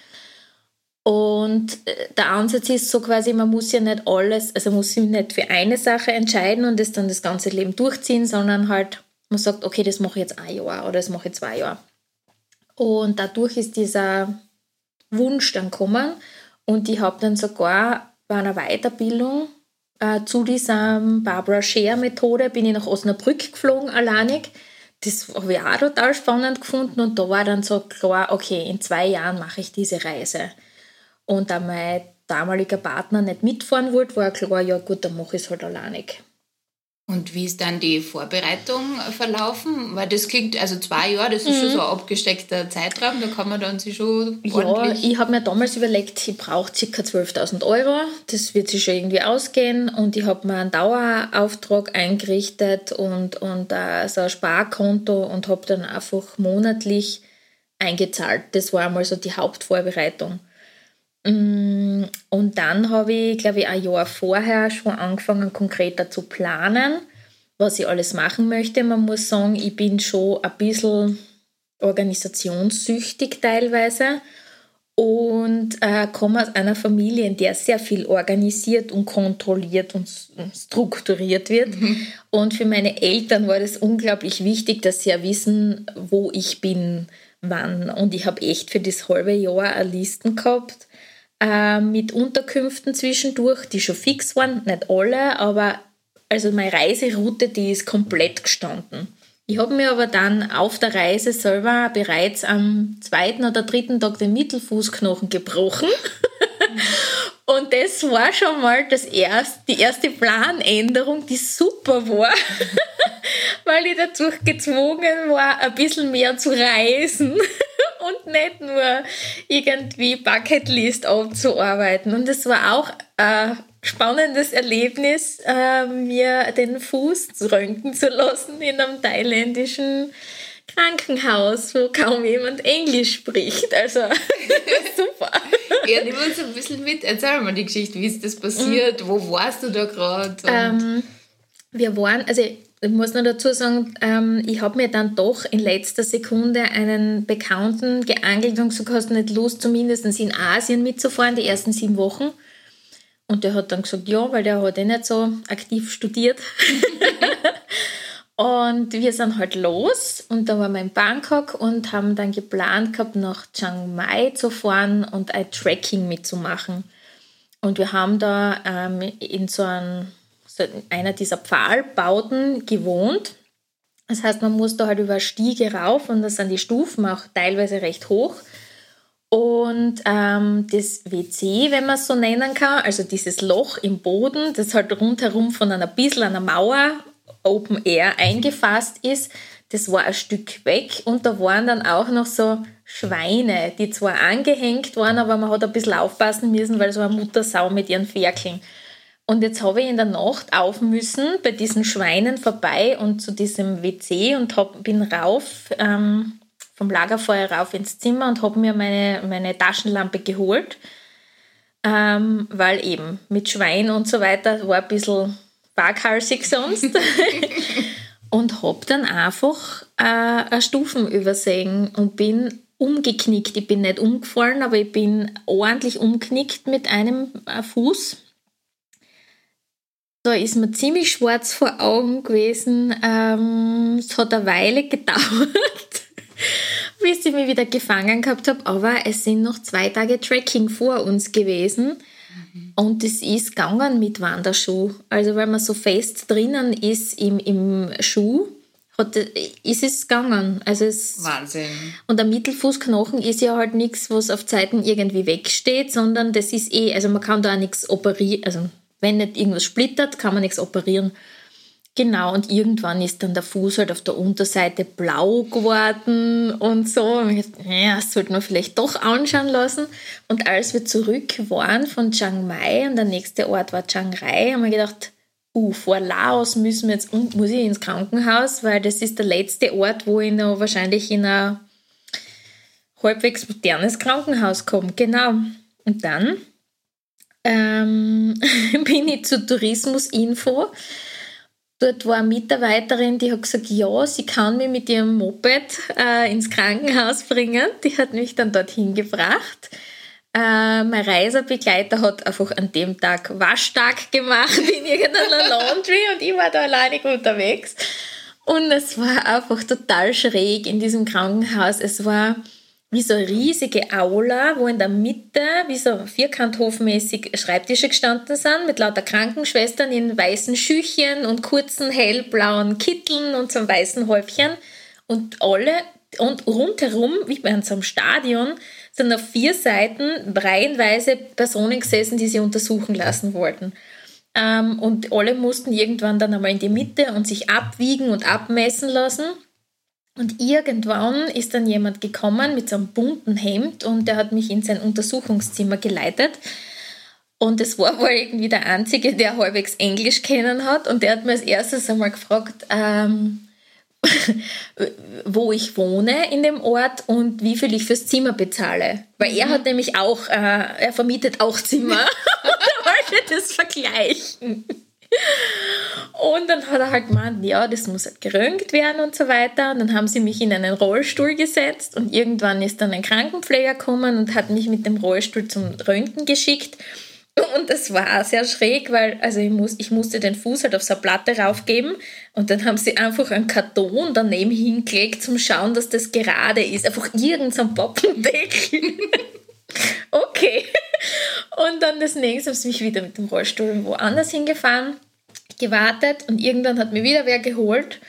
Und 1.02 1.78
äh, 1.86 2.12
der 2.16 2.30
Ansatz 2.30 2.68
ist 2.68 2.90
so 2.90 3.00
quasi, 3.00 3.32
man 3.32 3.48
muss 3.48 3.72
ja 3.72 3.80
nicht 3.80 4.06
alles, 4.06 4.54
also 4.54 4.70
muss 4.70 4.92
sich 4.92 5.04
nicht 5.04 5.32
für 5.32 5.48
eine 5.50 5.76
Sache 5.76 6.12
entscheiden 6.12 6.64
und 6.64 6.78
das 6.78 6.92
dann 6.92 7.08
das 7.08 7.22
ganze 7.22 7.48
Leben 7.48 7.74
durchziehen, 7.74 8.26
sondern 8.26 8.68
halt, 8.68 9.02
man 9.30 9.38
sagt, 9.38 9.64
okay, 9.64 9.82
das 9.82 10.00
mache 10.00 10.18
ich 10.18 10.28
jetzt 10.28 10.38
ein 10.38 10.54
Jahr 10.54 10.82
oder 10.84 10.92
das 10.92 11.08
mache 11.08 11.28
ich 11.28 11.34
zwei 11.34 11.58
Jahre. 11.58 11.78
Und 12.74 13.18
dadurch 13.18 13.56
ist 13.56 13.76
dieser 13.76 14.38
Wunsch 15.10 15.52
dann 15.52 15.70
gekommen 15.70 16.12
und 16.64 16.88
ich 16.88 17.00
habe 17.00 17.18
dann 17.20 17.36
sogar 17.36 18.14
bei 18.28 18.36
einer 18.36 18.54
Weiterbildung 18.54 19.48
äh, 19.98 20.24
zu 20.24 20.44
dieser 20.44 21.00
Barbara 21.00 21.62
Share-Methode 21.62 22.50
bin 22.50 22.66
ich 22.66 22.72
nach 22.72 22.86
Osnabrück 22.86 23.52
geflogen, 23.52 23.90
alleinig. 23.90 24.50
Das 25.00 25.32
habe 25.34 25.52
ich 25.52 25.60
auch 25.60 25.76
total 25.76 26.14
spannend 26.14 26.60
gefunden 26.60 27.00
und 27.00 27.18
da 27.18 27.28
war 27.28 27.44
dann 27.44 27.62
so 27.62 27.80
klar, 27.80 28.32
okay, 28.32 28.68
in 28.68 28.80
zwei 28.80 29.06
Jahren 29.06 29.38
mache 29.38 29.60
ich 29.60 29.72
diese 29.72 30.04
Reise. 30.04 30.50
Und 31.24 31.50
da 31.50 31.60
mein 31.60 32.02
damaliger 32.26 32.78
Partner 32.78 33.22
nicht 33.22 33.42
mitfahren 33.42 33.92
wollte, 33.92 34.16
war 34.16 34.30
klar, 34.30 34.60
ja 34.60 34.78
gut, 34.78 35.04
dann 35.04 35.16
mache 35.16 35.36
ich 35.36 35.42
es 35.42 35.50
halt 35.50 35.62
alleinig. 35.62 36.22
Und 37.10 37.34
wie 37.34 37.46
ist 37.46 37.62
dann 37.62 37.80
die 37.80 38.02
Vorbereitung 38.02 38.82
verlaufen? 39.16 39.96
Weil 39.96 40.08
das 40.08 40.28
klingt, 40.28 40.60
also 40.60 40.78
zwei 40.78 41.12
Jahre, 41.12 41.30
das 41.30 41.44
ist 41.44 41.56
mhm. 41.56 41.60
schon 41.60 41.70
so 41.70 41.80
ein 41.80 41.86
abgesteckter 41.86 42.68
Zeitraum, 42.68 43.22
da 43.22 43.28
kann 43.28 43.48
man 43.48 43.58
dann 43.58 43.78
sich 43.78 43.96
schon 43.96 44.40
Ja, 45.02 45.10
ich 45.10 45.18
habe 45.18 45.30
mir 45.30 45.40
damals 45.40 45.74
überlegt, 45.74 46.28
ich 46.28 46.36
brauche 46.36 46.70
ca. 46.70 47.00
12.000 47.00 47.64
Euro, 47.64 48.02
das 48.26 48.54
wird 48.54 48.68
sich 48.68 48.84
schon 48.84 48.92
irgendwie 48.92 49.22
ausgehen 49.22 49.88
und 49.88 50.18
ich 50.18 50.26
habe 50.26 50.46
mir 50.46 50.56
einen 50.56 50.70
Dauerauftrag 50.70 51.96
eingerichtet 51.96 52.92
und, 52.92 53.36
und 53.36 53.72
uh, 53.72 54.06
so 54.06 54.20
ein 54.20 54.28
Sparkonto 54.28 55.24
und 55.24 55.48
habe 55.48 55.64
dann 55.64 55.86
einfach 55.86 56.36
monatlich 56.36 57.22
eingezahlt. 57.78 58.42
Das 58.52 58.74
war 58.74 58.84
einmal 58.84 59.06
so 59.06 59.16
die 59.16 59.32
Hauptvorbereitung. 59.32 60.40
Mm, 61.24 62.04
und 62.30 62.58
dann 62.58 62.90
habe 62.90 63.12
ich, 63.12 63.38
glaube 63.38 63.60
ich, 63.60 63.68
ein 63.68 63.82
Jahr 63.82 64.06
vorher 64.06 64.70
schon 64.70 64.92
angefangen, 64.92 65.52
konkreter 65.52 66.10
zu 66.10 66.22
planen, 66.22 67.00
was 67.58 67.78
ich 67.78 67.88
alles 67.88 68.14
machen 68.14 68.48
möchte. 68.48 68.84
Man 68.84 69.00
muss 69.00 69.28
sagen, 69.28 69.56
ich 69.56 69.74
bin 69.76 70.00
schon 70.00 70.42
ein 70.42 70.56
bisschen 70.58 71.18
organisationssüchtig 71.80 73.40
teilweise. 73.40 74.20
und 74.94 75.80
äh, 75.80 76.08
komme 76.08 76.42
aus 76.42 76.56
einer 76.56 76.74
Familie, 76.74 77.24
in 77.24 77.36
der 77.36 77.54
sehr 77.54 77.78
viel 77.78 78.04
organisiert 78.06 78.90
und 78.90 79.04
kontrolliert 79.04 79.94
und 79.94 80.08
strukturiert 80.52 81.50
wird. 81.50 81.80
Mhm. 81.80 82.04
Und 82.30 82.54
für 82.54 82.64
meine 82.64 83.00
Eltern 83.00 83.46
war 83.46 83.60
das 83.60 83.76
unglaublich 83.76 84.42
wichtig, 84.42 84.82
dass 84.82 85.02
sie 85.02 85.10
ja 85.10 85.22
wissen, 85.22 85.86
wo 85.94 86.32
ich 86.32 86.60
bin, 86.60 87.06
wann. 87.42 87.90
Und 87.90 88.12
ich 88.12 88.26
habe 88.26 88.42
echt 88.42 88.72
für 88.72 88.80
das 88.80 89.08
halbe 89.08 89.32
Jahr 89.34 89.72
eine 89.72 89.88
Listen 89.88 90.34
gehabt 90.34 90.87
äh, 91.40 91.80
mit 91.80 92.12
Unterkünften 92.12 92.94
zwischendurch, 92.94 93.66
die 93.66 93.80
schon 93.80 93.94
fix 93.94 94.36
waren, 94.36 94.62
nicht 94.64 94.90
alle, 94.90 95.38
aber 95.38 95.80
also 96.28 96.50
meine 96.52 96.72
Reiseroute, 96.72 97.48
die 97.48 97.70
ist 97.72 97.86
komplett 97.86 98.42
gestanden. 98.42 99.08
Ich 99.46 99.56
habe 99.58 99.74
mir 99.74 99.90
aber 99.90 100.06
dann 100.06 100.50
auf 100.50 100.78
der 100.78 100.94
Reise 100.94 101.32
selber 101.32 101.90
bereits 101.94 102.44
am 102.44 102.96
zweiten 103.00 103.46
oder 103.46 103.62
dritten 103.62 103.98
Tag 103.98 104.18
den 104.18 104.34
Mittelfußknochen 104.34 105.30
gebrochen. 105.30 105.88
Und 107.48 107.72
das 107.72 108.02
war 108.02 108.30
schon 108.30 108.60
mal 108.60 108.86
das 108.88 109.06
erste, 109.06 109.60
die 109.66 109.80
erste 109.80 110.10
Planänderung, 110.10 111.24
die 111.24 111.38
super 111.38 112.06
war, 112.06 112.34
weil 113.64 113.86
ich 113.86 113.96
dadurch 113.96 114.38
gezwungen 114.44 115.30
war, 115.30 115.58
ein 115.58 115.74
bisschen 115.74 116.10
mehr 116.10 116.36
zu 116.36 116.50
reisen 116.50 117.32
und 118.00 118.26
nicht 118.30 118.60
nur 118.60 119.02
irgendwie 119.48 120.16
Bucketlist 120.16 121.06
abzuarbeiten. 121.06 122.12
Und 122.12 122.28
es 122.28 122.44
war 122.44 122.74
auch 122.74 122.90
äh, 123.16 123.54
spannendes 123.80 124.52
Erlebnis, 124.52 125.40
äh, 125.46 125.86
mir 125.86 126.52
den 126.52 126.78
Fuß 126.80 127.28
röntgen 127.50 127.94
zu 127.94 128.10
lassen 128.10 128.60
in 128.60 128.78
einem 128.78 129.00
thailändischen 129.00 130.12
Krankenhaus, 130.74 131.74
wo 131.74 131.88
kaum 131.88 132.26
jemand 132.26 132.62
Englisch 132.66 133.14
spricht. 133.14 133.72
Also 133.72 134.00
super. 134.96 135.30
Ja, 135.88 136.04
nimm 136.04 136.14
uns 136.14 136.38
ein 136.38 136.52
bisschen 136.54 136.84
mit. 136.84 137.04
Erzähl 137.04 137.40
mal 137.40 137.54
die 137.54 137.64
Geschichte, 137.64 137.98
wie 137.98 138.06
ist 138.06 138.24
das 138.24 138.36
passiert? 138.36 139.02
Mhm. 139.02 139.08
Wo 139.08 139.30
warst 139.30 139.62
du 139.62 139.70
da 139.70 139.86
gerade? 139.86 140.36
Ähm, 140.46 141.02
wir 141.72 141.96
waren, 141.96 142.22
also 142.26 142.42
ich 142.80 142.90
muss 142.90 143.14
noch 143.14 143.24
dazu 143.24 143.52
sagen, 143.52 143.94
ähm, 144.00 144.42
ich 144.46 144.60
habe 144.60 144.76
mir 144.76 144.88
dann 144.88 145.16
doch 145.16 145.44
in 145.50 145.58
letzter 145.58 146.04
Sekunde 146.04 146.62
einen 146.62 147.26
Bekannten 147.26 148.04
geangelt 148.04 148.58
und 148.58 148.68
gesagt, 148.68 148.90
hast 148.90 149.10
du 149.10 149.14
nicht 149.14 149.30
Lust, 149.30 149.62
zumindest 149.62 150.04
in 150.20 150.34
Asien 150.34 150.82
mitzufahren, 150.82 151.34
die 151.34 151.46
ersten 151.46 151.72
sieben 151.72 151.96
Wochen? 151.96 152.30
Und 153.26 153.44
der 153.44 153.54
hat 153.54 153.72
dann 153.72 153.82
gesagt, 153.82 154.08
ja, 154.08 154.30
weil 154.32 154.42
der 154.42 154.62
hat 154.62 154.78
eh 154.78 154.84
nicht 154.84 155.04
so 155.04 155.32
aktiv 155.48 155.92
studiert. 155.92 156.38
und 158.38 158.92
wir 158.92 159.12
sind 159.12 159.36
halt 159.36 159.56
los 159.56 160.24
und 160.28 160.48
da 160.48 160.60
waren 160.60 160.72
wir 160.72 160.80
in 160.80 160.92
Bangkok 160.92 161.54
und 161.54 161.90
haben 161.90 162.14
dann 162.14 162.30
geplant 162.30 162.92
gehabt, 162.92 163.16
nach 163.16 163.50
Chiang 163.52 163.96
Mai 163.96 164.30
zu 164.30 164.50
fahren 164.50 165.02
und 165.02 165.34
ein 165.34 165.50
Trekking 165.50 166.06
mitzumachen. 166.06 166.84
Und 167.62 167.78
wir 167.78 167.92
haben 167.92 168.20
da 168.20 168.60
ähm, 168.64 169.02
in 169.18 169.48
so, 169.48 169.64
einem, 169.64 170.12
so 170.46 170.62
einer 170.88 171.14
dieser 171.14 171.36
Pfahlbauten 171.36 172.64
gewohnt. 172.64 173.34
Das 174.06 174.22
heißt, 174.22 174.40
man 174.40 174.52
muss 174.52 174.76
da 174.76 174.86
halt 174.86 175.00
über 175.00 175.18
Stiege 175.18 175.72
rauf 175.72 176.08
und 176.08 176.22
da 176.22 176.30
sind 176.30 176.50
die 176.50 176.58
Stufen 176.58 177.06
auch 177.06 177.22
teilweise 177.34 177.82
recht 177.82 178.08
hoch. 178.08 178.36
Und 179.30 180.02
ähm, 180.04 180.68
das 180.70 181.10
WC, 181.10 181.72
wenn 181.72 181.86
man 181.86 181.96
es 181.96 182.06
so 182.06 182.14
nennen 182.14 182.54
kann, 182.54 182.84
also 182.84 183.02
dieses 183.02 183.40
Loch 183.40 183.78
im 183.78 183.98
Boden, 183.98 184.54
das 184.54 184.74
halt 184.74 184.92
rundherum 185.00 185.50
von 185.50 185.72
einer 185.72 185.88
bisschen 185.88 186.22
einer 186.22 186.38
Mauer 186.38 186.92
Open 187.42 187.84
Air 187.84 188.18
eingefasst 188.18 188.98
ist, 189.04 189.32
das 189.70 189.90
war 189.92 190.04
ein 190.04 190.14
Stück 190.14 190.64
weg 190.64 191.02
und 191.04 191.26
da 191.26 191.38
waren 191.38 191.66
dann 191.66 191.82
auch 191.82 192.08
noch 192.08 192.26
so 192.26 192.62
Schweine, 192.84 193.72
die 193.78 193.90
zwar 193.90 194.20
angehängt 194.20 194.96
waren, 194.96 195.18
aber 195.18 195.36
man 195.36 195.50
hat 195.50 195.62
ein 195.62 195.72
bisschen 195.72 195.92
aufpassen 195.92 196.50
müssen, 196.50 196.78
weil 196.78 196.92
so 196.92 197.00
eine 197.00 197.14
Muttersau 197.14 197.68
mit 197.68 197.90
ihren 197.90 198.06
Ferkeln. 198.06 198.60
Und 199.26 199.42
jetzt 199.42 199.60
habe 199.60 199.82
ich 199.82 199.88
in 199.88 199.96
der 199.98 200.06
Nacht 200.06 200.54
auf 200.54 200.80
müssen, 200.80 201.36
bei 201.42 201.50
diesen 201.50 201.84
Schweinen 201.84 202.38
vorbei 202.38 202.96
und 202.96 203.20
zu 203.20 203.30
diesem 203.30 203.82
WC 203.82 204.36
und 204.36 204.56
hab, 204.56 204.82
bin 204.82 205.02
rauf 205.02 205.68
ähm, 205.78 206.40
vom 206.74 206.88
Lagerfeuer 206.88 207.52
rauf 207.52 207.74
ins 207.74 207.98
Zimmer 207.98 208.28
und 208.28 208.40
habe 208.40 208.58
mir 208.58 208.72
meine, 208.72 209.22
meine 209.28 209.58
Taschenlampe 209.58 210.20
geholt, 210.20 210.78
ähm, 211.84 212.48
weil 212.50 212.82
eben 212.86 213.20
mit 213.28 213.50
Schwein 213.50 213.90
und 213.90 214.08
so 214.08 214.20
weiter 214.20 214.66
war 214.66 214.78
ein 214.80 214.88
bisschen 214.88 215.36
waghalsig 215.78 216.46
sonst. 216.46 216.90
und 218.30 218.62
habe 218.62 218.84
dann 218.86 219.06
einfach 219.06 219.84
äh, 219.96 220.04
eine 220.04 220.60
Stufen 220.60 221.10
übersehen 221.10 221.90
und 221.96 222.16
bin 222.16 222.60
umgeknickt. 222.76 223.56
Ich 223.56 223.66
bin 223.66 223.80
nicht 223.80 223.98
umgefallen, 223.98 224.62
aber 224.62 224.76
ich 224.76 224.92
bin 224.92 225.32
ordentlich 225.46 225.98
umknickt 225.98 226.66
mit 226.66 226.92
einem 226.92 227.32
äh, 227.46 227.62
Fuß. 227.62 228.18
Da 230.24 230.34
ist 230.34 230.56
mir 230.56 230.70
ziemlich 230.72 231.10
schwarz 231.12 231.54
vor 231.54 231.80
Augen 231.80 232.22
gewesen. 232.22 232.94
Ähm, 233.02 233.96
es 233.98 234.18
hat 234.18 234.34
eine 234.34 234.44
Weile 234.44 234.82
gedauert 234.88 236.08
bis 237.00 237.24
ich 237.24 237.32
mich 237.32 237.48
wieder 237.48 237.64
gefangen 237.64 238.22
gehabt 238.22 238.48
habe. 238.48 238.64
Aber 238.64 239.06
es 239.06 239.24
sind 239.24 239.42
noch 239.42 239.60
zwei 239.60 239.88
Tage 239.88 240.20
Trekking 240.20 240.68
vor 240.68 241.04
uns 241.04 241.32
gewesen. 241.32 241.98
Und 242.76 243.02
es 243.04 243.22
ist 243.22 243.56
gegangen 243.56 243.98
mit 243.98 244.20
Wanderschuh. 244.20 244.92
Also 245.08 245.34
weil 245.34 245.46
man 245.46 245.60
so 245.60 245.74
fest 245.74 246.30
drinnen 246.30 246.72
ist 246.72 247.20
im, 247.20 247.38
im 247.38 247.90
Schuh, 248.00 248.48
hat, 248.98 249.16
ist 249.16 249.82
es 249.82 250.08
gegangen. 250.08 250.60
Also 250.64 250.84
es, 250.84 251.22
Wahnsinn. 251.22 251.70
Und 252.06 252.18
der 252.18 252.26
Mittelfußknochen 252.26 253.20
ist 253.20 253.40
ja 253.40 253.56
halt 253.56 253.74
nichts, 253.74 254.10
was 254.10 254.30
auf 254.30 254.44
Zeiten 254.44 254.82
irgendwie 254.82 255.26
wegsteht, 255.26 255.92
sondern 255.92 256.32
das 256.32 256.52
ist 256.52 256.72
eh, 256.74 256.94
also 256.94 257.08
man 257.08 257.22
kann 257.22 257.42
da 257.42 257.54
auch 257.54 257.58
nichts 257.58 257.88
operieren, 257.88 258.44
also 258.44 258.68
wenn 259.00 259.18
nicht 259.18 259.36
irgendwas 259.36 259.62
splittert, 259.62 260.18
kann 260.18 260.34
man 260.34 260.42
nichts 260.42 260.58
operieren. 260.58 261.12
Genau, 261.98 262.32
und 262.32 262.48
irgendwann 262.48 263.02
ist 263.02 263.24
dann 263.24 263.34
der 263.34 263.42
Fuß 263.42 263.78
halt 263.78 263.90
auf 263.90 264.02
der 264.02 264.16
Unterseite 264.16 264.84
blau 264.84 265.42
geworden 265.42 266.52
und 266.52 266.88
so. 266.88 267.02
Und 267.02 267.36
ich 267.36 267.50
dachte, 267.50 267.68
ja, 267.68 267.96
das 267.96 268.12
sollte 268.12 268.30
man 268.30 268.40
vielleicht 268.40 268.78
doch 268.78 269.02
anschauen 269.02 269.48
lassen. 269.48 269.88
Und 270.28 270.46
als 270.46 270.74
wir 270.74 270.84
zurück 270.84 271.34
waren 271.50 271.88
von 271.88 272.12
Chiang 272.12 272.46
Mai 272.46 272.86
und 272.86 272.94
der 272.94 273.04
nächste 273.04 273.48
Ort 273.48 273.72
war 273.72 273.84
Chiang 273.84 274.14
Rai, 274.14 274.52
haben 274.52 274.62
wir 274.62 274.70
gedacht, 274.70 275.10
uh, 275.56 275.72
vor 275.72 275.98
Laos 275.98 276.54
müssen 276.54 276.86
wir 276.86 276.94
jetzt, 276.94 277.12
muss 277.12 277.50
ich 277.50 277.64
ins 277.64 277.80
Krankenhaus, 277.80 278.62
weil 278.62 278.80
das 278.80 279.02
ist 279.02 279.18
der 279.18 279.26
letzte 279.26 279.74
Ort, 279.74 280.06
wo 280.06 280.20
ich 280.20 280.30
noch 280.32 280.60
wahrscheinlich 280.60 281.10
in 281.10 281.24
ein 281.24 281.58
halbwegs 283.02 283.48
modernes 283.48 283.98
Krankenhaus 283.98 284.66
komme. 284.66 284.92
Genau. 284.94 285.30
Und 285.84 286.04
dann 286.04 286.36
ähm, 287.42 288.34
bin 288.84 289.08
ich 289.08 289.24
zur 289.24 289.44
Tourismusinfo 289.44 290.68
Dort 291.80 292.06
war 292.06 292.16
eine 292.16 292.26
Mitarbeiterin, 292.26 293.18
die 293.18 293.30
hat 293.30 293.42
gesagt, 293.42 293.66
ja, 293.68 294.04
sie 294.04 294.26
kann 294.26 294.56
mich 294.56 294.68
mit 294.68 294.88
ihrem 294.88 295.14
Moped 295.16 295.78
äh, 295.96 296.30
ins 296.30 296.50
Krankenhaus 296.50 297.22
bringen. 297.22 297.68
Die 297.84 297.96
hat 297.96 298.12
mich 298.12 298.34
dann 298.34 298.50
dorthin 298.50 298.94
gebracht. 298.94 299.70
Äh, 300.34 300.82
mein 300.84 301.04
Reisebegleiter 301.04 302.00
hat 302.00 302.26
einfach 302.26 302.50
an 302.56 302.72
dem 302.72 303.00
Tag 303.00 303.38
Waschtag 303.38 304.10
gemacht 304.10 304.58
in 304.58 304.86
irgendeiner 304.86 305.48
Laundry 305.48 306.00
und 306.14 306.20
ich 306.20 306.34
war 306.36 306.50
da 306.50 306.62
alleinig 306.62 307.04
unterwegs. 307.04 307.76
Und 308.44 308.72
es 308.72 308.98
war 308.98 309.26
einfach 309.26 309.62
total 309.62 310.12
schräg 310.14 310.66
in 310.66 310.80
diesem 310.80 311.04
Krankenhaus. 311.04 311.80
Es 311.80 312.04
war 312.04 312.36
wie 312.90 313.02
so 313.02 313.14
eine 313.14 313.28
riesige 313.28 313.92
Aula, 313.92 314.54
wo 314.56 314.66
in 314.66 314.78
der 314.78 314.88
Mitte 314.88 315.42
wie 315.66 315.76
so 315.76 316.06
vierkanthofmäßig 316.06 317.32
Schreibtische 317.34 317.88
gestanden 317.88 318.36
sind, 318.36 318.66
mit 318.66 318.78
lauter 318.78 319.02
Krankenschwestern 319.02 319.92
in 319.92 320.16
weißen 320.16 320.56
Schüchchen 320.56 321.26
und 321.26 321.42
kurzen 321.42 321.90
hellblauen 321.90 322.78
Kitteln 322.78 323.34
und 323.34 323.52
so 323.52 323.58
einem 323.58 323.68
weißen 323.68 324.06
Häufchen. 324.06 324.52
Und 325.06 325.42
alle, 325.42 325.72
und 326.18 326.46
rundherum, 326.46 327.12
wie 327.26 327.40
bei 327.40 327.60
so 327.60 327.74
einem 327.74 327.82
Stadion, 327.82 328.54
sind 328.92 329.12
auf 329.12 329.20
vier 329.20 329.52
Seiten 329.52 330.36
reihenweise 330.36 331.16
Personen 331.16 331.80
gesessen, 331.80 332.16
die 332.16 332.28
sie 332.28 332.40
untersuchen 332.40 332.94
lassen 332.94 333.34
wollten. 333.34 333.74
Ähm, 334.34 334.78
und 334.78 335.12
alle 335.12 335.34
mussten 335.34 335.72
irgendwann 335.72 336.18
dann 336.18 336.32
einmal 336.32 336.52
in 336.52 336.58
die 336.58 336.68
Mitte 336.70 337.12
und 337.12 337.26
sich 337.26 337.50
abwiegen 337.50 338.08
und 338.08 338.30
abmessen 338.30 338.88
lassen. 338.88 339.24
Und 340.18 340.40
irgendwann 340.40 341.28
ist 341.28 341.54
dann 341.54 341.66
jemand 341.66 342.00
gekommen 342.00 342.56
mit 342.56 342.68
so 342.68 342.76
einem 342.76 342.88
bunten 342.88 343.36
Hemd 343.36 343.84
und 343.84 344.06
der 344.06 344.16
hat 344.16 344.32
mich 344.32 344.50
in 344.50 344.62
sein 344.62 344.80
Untersuchungszimmer 344.80 345.76
geleitet. 345.76 346.32
Und 347.38 347.60
es 347.60 347.78
war 347.78 348.00
wohl 348.00 348.10
irgendwie 348.10 348.48
der 348.48 348.66
Einzige, 348.66 349.14
der 349.14 349.36
halbwegs 349.36 349.76
Englisch 349.76 350.22
kennen 350.22 350.64
hat. 350.64 350.88
Und 350.88 351.04
der 351.04 351.12
hat 351.12 351.24
mir 351.24 351.32
als 351.32 351.42
erstes 351.42 351.88
einmal 351.88 352.10
gefragt, 352.10 352.66
ähm, 352.68 353.46
wo 355.24 355.52
ich 355.52 355.76
wohne 355.76 356.32
in 356.32 356.42
dem 356.42 356.60
Ort 356.60 357.04
und 357.06 357.42
wie 357.44 357.56
viel 357.56 357.72
ich 357.72 357.84
fürs 357.84 358.06
Zimmer 358.06 358.32
bezahle. 358.32 359.04
Weil 359.18 359.36
er 359.36 359.46
mhm. 359.46 359.50
hat 359.50 359.64
nämlich 359.66 359.96
auch, 359.96 360.28
äh, 360.28 360.32
er 360.32 360.92
vermietet 360.92 361.40
auch 361.40 361.60
Zimmer. 361.60 362.00
und 362.42 362.50
er 362.50 363.16
wollte 363.16 363.34
das 363.34 363.52
vergleichen. 363.52 364.64
Und 366.12 366.50
dann 366.50 366.66
hat 366.66 366.80
er 366.80 366.90
halt 366.90 367.08
gemeint, 367.08 367.44
ja, 367.44 367.68
das 367.68 367.86
muss 367.86 368.06
halt 368.06 368.20
geröntgt 368.20 368.72
werden 368.72 369.00
und 369.00 369.14
so 369.14 369.28
weiter. 369.28 369.70
Und 369.70 369.78
dann 369.78 369.94
haben 369.94 370.08
sie 370.08 370.20
mich 370.20 370.40
in 370.40 370.52
einen 370.52 370.74
Rollstuhl 370.74 371.34
gesetzt 371.34 371.96
und 371.96 372.12
irgendwann 372.12 372.60
ist 372.60 372.80
dann 372.80 372.92
ein 372.92 373.02
Krankenpfleger 373.02 373.74
gekommen 373.74 374.18
und 374.18 374.34
hat 374.34 374.50
mich 374.50 374.68
mit 374.68 374.84
dem 374.84 374.96
Rollstuhl 374.96 375.46
zum 375.46 375.76
Röntgen 375.86 376.26
geschickt. 376.26 376.76
Und 377.56 377.70
das 377.70 377.92
war 377.92 378.24
sehr 378.24 378.44
schräg, 378.44 378.90
weil 378.90 379.18
also 379.20 379.38
ich, 379.38 379.50
muss, 379.50 379.76
ich 379.78 379.92
musste 379.92 380.18
den 380.18 380.34
Fuß 380.34 380.64
halt 380.64 380.74
auf 380.74 380.82
so 380.82 380.94
eine 380.94 381.02
Platte 381.02 381.36
raufgeben 381.36 381.94
und 382.32 382.50
dann 382.50 382.64
haben 382.64 382.76
sie 382.76 382.96
einfach 382.96 383.30
einen 383.30 383.46
Karton 383.46 384.12
daneben 384.12 384.50
hingelegt 384.50 385.22
zum 385.22 385.38
Schauen, 385.38 385.72
dass 385.72 385.88
das 385.88 386.10
gerade 386.10 386.64
ist. 386.64 386.84
Einfach 386.84 387.14
irgendein 387.14 387.52
so 387.52 387.68
Poppendeckel. 387.68 388.80
okay. 390.10 390.64
Und 391.56 391.82
dann 391.82 392.00
das 392.00 392.14
nächste 392.14 392.50
haben 392.50 392.56
sie 392.56 392.68
mich 392.68 392.80
wieder 392.80 393.02
mit 393.02 393.18
dem 393.18 393.26
Rollstuhl 393.26 393.84
woanders 393.84 394.30
hingefahren 394.30 394.96
gewartet 395.58 396.24
und 396.28 396.38
irgendwann 396.38 396.78
hat 396.78 396.92
mir 396.92 397.02
wieder 397.02 397.26
wer 397.26 397.38
geholt. 397.38 398.00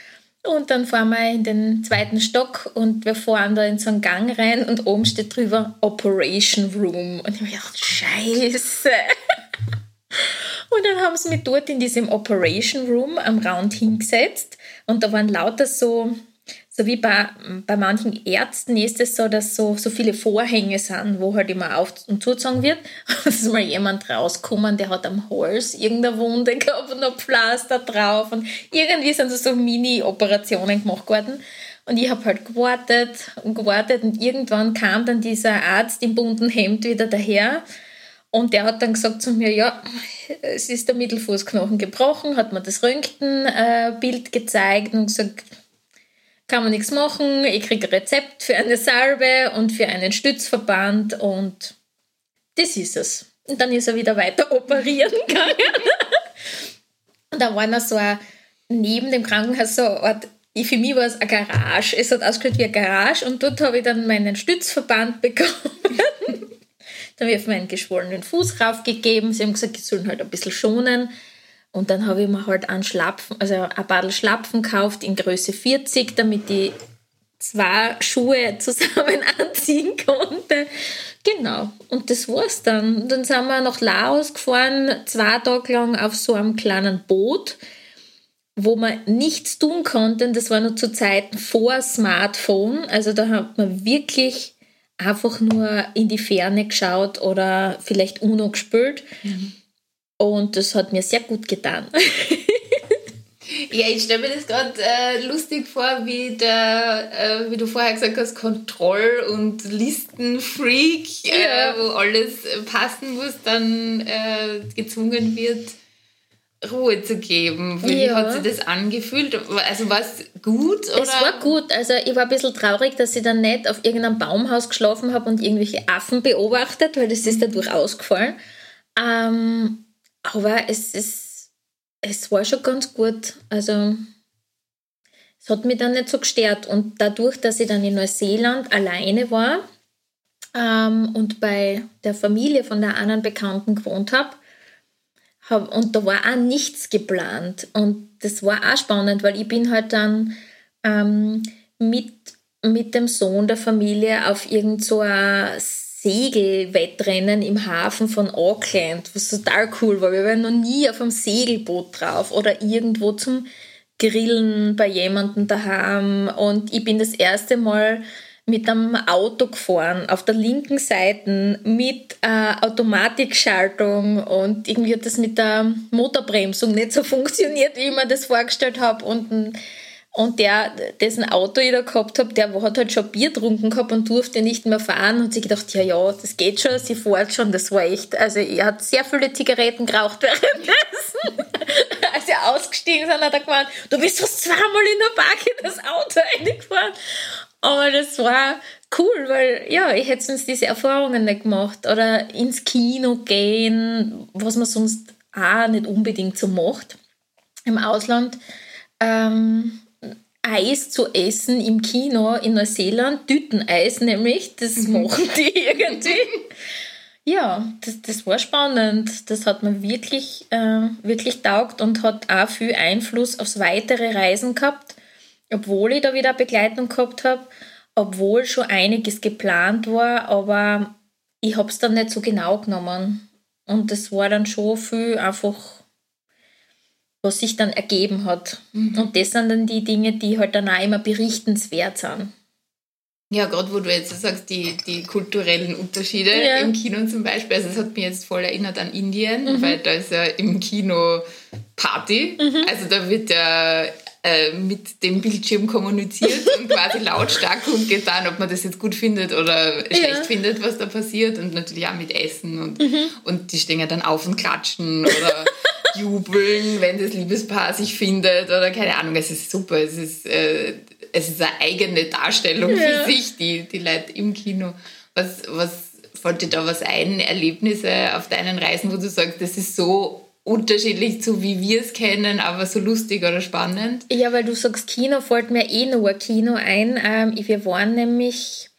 Und 0.45 0.69
dann 0.71 0.85
fahren 0.85 1.09
wir 1.09 1.31
in 1.31 1.43
den 1.43 1.83
zweiten 1.83 2.21
Stock 2.21 2.71
und 2.73 3.03
wir 3.03 3.13
fahren 3.13 3.55
da 3.55 3.65
in 3.65 3.77
so 3.77 3.89
einen 3.89 4.01
Gang 4.01 4.37
rein 4.39 4.63
und 4.63 4.87
oben 4.87 5.05
steht 5.05 5.35
drüber 5.35 5.75
Operation 5.81 6.71
Room. 6.73 7.19
Und 7.19 7.35
ich 7.35 7.41
habe 7.41 7.51
gedacht, 7.51 7.77
scheiße. 7.77 8.89
Und 10.71 10.85
dann 10.85 11.03
haben 11.03 11.17
sie 11.17 11.29
mich 11.29 11.43
dort 11.43 11.67
in 11.69 11.79
diesem 11.79 12.09
Operation 12.09 12.87
Room 12.87 13.17
am 13.17 13.39
Rand 13.39 13.73
hingesetzt 13.73 14.57
und 14.85 15.03
da 15.03 15.11
waren 15.11 15.27
lauter 15.27 15.65
so 15.65 16.15
so 16.79 16.85
wie 16.85 16.95
bei, 16.95 17.27
bei 17.67 17.75
manchen 17.75 18.25
Ärzten 18.25 18.77
ist 18.77 19.01
es 19.01 19.17
so, 19.17 19.27
dass 19.27 19.53
so, 19.53 19.75
so 19.75 19.89
viele 19.89 20.13
Vorhänge 20.13 20.79
sind, 20.79 21.19
wo 21.19 21.35
halt 21.35 21.49
immer 21.49 21.77
auf- 21.77 22.07
und 22.07 22.23
zugezogen 22.23 22.63
wird. 22.63 22.77
Es 23.25 23.41
ist 23.41 23.51
mal 23.51 23.59
jemand 23.59 24.09
rausgekommen, 24.09 24.77
der 24.77 24.87
hat 24.87 25.05
am 25.05 25.29
Hals 25.29 25.73
irgendeine 25.73 26.17
Wunde 26.17 26.57
gehabt 26.57 26.89
und 26.89 27.03
ein 27.03 27.11
Pflaster 27.17 27.79
drauf 27.79 28.31
und 28.31 28.47
irgendwie 28.71 29.11
sind 29.11 29.29
so, 29.29 29.35
so 29.35 29.53
Mini-Operationen 29.57 30.83
gemacht 30.83 31.09
worden. 31.09 31.43
Und 31.85 31.97
ich 31.97 32.09
habe 32.09 32.23
halt 32.23 32.45
gewartet 32.45 33.31
und 33.43 33.55
gewartet 33.55 34.03
und 34.03 34.21
irgendwann 34.21 34.73
kam 34.73 35.05
dann 35.05 35.19
dieser 35.19 35.61
Arzt 35.61 36.01
im 36.01 36.15
bunten 36.15 36.47
Hemd 36.47 36.85
wieder 36.85 37.07
daher 37.07 37.61
und 38.31 38.53
der 38.53 38.63
hat 38.63 38.81
dann 38.81 38.93
gesagt 38.93 39.21
zu 39.21 39.33
mir, 39.33 39.51
ja, 39.51 39.83
es 40.43 40.69
ist 40.69 40.87
der 40.87 40.95
Mittelfußknochen 40.95 41.77
gebrochen, 41.77 42.37
hat 42.37 42.53
mir 42.53 42.61
das 42.61 42.81
Röntgenbild 42.83 44.31
gezeigt 44.31 44.93
und 44.93 45.07
gesagt, 45.07 45.43
kann 46.49 46.63
man 46.63 46.71
nichts 46.71 46.91
machen. 46.91 47.45
Ich 47.45 47.63
kriege 47.63 47.87
ein 47.87 47.91
Rezept 47.91 48.43
für 48.43 48.55
eine 48.55 48.75
Salbe 48.75 49.51
und 49.55 49.71
für 49.71 49.85
einen 49.85 50.11
Stützverband 50.11 51.19
und 51.19 51.75
das 52.55 52.75
ist 52.75 52.97
es. 52.97 53.25
Und 53.43 53.61
dann 53.61 53.71
ist 53.71 53.87
er 53.87 53.95
wieder 53.95 54.17
weiter 54.17 54.51
operieren 54.51 55.11
gegangen. 55.27 55.53
und 57.31 57.41
da 57.41 57.55
war 57.55 57.67
noch 57.67 57.79
so 57.79 57.95
ein, 57.95 58.19
neben 58.67 59.11
dem 59.11 59.23
Krankenhaus 59.23 59.75
so 59.75 59.83
eine 59.83 60.01
Art, 60.01 60.27
für 60.61 60.77
mich 60.77 60.95
war 60.95 61.05
es 61.05 61.21
eine 61.21 61.29
Garage. 61.29 61.95
Es 61.95 62.11
hat 62.11 62.21
ausgeschaut 62.21 62.57
wie 62.57 62.65
eine 62.65 62.73
Garage 62.73 63.25
und 63.25 63.41
dort 63.41 63.61
habe 63.61 63.77
ich 63.77 63.83
dann 63.83 64.07
meinen 64.07 64.35
Stützverband 64.35 65.21
bekommen. 65.21 65.49
dann 67.15 67.27
habe 67.27 67.31
ich 67.31 67.37
auf 67.37 67.47
meinen 67.47 67.67
geschwollenen 67.67 68.23
Fuß 68.23 68.59
raufgegeben. 68.59 69.33
Sie 69.33 69.43
haben 69.43 69.53
gesagt, 69.53 69.77
ich 69.77 69.85
soll 69.85 69.99
ihn 69.99 70.07
halt 70.09 70.21
ein 70.21 70.29
bisschen 70.29 70.51
schonen. 70.51 71.09
Und 71.71 71.89
dann 71.89 72.07
habe 72.07 72.23
ich 72.23 72.27
mir 72.27 72.47
halt 72.47 72.69
einen 72.69 72.83
Schlapfen, 72.83 73.37
also 73.39 73.55
ein 73.55 73.87
Badel 73.87 74.11
Schlapfen 74.11 74.63
gekauft 74.63 75.03
in 75.03 75.15
Größe 75.15 75.53
40, 75.53 76.15
damit 76.15 76.49
ich 76.49 76.71
zwei 77.37 77.95
Schuhe 77.99 78.57
zusammen 78.59 79.21
anziehen 79.39 79.93
konnte. 80.05 80.67
Genau. 81.23 81.71
Und 81.89 82.09
das 82.09 82.27
war's 82.27 82.63
dann. 82.63 83.07
Dann 83.07 83.23
sind 83.23 83.47
wir 83.47 83.61
nach 83.61 83.81
Laos 83.81 84.33
gefahren, 84.33 85.01
zwei 85.05 85.39
Tage 85.39 85.73
lang 85.73 85.95
auf 85.95 86.15
so 86.15 86.33
einem 86.33 86.55
kleinen 86.55 87.03
Boot, 87.07 87.57
wo 88.55 88.75
man 88.75 89.01
nichts 89.05 89.59
tun 89.59 89.83
konnte. 89.83 90.31
Das 90.31 90.49
war 90.49 90.59
noch 90.59 90.75
zu 90.75 90.91
Zeiten 90.91 91.37
vor 91.37 91.81
Smartphone. 91.81 92.85
Also 92.85 93.13
da 93.13 93.27
hat 93.27 93.57
man 93.57 93.85
wirklich 93.85 94.55
einfach 94.97 95.39
nur 95.39 95.85
in 95.93 96.07
die 96.07 96.17
Ferne 96.17 96.65
geschaut 96.65 97.21
oder 97.21 97.77
vielleicht 97.81 98.21
UNO 98.21 98.49
gespielt. 98.49 99.03
Mhm. 99.23 99.53
Und 100.19 100.57
das 100.57 100.75
hat 100.75 100.91
mir 100.91 101.01
sehr 101.01 101.21
gut 101.21 101.47
getan. 101.47 101.87
ja, 103.71 103.87
ich 103.87 104.03
stelle 104.03 104.27
mir 104.27 104.35
das 104.35 104.45
gerade 104.45 104.73
äh, 104.77 105.25
lustig 105.25 105.65
vor, 105.65 106.01
wie, 106.03 106.35
der, 106.35 107.09
äh, 107.17 107.49
wie 107.51 107.55
du 107.55 107.65
vorher 107.65 107.93
gesagt 107.93 108.17
hast, 108.17 108.35
Kontroll- 108.35 109.25
und 109.29 109.63
Listenfreak, 109.63 111.07
äh, 111.23 111.29
ja. 111.29 111.71
äh, 111.71 111.79
wo 111.79 111.87
alles 111.91 112.33
passen 112.65 113.15
muss, 113.15 113.35
dann 113.45 114.01
äh, 114.01 114.59
gezwungen 114.75 115.37
wird, 115.37 115.69
Ruhe 116.69 117.01
zu 117.01 117.15
geben. 117.15 117.81
Wie 117.85 118.03
ja. 118.03 118.15
hat 118.15 118.33
sich 118.33 118.41
das 118.41 118.67
angefühlt? 118.67 119.39
Also 119.69 119.89
war 119.89 120.01
es 120.01 120.25
gut? 120.41 120.85
Oder? 120.89 121.03
Es 121.03 121.21
war 121.21 121.39
gut. 121.39 121.71
Also 121.71 121.93
ich 121.93 122.13
war 122.13 122.23
ein 122.23 122.29
bisschen 122.29 122.53
traurig, 122.53 122.97
dass 122.97 123.15
ich 123.15 123.23
dann 123.23 123.39
nicht 123.39 123.69
auf 123.69 123.79
irgendeinem 123.83 124.19
Baumhaus 124.19 124.67
geschlafen 124.67 125.13
habe 125.13 125.29
und 125.29 125.41
irgendwelche 125.41 125.87
Affen 125.87 126.21
beobachtet, 126.21 126.97
weil 126.97 127.07
das 127.07 127.19
ist 127.19 127.41
dadurch 127.41 127.71
ausgefallen. 127.71 128.35
Ähm, 129.01 129.85
aber 130.23 130.69
es 130.69 130.93
ist, 130.93 131.51
es 132.01 132.31
war 132.31 132.43
schon 132.45 132.63
ganz 132.63 132.93
gut. 132.93 133.35
Also 133.49 133.95
es 135.39 135.49
hat 135.49 135.65
mich 135.65 135.77
dann 135.77 135.93
nicht 135.93 136.09
so 136.09 136.19
gestört. 136.19 136.67
Und 136.67 136.99
dadurch, 136.99 137.37
dass 137.37 137.59
ich 137.59 137.67
dann 137.67 137.83
in 137.83 137.95
Neuseeland 137.95 138.71
alleine 138.73 139.31
war 139.31 139.59
ähm, 140.53 141.15
und 141.15 141.39
bei 141.39 141.83
der 142.03 142.13
Familie 142.13 142.63
von 142.63 142.81
der 142.81 142.97
anderen 142.97 143.21
Bekannten 143.21 143.75
gewohnt 143.75 144.11
habe, 144.11 144.35
hab, 145.49 145.75
und 145.75 145.95
da 145.95 146.05
war 146.05 146.19
auch 146.29 146.35
nichts 146.35 146.89
geplant. 146.89 147.67
Und 147.73 148.09
das 148.21 148.43
war 148.43 148.59
auch 148.71 148.77
spannend, 148.77 149.23
weil 149.23 149.39
ich 149.39 149.47
bin 149.47 149.71
halt 149.71 149.93
dann 149.93 150.35
ähm, 150.83 151.43
mit, 151.79 152.13
mit 152.63 152.93
dem 152.93 153.07
Sohn 153.07 153.47
der 153.47 153.57
Familie 153.57 154.27
auf 154.29 154.51
irgend 154.51 154.83
so 154.83 155.01
Segelwettrennen 156.01 157.41
im 157.41 157.65
Hafen 157.65 158.07
von 158.07 158.29
Auckland, 158.29 159.11
was 159.13 159.29
total 159.29 159.69
cool 159.81 159.99
war. 159.99 160.11
Wir 160.11 160.23
waren 160.23 160.41
noch 160.41 160.51
nie 160.51 160.89
auf 160.89 161.01
einem 161.01 161.11
Segelboot 161.11 161.99
drauf 161.99 162.31
oder 162.31 162.61
irgendwo 162.61 163.11
zum 163.11 163.47
Grillen 163.97 164.77
bei 164.77 164.87
jemandem 164.87 165.47
daheim. 165.47 166.31
Und 166.37 166.73
ich 166.73 166.85
bin 166.85 166.99
das 166.99 167.13
erste 167.13 167.57
Mal 167.57 168.01
mit 168.45 168.67
einem 168.69 168.95
Auto 168.95 169.47
gefahren, 169.47 170.09
auf 170.09 170.23
der 170.23 170.35
linken 170.35 170.79
Seite 170.79 171.59
mit 171.63 172.17
äh, 172.21 172.53
Automatikschaltung 172.61 174.23
und 174.23 174.67
irgendwie 174.67 174.93
hat 174.93 175.05
das 175.05 175.17
mit 175.17 175.37
der 175.37 175.73
Motorbremsung 175.91 176.71
nicht 176.71 176.93
so 176.93 177.03
funktioniert, 177.03 177.75
wie 177.75 177.89
ich 177.89 177.95
mir 177.95 178.07
das 178.07 178.25
vorgestellt 178.25 178.79
habe 178.79 179.05
und 179.05 179.31
ein 179.31 179.53
und 180.19 180.37
der, 180.37 180.73
dessen 180.99 181.23
Auto 181.23 181.61
ich 181.61 181.71
da 181.71 181.79
gehabt 181.79 182.19
habe, 182.19 182.33
der 182.33 182.53
hat 182.61 182.77
halt 182.77 182.91
schon 182.91 183.09
Bier 183.09 183.31
getrunken 183.31 183.69
gehabt 183.69 183.93
und 183.93 184.09
durfte 184.09 184.41
nicht 184.41 184.65
mehr 184.65 184.81
fahren. 184.81 185.21
Und 185.21 185.33
sie 185.33 185.39
gedacht, 185.39 185.73
ja, 185.73 185.81
ja, 185.81 186.11
das 186.11 186.35
geht 186.35 186.59
schon, 186.59 186.77
sie 186.77 186.95
fährt 186.95 187.33
schon, 187.33 187.53
das 187.53 187.71
war 187.71 187.83
echt. 187.83 188.17
Also, 188.17 188.39
er 188.39 188.65
hat 188.65 188.83
sehr 188.83 189.05
viele 189.05 189.31
Zigaretten 189.31 189.85
geraucht 189.85 190.21
währenddessen. 190.21 191.47
Als 192.13 192.27
er 192.27 192.53
ausgestiegen 192.53 193.07
ist, 193.07 193.17
hat 193.17 193.33
er 193.33 193.39
gemeint, 193.39 193.69
du 193.89 193.97
bist 193.97 194.19
fast 194.19 194.43
zweimal 194.43 194.83
in 194.93 194.99
der 194.99 195.21
Park 195.21 195.37
in 195.47 195.63
das 195.63 195.79
Auto 195.79 196.19
reingefahren. 196.35 196.93
Aber 197.61 197.89
das 197.89 198.19
war 198.19 198.55
cool, 198.97 199.29
weil, 199.29 199.67
ja, 199.69 199.93
ich 199.93 200.09
hätte 200.09 200.25
sonst 200.25 200.49
diese 200.49 200.65
Erfahrungen 200.65 201.23
nicht 201.23 201.43
gemacht. 201.43 201.87
Oder 201.87 202.33
ins 202.35 202.65
Kino 202.65 203.15
gehen, 203.15 204.27
was 204.33 204.57
man 204.57 204.65
sonst 204.65 205.13
auch 205.31 205.69
nicht 205.69 205.87
unbedingt 205.87 206.37
so 206.37 206.49
macht 206.49 206.97
im 207.63 207.77
Ausland. 207.77 208.37
Ähm, 208.99 209.79
Eis 210.41 210.89
zu 210.89 211.13
essen 211.13 211.59
im 211.59 211.81
Kino 211.81 212.35
in 212.35 212.53
Neuseeland, 212.53 213.27
Tüteneis 213.27 213.99
nämlich, 213.99 214.55
das 214.55 214.75
mhm. 214.77 215.03
machen 215.03 215.29
die 215.37 215.53
irgendwie. 215.55 216.15
ja, 217.25 217.71
das, 217.81 218.01
das 218.01 218.25
war 218.25 218.39
spannend. 218.39 219.29
Das 219.29 219.45
hat 219.45 219.63
mir 219.63 219.81
wirklich, 219.81 220.45
äh, 220.49 220.89
wirklich 221.03 221.41
taugt 221.41 221.81
und 221.81 222.03
hat 222.03 222.29
auch 222.29 222.49
viel 222.49 222.73
Einfluss 222.73 223.39
aufs 223.39 223.59
weitere 223.59 224.11
Reisen 224.11 224.55
gehabt, 224.55 224.95
obwohl 225.51 225.93
ich 225.93 226.01
da 226.01 226.13
wieder 226.13 226.33
Begleitung 226.33 226.87
gehabt 226.89 227.23
habe, 227.25 227.45
obwohl 227.95 228.45
schon 228.45 228.65
einiges 228.65 229.19
geplant 229.19 229.87
war, 229.87 230.29
aber 230.29 230.95
ich 231.41 231.57
habe 231.57 231.69
es 231.69 231.79
dann 231.79 231.93
nicht 231.93 232.11
so 232.11 232.21
genau 232.21 232.59
genommen. 232.59 233.29
Und 233.65 233.91
das 233.91 234.11
war 234.11 234.29
dann 234.29 234.45
schon 234.45 234.77
viel 234.77 235.17
einfach 235.17 235.78
was 237.21 237.39
sich 237.39 237.55
dann 237.55 237.71
ergeben 237.71 238.25
hat. 238.25 238.59
Mhm. 238.73 238.97
Und 238.97 239.15
das 239.15 239.31
sind 239.31 239.49
dann 239.49 239.67
die 239.67 239.83
Dinge, 239.83 240.13
die 240.13 240.39
halt 240.39 240.55
dann 240.55 240.69
auch 240.69 240.81
immer 240.81 240.99
berichtenswert 240.99 241.97
sind. 241.97 242.31
Ja, 243.31 243.45
gerade 243.45 243.71
wo 243.71 243.79
du 243.79 243.91
jetzt 243.91 244.19
sagst, 244.21 244.49
die, 244.49 244.75
die 244.87 245.03
kulturellen 245.03 245.75
Unterschiede 245.75 246.31
ja. 246.31 246.57
im 246.57 246.73
Kino 246.73 247.05
zum 247.05 247.23
Beispiel. 247.23 247.57
Also 247.57 247.69
es 247.69 247.77
hat 247.77 247.95
mich 247.95 248.03
jetzt 248.03 248.25
voll 248.25 248.43
erinnert 248.43 248.79
an 248.79 248.91
Indien, 248.91 249.43
mhm. 249.43 249.61
weil 249.61 249.77
da 249.77 249.91
ist 249.91 250.11
ja 250.11 250.23
im 250.23 250.59
Kino 250.59 251.21
Party. 251.75 252.37
Mhm. 252.41 252.65
Also 252.67 252.85
da 252.89 253.07
wird 253.07 253.29
ja 253.29 253.83
äh, 254.23 254.53
mit 254.53 255.03
dem 255.03 255.21
Bildschirm 255.21 255.67
kommuniziert 255.67 256.41
und 256.57 256.69
quasi 256.69 256.97
lautstark 256.97 257.65
kundgetan, 257.65 258.25
ob 258.27 258.39
man 258.39 258.49
das 258.49 258.63
jetzt 258.63 258.79
gut 258.79 258.95
findet 258.95 259.31
oder 259.31 259.85
schlecht 259.85 260.07
ja. 260.07 260.23
findet, 260.23 260.63
was 260.63 260.79
da 260.79 260.87
passiert. 260.87 261.37
Und 261.37 261.53
natürlich 261.53 261.87
auch 261.87 261.93
mit 261.93 262.09
Essen 262.09 262.59
und, 262.59 262.79
mhm. 262.79 263.09
und 263.25 263.51
die 263.51 263.59
stehen 263.59 263.79
ja 263.79 263.85
dann 263.85 264.01
auf 264.01 264.25
und 264.25 264.37
klatschen 264.37 265.05
oder 265.05 265.45
jubeln, 265.99 266.81
wenn 266.81 266.99
das 267.01 267.13
Liebespaar 267.13 267.73
sich 267.73 267.97
findet 267.97 268.45
oder 268.45 268.71
keine 268.71 268.97
Ahnung. 268.97 269.15
Es 269.15 269.31
ist 269.31 269.49
super. 269.49 269.77
Es 269.77 269.97
ist, 269.97 270.25
äh, 270.25 270.73
es 271.11 271.29
ist 271.29 271.41
eine 271.41 271.59
eigene 271.61 272.05
Darstellung 272.05 272.75
ja. 272.75 272.77
für 272.77 273.11
sich, 273.11 273.37
die, 273.37 273.63
die 273.63 273.79
Leute 273.79 274.11
im 274.13 274.33
Kino. 274.33 274.73
Was, 275.15 275.43
was 275.47 275.71
fällt 276.21 276.41
dir 276.41 276.49
da 276.49 276.65
was 276.65 276.81
ein? 276.81 277.19
Erlebnisse 277.19 278.15
auf 278.15 278.27
deinen 278.29 278.57
Reisen, 278.57 278.91
wo 278.91 278.97
du 278.97 279.09
sagst, 279.09 279.41
das 279.41 279.57
ist 279.57 279.75
so 279.75 280.25
unterschiedlich 280.43 281.21
zu 281.21 281.41
wie 281.43 281.61
wir 281.61 281.81
es 281.81 281.93
kennen, 281.93 282.39
aber 282.39 282.65
so 282.65 282.79
lustig 282.79 283.21
oder 283.21 283.41
spannend? 283.41 284.05
Ja, 284.11 284.33
weil 284.33 284.43
du 284.43 284.55
sagst 284.55 284.87
Kino, 284.87 285.21
fällt 285.21 285.51
mir 285.51 285.69
eh 285.69 285.85
nur 285.85 286.13
Kino 286.13 286.55
ein. 286.55 286.99
Ähm, 287.03 287.33
wir 287.35 287.65
waren 287.65 287.95
nämlich 287.95 288.69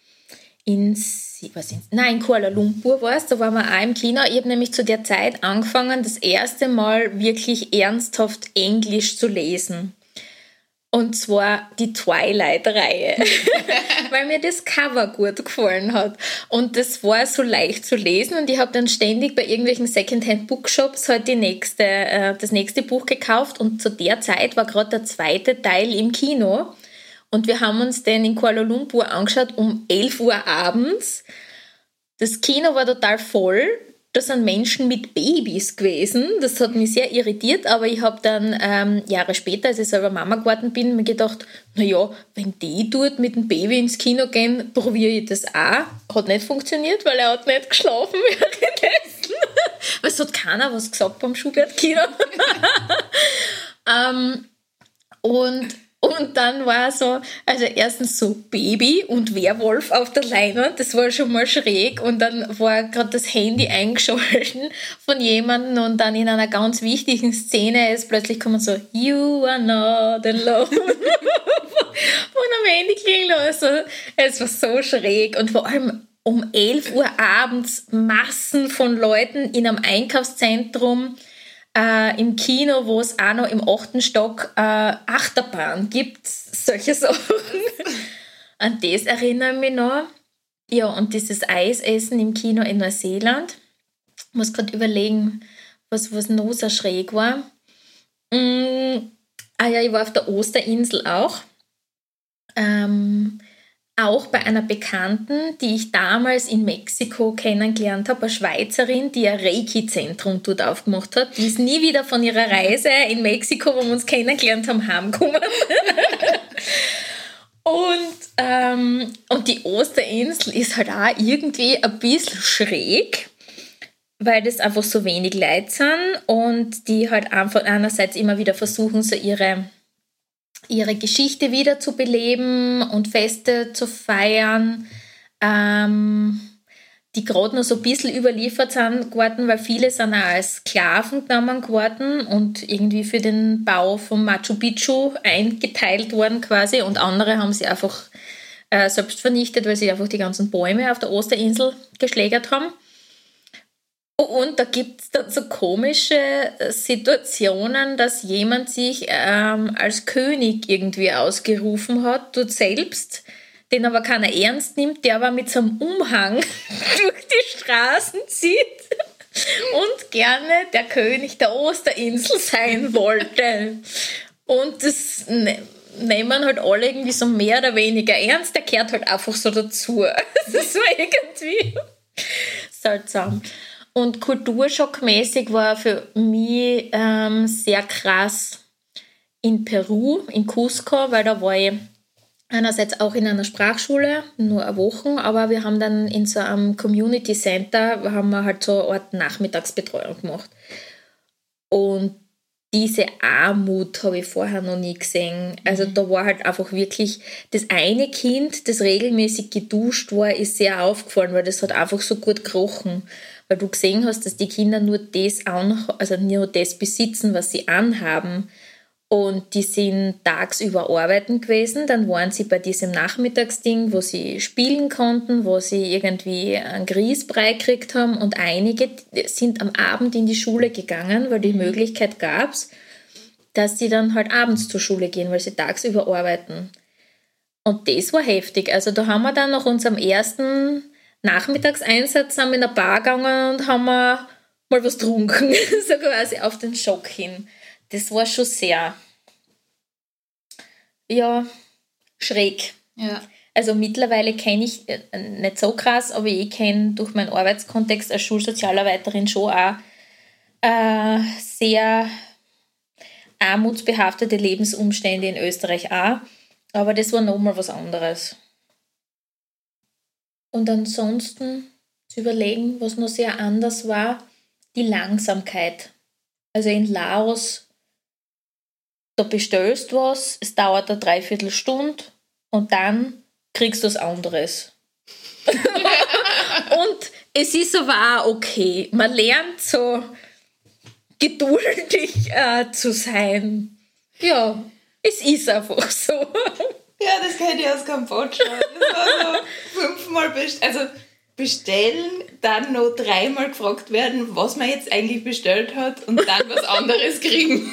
was 1.55 1.72
in, 1.72 1.83
nein, 1.90 2.16
in 2.16 2.22
Kuala 2.22 2.48
Lumpur 2.48 3.00
war 3.00 3.16
es, 3.16 3.26
da 3.26 3.38
waren 3.38 3.55
wir 3.55 3.64
auch 3.64 3.83
im 3.83 3.94
Kino. 3.94 4.20
Ich 4.29 4.37
habe 4.37 4.48
nämlich 4.48 4.72
zu 4.72 4.85
der 4.85 5.05
Zeit 5.05 5.42
angefangen, 5.42 6.03
das 6.03 6.16
erste 6.18 6.68
Mal 6.68 7.18
wirklich 7.18 7.74
ernsthaft 7.74 8.50
Englisch 8.55 9.16
zu 9.16 9.26
lesen. 9.26 9.94
Und 10.92 11.14
zwar 11.14 11.70
die 11.79 11.92
Twilight-Reihe, 11.92 13.16
weil 14.11 14.26
mir 14.26 14.40
das 14.40 14.64
Cover 14.64 15.07
gut 15.07 15.37
gefallen 15.44 15.92
hat. 15.92 16.16
Und 16.48 16.76
das 16.76 17.05
war 17.05 17.26
so 17.26 17.42
leicht 17.42 17.87
zu 17.87 17.94
lesen 17.94 18.37
und 18.37 18.50
ich 18.50 18.59
habe 18.59 18.72
dann 18.72 18.88
ständig 18.88 19.37
bei 19.37 19.46
irgendwelchen 19.46 19.87
Secondhand-Bookshops 19.87 21.09
halt 21.09 21.29
die 21.29 21.37
nächste, 21.37 21.85
äh, 21.85 22.35
das 22.37 22.50
nächste 22.50 22.83
Buch 22.83 23.07
gekauft 23.07 23.61
und 23.61 23.81
zu 23.81 23.88
der 23.88 24.20
Zeit 24.20 24.57
war 24.57 24.66
gerade 24.66 24.90
der 24.90 25.05
zweite 25.05 25.62
Teil 25.62 25.94
im 25.94 26.11
Kino 26.11 26.74
und 27.30 27.46
wir 27.46 27.60
haben 27.60 27.80
uns 27.80 28.02
den 28.02 28.24
in 28.24 28.34
Kuala 28.34 28.62
Lumpur 28.62 29.10
angeschaut 29.10 29.56
um 29.56 29.84
11 29.88 30.20
Uhr 30.20 30.46
abends. 30.46 31.24
Das 32.18 32.40
Kino 32.40 32.74
war 32.74 32.86
total 32.86 33.18
voll 33.18 33.68
das 34.12 34.26
sind 34.26 34.44
Menschen 34.44 34.88
mit 34.88 35.14
Babys 35.14 35.76
gewesen. 35.76 36.28
Das 36.40 36.58
hat 36.58 36.74
mich 36.74 36.94
sehr 36.94 37.12
irritiert, 37.12 37.66
aber 37.66 37.86
ich 37.86 38.00
habe 38.00 38.18
dann 38.20 38.58
ähm, 38.60 39.02
Jahre 39.06 39.34
später, 39.34 39.68
als 39.68 39.78
ich 39.78 39.88
selber 39.88 40.10
Mama 40.10 40.34
geworden 40.36 40.72
bin, 40.72 40.96
mir 40.96 41.04
gedacht, 41.04 41.46
naja, 41.76 42.10
wenn 42.34 42.58
die 42.58 42.90
dort 42.90 43.20
mit 43.20 43.36
dem 43.36 43.46
Baby 43.46 43.78
ins 43.78 43.98
Kino 43.98 44.26
gehen, 44.26 44.72
probiere 44.72 45.12
ich 45.12 45.26
das 45.26 45.44
auch. 45.54 46.14
Hat 46.14 46.26
nicht 46.26 46.44
funktioniert, 46.44 47.04
weil 47.04 47.18
er 47.18 47.30
hat 47.30 47.46
nicht 47.46 47.70
geschlafen 47.70 48.18
währenddessen. 48.28 49.34
es 50.02 50.18
hat 50.18 50.32
keiner 50.32 50.72
was 50.72 50.90
gesagt 50.90 51.20
beim 51.20 51.36
Schubert-Kino. 51.36 52.00
ähm, 53.86 54.46
und 55.20 55.68
und 56.00 56.34
dann 56.34 56.64
war 56.64 56.90
so, 56.90 57.20
also 57.44 57.64
erstens 57.64 58.18
so 58.18 58.34
Baby 58.50 59.04
und 59.06 59.34
Werwolf 59.34 59.90
auf 59.90 60.10
der 60.12 60.24
Leinwand, 60.24 60.80
das 60.80 60.94
war 60.94 61.10
schon 61.10 61.30
mal 61.30 61.46
schräg. 61.46 62.00
Und 62.00 62.20
dann 62.20 62.58
war 62.58 62.84
gerade 62.84 63.10
das 63.10 63.34
Handy 63.34 63.68
eingeschalten 63.68 64.70
von 65.04 65.20
jemandem 65.20 65.84
und 65.84 65.98
dann 65.98 66.14
in 66.14 66.28
einer 66.28 66.46
ganz 66.46 66.80
wichtigen 66.80 67.34
Szene 67.34 67.92
ist 67.92 68.08
plötzlich 68.08 68.40
kommen 68.40 68.60
so, 68.60 68.80
You 68.92 69.44
are 69.44 69.60
not 69.60 70.26
alone. 70.26 70.68
von 70.70 72.48
am 72.60 72.66
Handy 72.66 72.94
klingeln 72.94 73.38
also, 73.38 73.66
es 74.16 74.40
war 74.40 74.48
so 74.48 74.82
schräg 74.82 75.38
und 75.38 75.50
vor 75.50 75.66
allem 75.66 76.06
um 76.22 76.48
11 76.52 76.94
Uhr 76.94 77.06
abends 77.18 77.86
Massen 77.90 78.70
von 78.70 78.96
Leuten 78.96 79.52
in 79.52 79.66
einem 79.66 79.80
Einkaufszentrum 79.82 81.16
äh, 81.76 82.20
im 82.20 82.37
Kino, 82.37 82.87
wo 82.87 83.00
es 83.00 83.18
auch 83.18 83.35
noch 83.35 83.48
im 83.48 83.66
achten 83.68 84.00
Stock 84.00 84.52
äh, 84.56 84.61
Achterbahn 84.61 85.90
gibt, 85.90 86.26
solche 86.26 86.94
Sachen. 86.96 87.37
An 88.59 88.78
das 88.80 89.02
erinnere 89.02 89.54
ich 89.54 89.59
mich 89.59 89.72
noch. 89.72 90.04
Ja, 90.70 90.87
und 90.87 91.14
dieses 91.14 91.48
Eisessen 91.48 92.20
im 92.20 92.35
Kino 92.35 92.62
in 92.62 92.78
Neuseeland. 92.78 93.56
Ich 94.16 94.24
muss 94.35 94.52
gerade 94.52 94.72
überlegen, 94.72 95.40
was, 95.88 96.12
was 96.12 96.28
noch 96.28 96.52
so 96.52 96.68
schräg 96.68 97.12
war. 97.12 97.38
Mm, 98.33 99.11
ah 99.59 99.66
ja, 99.66 99.83
ich 99.83 99.90
war 99.90 100.02
auf 100.02 100.12
der 100.12 100.28
Osterinsel 100.28 101.06
auch. 101.06 101.38
Ähm, 102.54 103.40
auch 104.02 104.26
bei 104.26 104.40
einer 104.40 104.62
Bekannten, 104.62 105.58
die 105.60 105.74
ich 105.74 105.92
damals 105.92 106.48
in 106.48 106.64
Mexiko 106.64 107.32
kennengelernt 107.32 108.08
habe, 108.08 108.22
eine 108.22 108.30
Schweizerin, 108.30 109.12
die 109.12 109.28
ein 109.28 109.38
Reiki-Zentrum 109.38 110.42
dort 110.42 110.62
aufgemacht 110.62 111.16
hat. 111.16 111.36
Die 111.36 111.46
ist 111.46 111.58
nie 111.58 111.82
wieder 111.82 112.04
von 112.04 112.22
ihrer 112.22 112.50
Reise 112.50 112.90
in 113.08 113.22
Mexiko, 113.22 113.74
wo 113.74 113.84
wir 113.84 113.92
uns 113.92 114.06
kennengelernt 114.06 114.68
haben, 114.68 114.86
heimgekommen. 114.86 115.40
und, 117.62 118.16
ähm, 118.36 119.12
und 119.28 119.48
die 119.48 119.64
Osterinsel 119.64 120.54
ist 120.54 120.76
halt 120.76 120.90
auch 120.90 121.18
irgendwie 121.18 121.82
ein 121.82 121.98
bisschen 121.98 122.40
schräg, 122.40 123.28
weil 124.18 124.42
das 124.42 124.60
einfach 124.60 124.82
so 124.82 125.04
wenig 125.04 125.34
Leute 125.34 125.70
sind 125.70 126.22
und 126.26 126.88
die 126.88 127.10
halt 127.10 127.32
einfach 127.32 127.64
einerseits 127.64 128.16
immer 128.16 128.38
wieder 128.38 128.54
versuchen, 128.54 129.02
so 129.02 129.14
ihre 129.14 129.64
ihre 130.70 130.94
Geschichte 130.94 131.52
wieder 131.52 131.80
zu 131.80 131.96
beleben 131.96 132.83
und 132.83 133.09
Feste 133.09 133.72
zu 133.72 133.87
feiern, 133.87 134.87
ähm, 135.40 136.40
die 137.16 137.24
gerade 137.24 137.56
noch 137.56 137.64
so 137.64 137.76
ein 137.76 137.83
bisschen 137.83 138.14
überliefert 138.14 138.72
sind 138.72 139.11
geworden, 139.11 139.48
weil 139.48 139.59
viele 139.59 139.90
sind 139.90 140.14
auch 140.14 140.24
als 140.24 140.56
Sklaven 140.56 141.26
genommen 141.26 141.61
geworden 141.61 142.20
und 142.26 142.68
irgendwie 142.68 143.02
für 143.02 143.18
den 143.18 143.64
Bau 143.64 143.96
von 143.96 144.24
Machu 144.24 144.54
Picchu 144.54 145.12
eingeteilt 145.24 146.12
worden 146.12 146.40
quasi 146.40 146.83
und 146.83 146.98
andere 146.98 147.38
haben 147.38 147.52
sie 147.52 147.66
einfach 147.66 148.04
äh, 148.70 148.88
selbst 148.88 149.20
vernichtet, 149.20 149.66
weil 149.66 149.76
sie 149.76 149.90
einfach 149.90 150.09
die 150.09 150.18
ganzen 150.18 150.50
Bäume 150.50 150.92
auf 150.92 151.00
der 151.00 151.11
Osterinsel 151.11 151.74
geschlägert 151.98 152.52
haben. 152.52 152.72
Und 154.20 154.59
da 154.59 154.64
gibt 154.64 155.00
es 155.00 155.11
dann 155.11 155.30
so 155.30 155.48
komische 155.48 156.14
äh, 156.14 156.72
Situationen, 156.72 157.96
dass 157.96 158.22
jemand 158.22 158.68
sich 158.68 159.06
ähm, 159.09 159.74
als 159.78 160.04
König 160.04 160.68
irgendwie 160.68 161.11
ausgerufen 161.11 162.04
hat, 162.04 162.37
dort 162.37 162.52
selbst, 162.52 163.22
den 163.72 163.87
aber 163.87 164.02
keiner 164.02 164.30
ernst 164.30 164.76
nimmt, 164.76 165.06
der 165.06 165.16
aber 165.16 165.30
mit 165.30 165.48
so 165.48 165.61
einem 165.61 165.78
Umhang 165.80 166.35
durch 166.98 167.26
die 167.28 167.59
Straßen 167.59 168.20
zieht 168.26 168.59
und 169.72 170.11
gerne 170.11 170.66
der 170.74 170.85
König 170.85 171.38
der 171.38 171.54
Osterinsel 171.54 172.38
sein 172.38 172.92
wollte. 172.92 173.78
Und 174.44 174.83
das 174.83 175.28
ne 175.28 175.62
nehmen 175.98 176.44
halt 176.44 176.59
alle 176.59 176.88
irgendwie 176.88 177.12
so 177.12 177.24
mehr 177.24 177.59
oder 177.59 177.74
weniger 177.74 178.14
ernst, 178.14 178.54
der 178.54 178.62
kehrt 178.62 178.92
halt 178.92 179.09
einfach 179.09 179.35
so 179.35 179.50
dazu. 179.50 180.04
Das 180.52 180.72
so 180.72 180.80
irgendwie 180.98 181.74
seltsam. 182.70 183.40
Und 183.92 184.20
kulturschockmäßig 184.20 185.53
war 185.53 185.76
für 185.76 186.09
mich 186.14 186.90
ähm, 186.92 187.46
sehr 187.46 187.83
krass 187.83 188.61
in 189.42 189.64
Peru, 189.64 190.20
in 190.33 190.46
Cusco, 190.46 191.11
weil 191.11 191.24
da 191.24 191.40
war 191.40 191.57
ich 191.57 191.72
einerseits 192.48 193.00
auch 193.00 193.14
in 193.14 193.26
einer 193.26 193.44
Sprachschule, 193.44 194.22
nur 194.37 194.64
eine 194.64 194.76
Woche, 194.76 195.18
aber 195.18 195.50
wir 195.50 195.64
haben 195.64 195.81
dann 195.81 196.09
in 196.09 196.26
so 196.26 196.40
einem 196.40 196.76
Community 196.76 197.33
Center, 197.33 198.12
haben 198.12 198.31
wir 198.31 198.44
halt 198.44 198.62
so 198.62 198.88
eine 198.88 199.00
Art 199.00 199.12
Nachmittagsbetreuung 199.12 200.20
gemacht. 200.20 200.50
Und 201.68 202.16
diese 202.72 203.07
Armut 203.20 204.03
habe 204.05 204.18
ich 204.18 204.26
vorher 204.26 204.62
noch 204.62 204.79
nie 204.79 204.94
gesehen. 204.94 205.57
Also 205.64 205.87
mhm. 205.87 205.94
da 205.94 206.09
war 206.09 206.24
halt 206.24 206.44
einfach 206.46 206.70
wirklich 206.70 207.20
das 207.50 207.66
eine 207.68 208.11
Kind, 208.11 208.68
das 208.68 208.81
regelmäßig 208.81 209.50
geduscht 209.50 210.12
war, 210.12 210.35
ist 210.35 210.57
sehr 210.57 210.83
aufgefallen, 210.83 211.33
weil 211.33 211.42
das 211.42 211.62
hat 211.62 211.72
einfach 211.72 212.00
so 212.00 212.16
gut 212.16 212.44
gerochen 212.44 213.03
weil 213.50 213.58
du 213.58 213.66
gesehen 213.66 214.06
hast, 214.06 214.24
dass 214.24 214.36
die 214.36 214.48
Kinder 214.48 214.78
nur 214.78 214.98
das, 214.98 215.44
an, 215.44 215.84
also 215.98 216.16
nur 216.16 216.46
das 216.46 216.78
besitzen, 216.78 217.34
was 217.34 217.50
sie 217.50 217.66
anhaben. 217.66 218.48
Und 219.08 219.54
die 219.54 219.64
sind 219.64 220.20
tagsüber 220.22 220.88
arbeiten 220.88 221.40
gewesen. 221.40 221.88
Dann 221.88 222.08
waren 222.08 222.30
sie 222.30 222.44
bei 222.44 222.60
diesem 222.60 222.92
Nachmittagsding, 222.92 223.92
wo 223.92 224.00
sie 224.00 224.40
spielen 224.40 224.88
konnten, 224.88 225.44
wo 225.44 225.58
sie 225.58 225.92
irgendwie 225.92 226.56
einen 226.58 226.86
Grießbrei 226.86 227.54
gekriegt 227.54 227.96
haben. 227.96 228.18
Und 228.18 228.38
einige 228.38 228.88
sind 229.26 229.60
am 229.60 229.70
Abend 229.70 230.14
in 230.14 230.26
die 230.26 230.36
Schule 230.36 230.70
gegangen, 230.70 231.26
weil 231.28 231.40
die 231.40 231.52
Möglichkeit 231.52 232.20
gab 232.20 232.52
es, 232.52 232.70
dass 233.54 233.80
sie 233.80 233.88
dann 233.88 234.14
halt 234.14 234.32
abends 234.32 234.68
zur 234.68 234.78
Schule 234.78 235.08
gehen, 235.08 235.32
weil 235.32 235.40
sie 235.40 235.56
tagsüber 235.56 236.06
arbeiten. 236.06 236.70
Und 237.64 237.88
das 237.88 238.12
war 238.12 238.22
heftig. 238.22 238.72
Also 238.72 238.92
da 238.92 239.08
haben 239.08 239.22
wir 239.22 239.32
dann 239.32 239.50
nach 239.50 239.66
unserem 239.66 239.96
ersten 239.96 240.84
Nachmittagseinsatz 241.22 242.35
sind 242.35 242.48
wir 242.48 242.56
in 242.56 242.64
eine 242.64 242.72
Bar 242.72 242.98
gegangen 242.98 243.54
und 243.54 243.66
haben 243.66 243.85
mal 243.85 244.26
was 244.68 244.98
getrunken, 244.98 245.54
so 245.88 245.94
quasi 245.98 246.38
auf 246.38 246.59
den 246.59 246.74
Schock 246.74 247.06
hin. 247.09 247.48
Das 247.90 248.11
war 248.12 248.24
schon 248.24 248.44
sehr, 248.44 248.94
ja, 251.09 251.44
schräg. 252.18 252.74
Ja. 252.94 253.20
Also 253.52 253.74
mittlerweile 253.74 254.35
kenne 254.37 254.64
ich, 254.64 254.88
äh, 254.88 255.00
nicht 255.18 255.59
so 255.59 255.72
krass, 255.72 256.12
aber 256.12 256.28
ich 256.28 256.50
kenne 256.50 256.92
durch 256.92 257.14
meinen 257.14 257.30
Arbeitskontext 257.30 258.12
als 258.12 258.22
Schulsozialarbeiterin 258.22 259.26
schon 259.26 259.52
auch 259.52 259.74
äh, 260.62 261.18
sehr 261.40 262.09
armutsbehaftete 263.40 264.37
Lebensumstände 264.37 265.26
in 265.26 265.37
Österreich 265.37 265.90
auch. 265.90 266.18
Aber 266.72 266.94
das 266.94 267.12
war 267.12 267.22
nochmal 267.22 267.56
was 267.56 267.70
anderes. 267.70 268.37
Und 270.50 270.68
ansonsten 270.68 271.70
zu 272.08 272.20
überlegen, 272.20 272.80
was 272.80 272.96
noch 272.96 273.08
sehr 273.08 273.38
anders 273.38 273.86
war, 273.86 274.26
die 274.74 274.82
Langsamkeit. 274.82 275.90
Also 276.52 276.68
in 276.68 276.90
Laos, 276.90 277.68
da 279.16 279.22
bestellst 279.22 279.92
was, 279.92 280.38
es 280.40 280.54
dauert 280.54 280.90
eine 280.90 280.98
Dreiviertelstunde 280.98 282.04
und 282.50 282.72
dann 282.72 283.22
kriegst 283.52 283.82
du 283.82 283.86
was 283.86 283.96
anderes. 283.96 284.72
und 285.46 287.10
es 287.32 287.54
ist 287.54 287.76
aber 287.76 288.22
auch 288.22 288.34
okay. 288.34 288.88
Man 288.92 289.12
lernt 289.12 289.60
so 289.60 290.02
geduldig 291.18 292.30
äh, 292.30 292.70
zu 292.72 292.92
sein. 292.92 293.78
Ja, 294.18 294.62
es 295.02 295.20
ist 295.22 295.48
einfach 295.48 295.90
so. 295.90 296.12
Ja, 297.00 297.10
das 297.22 297.36
kenne 297.38 297.60
ich 297.60 297.68
aus 297.68 297.84
Kambodscha. 297.84 298.44
Das 298.44 298.96
war 298.96 299.32
so 299.32 299.80
fünfmal 299.80 300.30
best 300.30 300.62
also 300.62 300.80
bestellen, 301.36 302.24
dann 302.42 302.72
noch 302.74 302.94
dreimal 302.94 303.48
gefragt 303.48 303.90
werden, 303.90 304.36
was 304.36 304.56
man 304.56 304.68
jetzt 304.68 304.92
eigentlich 304.92 305.24
bestellt 305.24 305.74
hat 305.74 306.06
und 306.06 306.16
dann 306.16 306.48
was 306.48 306.64
anderes 306.64 307.20
kriegen. 307.20 307.72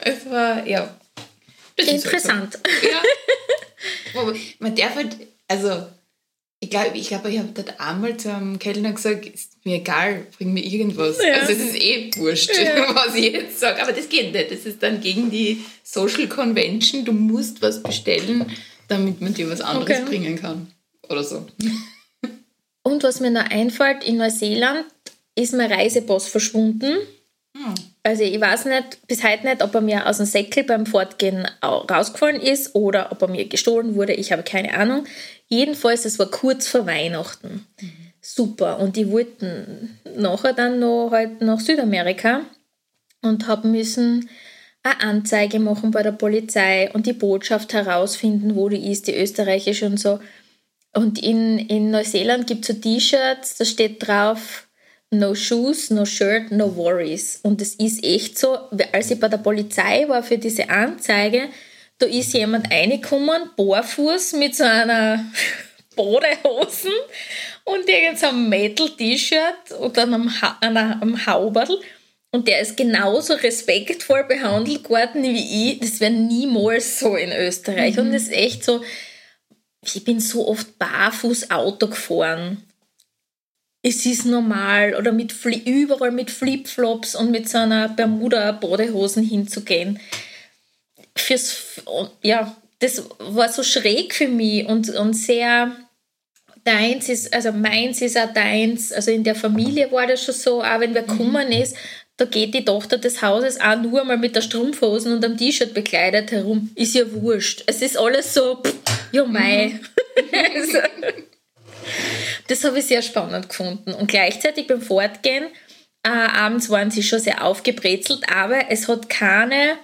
es 0.00 0.30
war, 0.30 0.66
ja. 0.66 0.96
Interessant. 1.76 2.58
Ja. 2.82 3.02
Man 4.58 4.74
darf 4.74 4.96
halt, 4.96 5.16
also 5.46 5.86
ich 6.60 6.70
glaube, 6.70 6.96
ich, 6.96 7.08
glaub, 7.08 7.24
ich 7.26 7.38
habe 7.38 7.50
dort 7.54 7.78
einmal 7.78 8.16
zum 8.16 8.58
Kellner 8.58 8.92
gesagt, 8.92 9.30
mir 9.68 9.76
egal, 9.76 10.26
bring 10.36 10.52
mir 10.52 10.64
irgendwas. 10.64 11.18
Ja. 11.22 11.40
Also 11.40 11.52
es 11.52 11.58
ist 11.58 11.82
eh 11.82 12.10
wurscht, 12.16 12.50
ja. 12.56 12.94
was 12.94 13.14
ich 13.14 13.32
jetzt 13.32 13.60
sage. 13.60 13.82
Aber 13.82 13.92
das 13.92 14.08
geht 14.08 14.32
nicht. 14.32 14.50
Das 14.50 14.60
ist 14.60 14.82
dann 14.82 15.00
gegen 15.00 15.30
die 15.30 15.64
Social 15.84 16.26
Convention. 16.26 17.04
Du 17.04 17.12
musst 17.12 17.62
was 17.62 17.82
bestellen, 17.82 18.46
damit 18.88 19.20
man 19.20 19.34
dir 19.34 19.50
was 19.50 19.60
anderes 19.60 19.98
okay. 20.00 20.08
bringen 20.08 20.36
kann. 20.36 20.72
Oder 21.08 21.22
so. 21.22 21.46
Und 22.82 23.02
was 23.02 23.20
mir 23.20 23.30
noch 23.30 23.48
einfällt, 23.50 24.04
in 24.04 24.16
Neuseeland 24.16 24.86
ist 25.34 25.54
mein 25.54 25.72
Reisepass 25.72 26.28
verschwunden. 26.28 26.98
Hm. 27.56 27.74
Also 28.02 28.22
ich 28.22 28.40
weiß 28.40 28.64
nicht, 28.64 29.06
bis 29.06 29.22
heute 29.22 29.46
nicht, 29.46 29.62
ob 29.62 29.74
er 29.74 29.80
mir 29.80 30.06
aus 30.06 30.16
dem 30.16 30.26
Säckel 30.26 30.64
beim 30.64 30.86
Fortgehen 30.86 31.46
rausgefallen 31.62 32.40
ist 32.40 32.74
oder 32.74 33.12
ob 33.12 33.20
er 33.22 33.28
mir 33.28 33.46
gestohlen 33.46 33.94
wurde. 33.94 34.14
Ich 34.14 34.32
habe 34.32 34.42
keine 34.42 34.72
Ahnung. 34.74 35.04
Jedenfalls, 35.48 36.04
es 36.04 36.18
war 36.18 36.30
kurz 36.30 36.68
vor 36.68 36.86
Weihnachten. 36.86 37.66
Mhm. 37.80 38.07
Super. 38.34 38.78
Und 38.78 38.96
die 38.96 39.10
wollten 39.10 39.98
nachher 40.14 40.52
dann 40.52 40.78
noch 40.78 41.10
halt 41.12 41.40
nach 41.40 41.60
Südamerika 41.60 42.42
und 43.22 43.48
haben 43.48 43.72
müssen 43.72 44.28
eine 44.82 45.00
Anzeige 45.00 45.58
machen 45.58 45.90
bei 45.92 46.02
der 46.02 46.12
Polizei 46.12 46.90
und 46.92 47.06
die 47.06 47.14
Botschaft 47.14 47.72
herausfinden, 47.72 48.54
wo 48.54 48.68
die 48.68 48.92
ist, 48.92 49.06
die 49.06 49.16
österreichische 49.16 49.86
und 49.86 49.98
so. 49.98 50.20
Und 50.92 51.22
in, 51.22 51.58
in 51.58 51.90
Neuseeland 51.90 52.46
gibt 52.46 52.68
es 52.68 52.76
so 52.76 52.80
T-Shirts, 52.80 53.56
da 53.56 53.64
steht 53.64 54.06
drauf, 54.06 54.68
no 55.10 55.34
shoes, 55.34 55.88
no 55.90 56.04
shirt, 56.04 56.50
no 56.50 56.76
worries. 56.76 57.40
Und 57.42 57.62
es 57.62 57.76
ist 57.76 58.04
echt 58.04 58.38
so, 58.38 58.58
als 58.92 59.10
ich 59.10 59.18
bei 59.18 59.28
der 59.28 59.38
Polizei 59.38 60.06
war 60.06 60.22
für 60.22 60.36
diese 60.36 60.68
Anzeige, 60.68 61.48
da 61.98 62.04
ist 62.04 62.34
jemand 62.34 62.70
reingekommen, 62.70 63.50
barfuß 63.56 64.34
mit 64.34 64.54
so 64.54 64.64
einer 64.64 65.24
Badehosen 65.98 66.92
und 67.64 67.88
irgendeinem 67.88 68.48
Metal-T-Shirt 68.48 69.72
und 69.78 69.98
einem, 69.98 70.30
ha 70.40 70.56
einem 70.60 71.26
Hauberl. 71.26 71.80
Und 72.30 72.46
der 72.46 72.60
ist 72.60 72.76
genauso 72.76 73.34
respektvoll 73.34 74.24
behandelt 74.24 74.88
worden 74.88 75.22
wie 75.22 75.72
ich. 75.72 75.80
Das 75.80 76.00
wäre 76.00 76.12
niemals 76.12 77.00
so 77.00 77.16
in 77.16 77.32
Österreich. 77.32 77.96
Mhm. 77.96 78.02
Und 78.02 78.12
das 78.12 78.22
ist 78.24 78.32
echt 78.32 78.64
so, 78.64 78.82
ich 79.82 80.04
bin 80.04 80.20
so 80.20 80.46
oft 80.46 80.78
barfuß 80.78 81.50
Auto 81.50 81.88
gefahren. 81.88 82.62
Es 83.82 84.04
ist 84.06 84.26
normal 84.26 84.94
oder 84.94 85.12
mit 85.12 85.34
überall 85.44 86.12
mit 86.12 86.30
Flipflops 86.30 87.14
und 87.14 87.30
mit 87.30 87.48
so 87.48 87.58
einer 87.58 87.88
Bermuda-Badehosen 87.88 89.24
hinzugehen 89.24 89.98
fürs, 91.16 91.82
ja, 92.22 92.56
das 92.78 93.02
war 93.18 93.52
so 93.52 93.62
schräg 93.62 94.14
für 94.14 94.28
mich 94.28 94.66
und, 94.66 94.88
und 94.90 95.14
sehr 95.14 95.76
deins 96.68 97.08
ist, 97.08 97.32
also 97.32 97.52
meins 97.52 98.02
ist 98.02 98.18
auch 98.18 98.32
deins. 98.32 98.92
Also 98.92 99.10
in 99.10 99.24
der 99.24 99.34
Familie 99.34 99.90
war 99.90 100.06
das 100.06 100.22
schon 100.22 100.34
so, 100.34 100.62
auch 100.62 100.80
wenn 100.80 100.94
wer 100.94 101.02
mhm. 101.02 101.16
kommen 101.16 101.50
ist, 101.50 101.76
da 102.18 102.24
geht 102.24 102.52
die 102.52 102.64
Tochter 102.64 102.98
des 102.98 103.22
Hauses 103.22 103.60
auch 103.60 103.76
nur 103.76 104.04
mal 104.04 104.18
mit 104.18 104.34
der 104.36 104.42
Strumpfhosen 104.42 105.12
und 105.12 105.24
am 105.24 105.36
T-Shirt 105.36 105.72
bekleidet 105.72 106.32
herum. 106.32 106.70
Ist 106.74 106.94
ja 106.94 107.04
wurscht. 107.10 107.62
Es 107.66 107.80
ist 107.80 107.96
alles 107.96 108.34
so, 108.34 108.60
pff, 108.62 108.74
ja 109.12 109.24
mei. 109.24 109.80
Also, 110.32 110.78
das 112.48 112.64
habe 112.64 112.80
ich 112.80 112.86
sehr 112.86 113.02
spannend 113.02 113.48
gefunden. 113.48 113.94
Und 113.94 114.08
gleichzeitig 114.08 114.66
beim 114.66 114.82
Fortgehen, 114.82 115.44
äh, 116.02 116.08
abends 116.08 116.68
waren 116.70 116.90
sie 116.90 117.04
schon 117.04 117.20
sehr 117.20 117.44
aufgebrezelt, 117.44 118.24
aber 118.34 118.68
es 118.68 118.88
hat 118.88 119.08
keine 119.08 119.78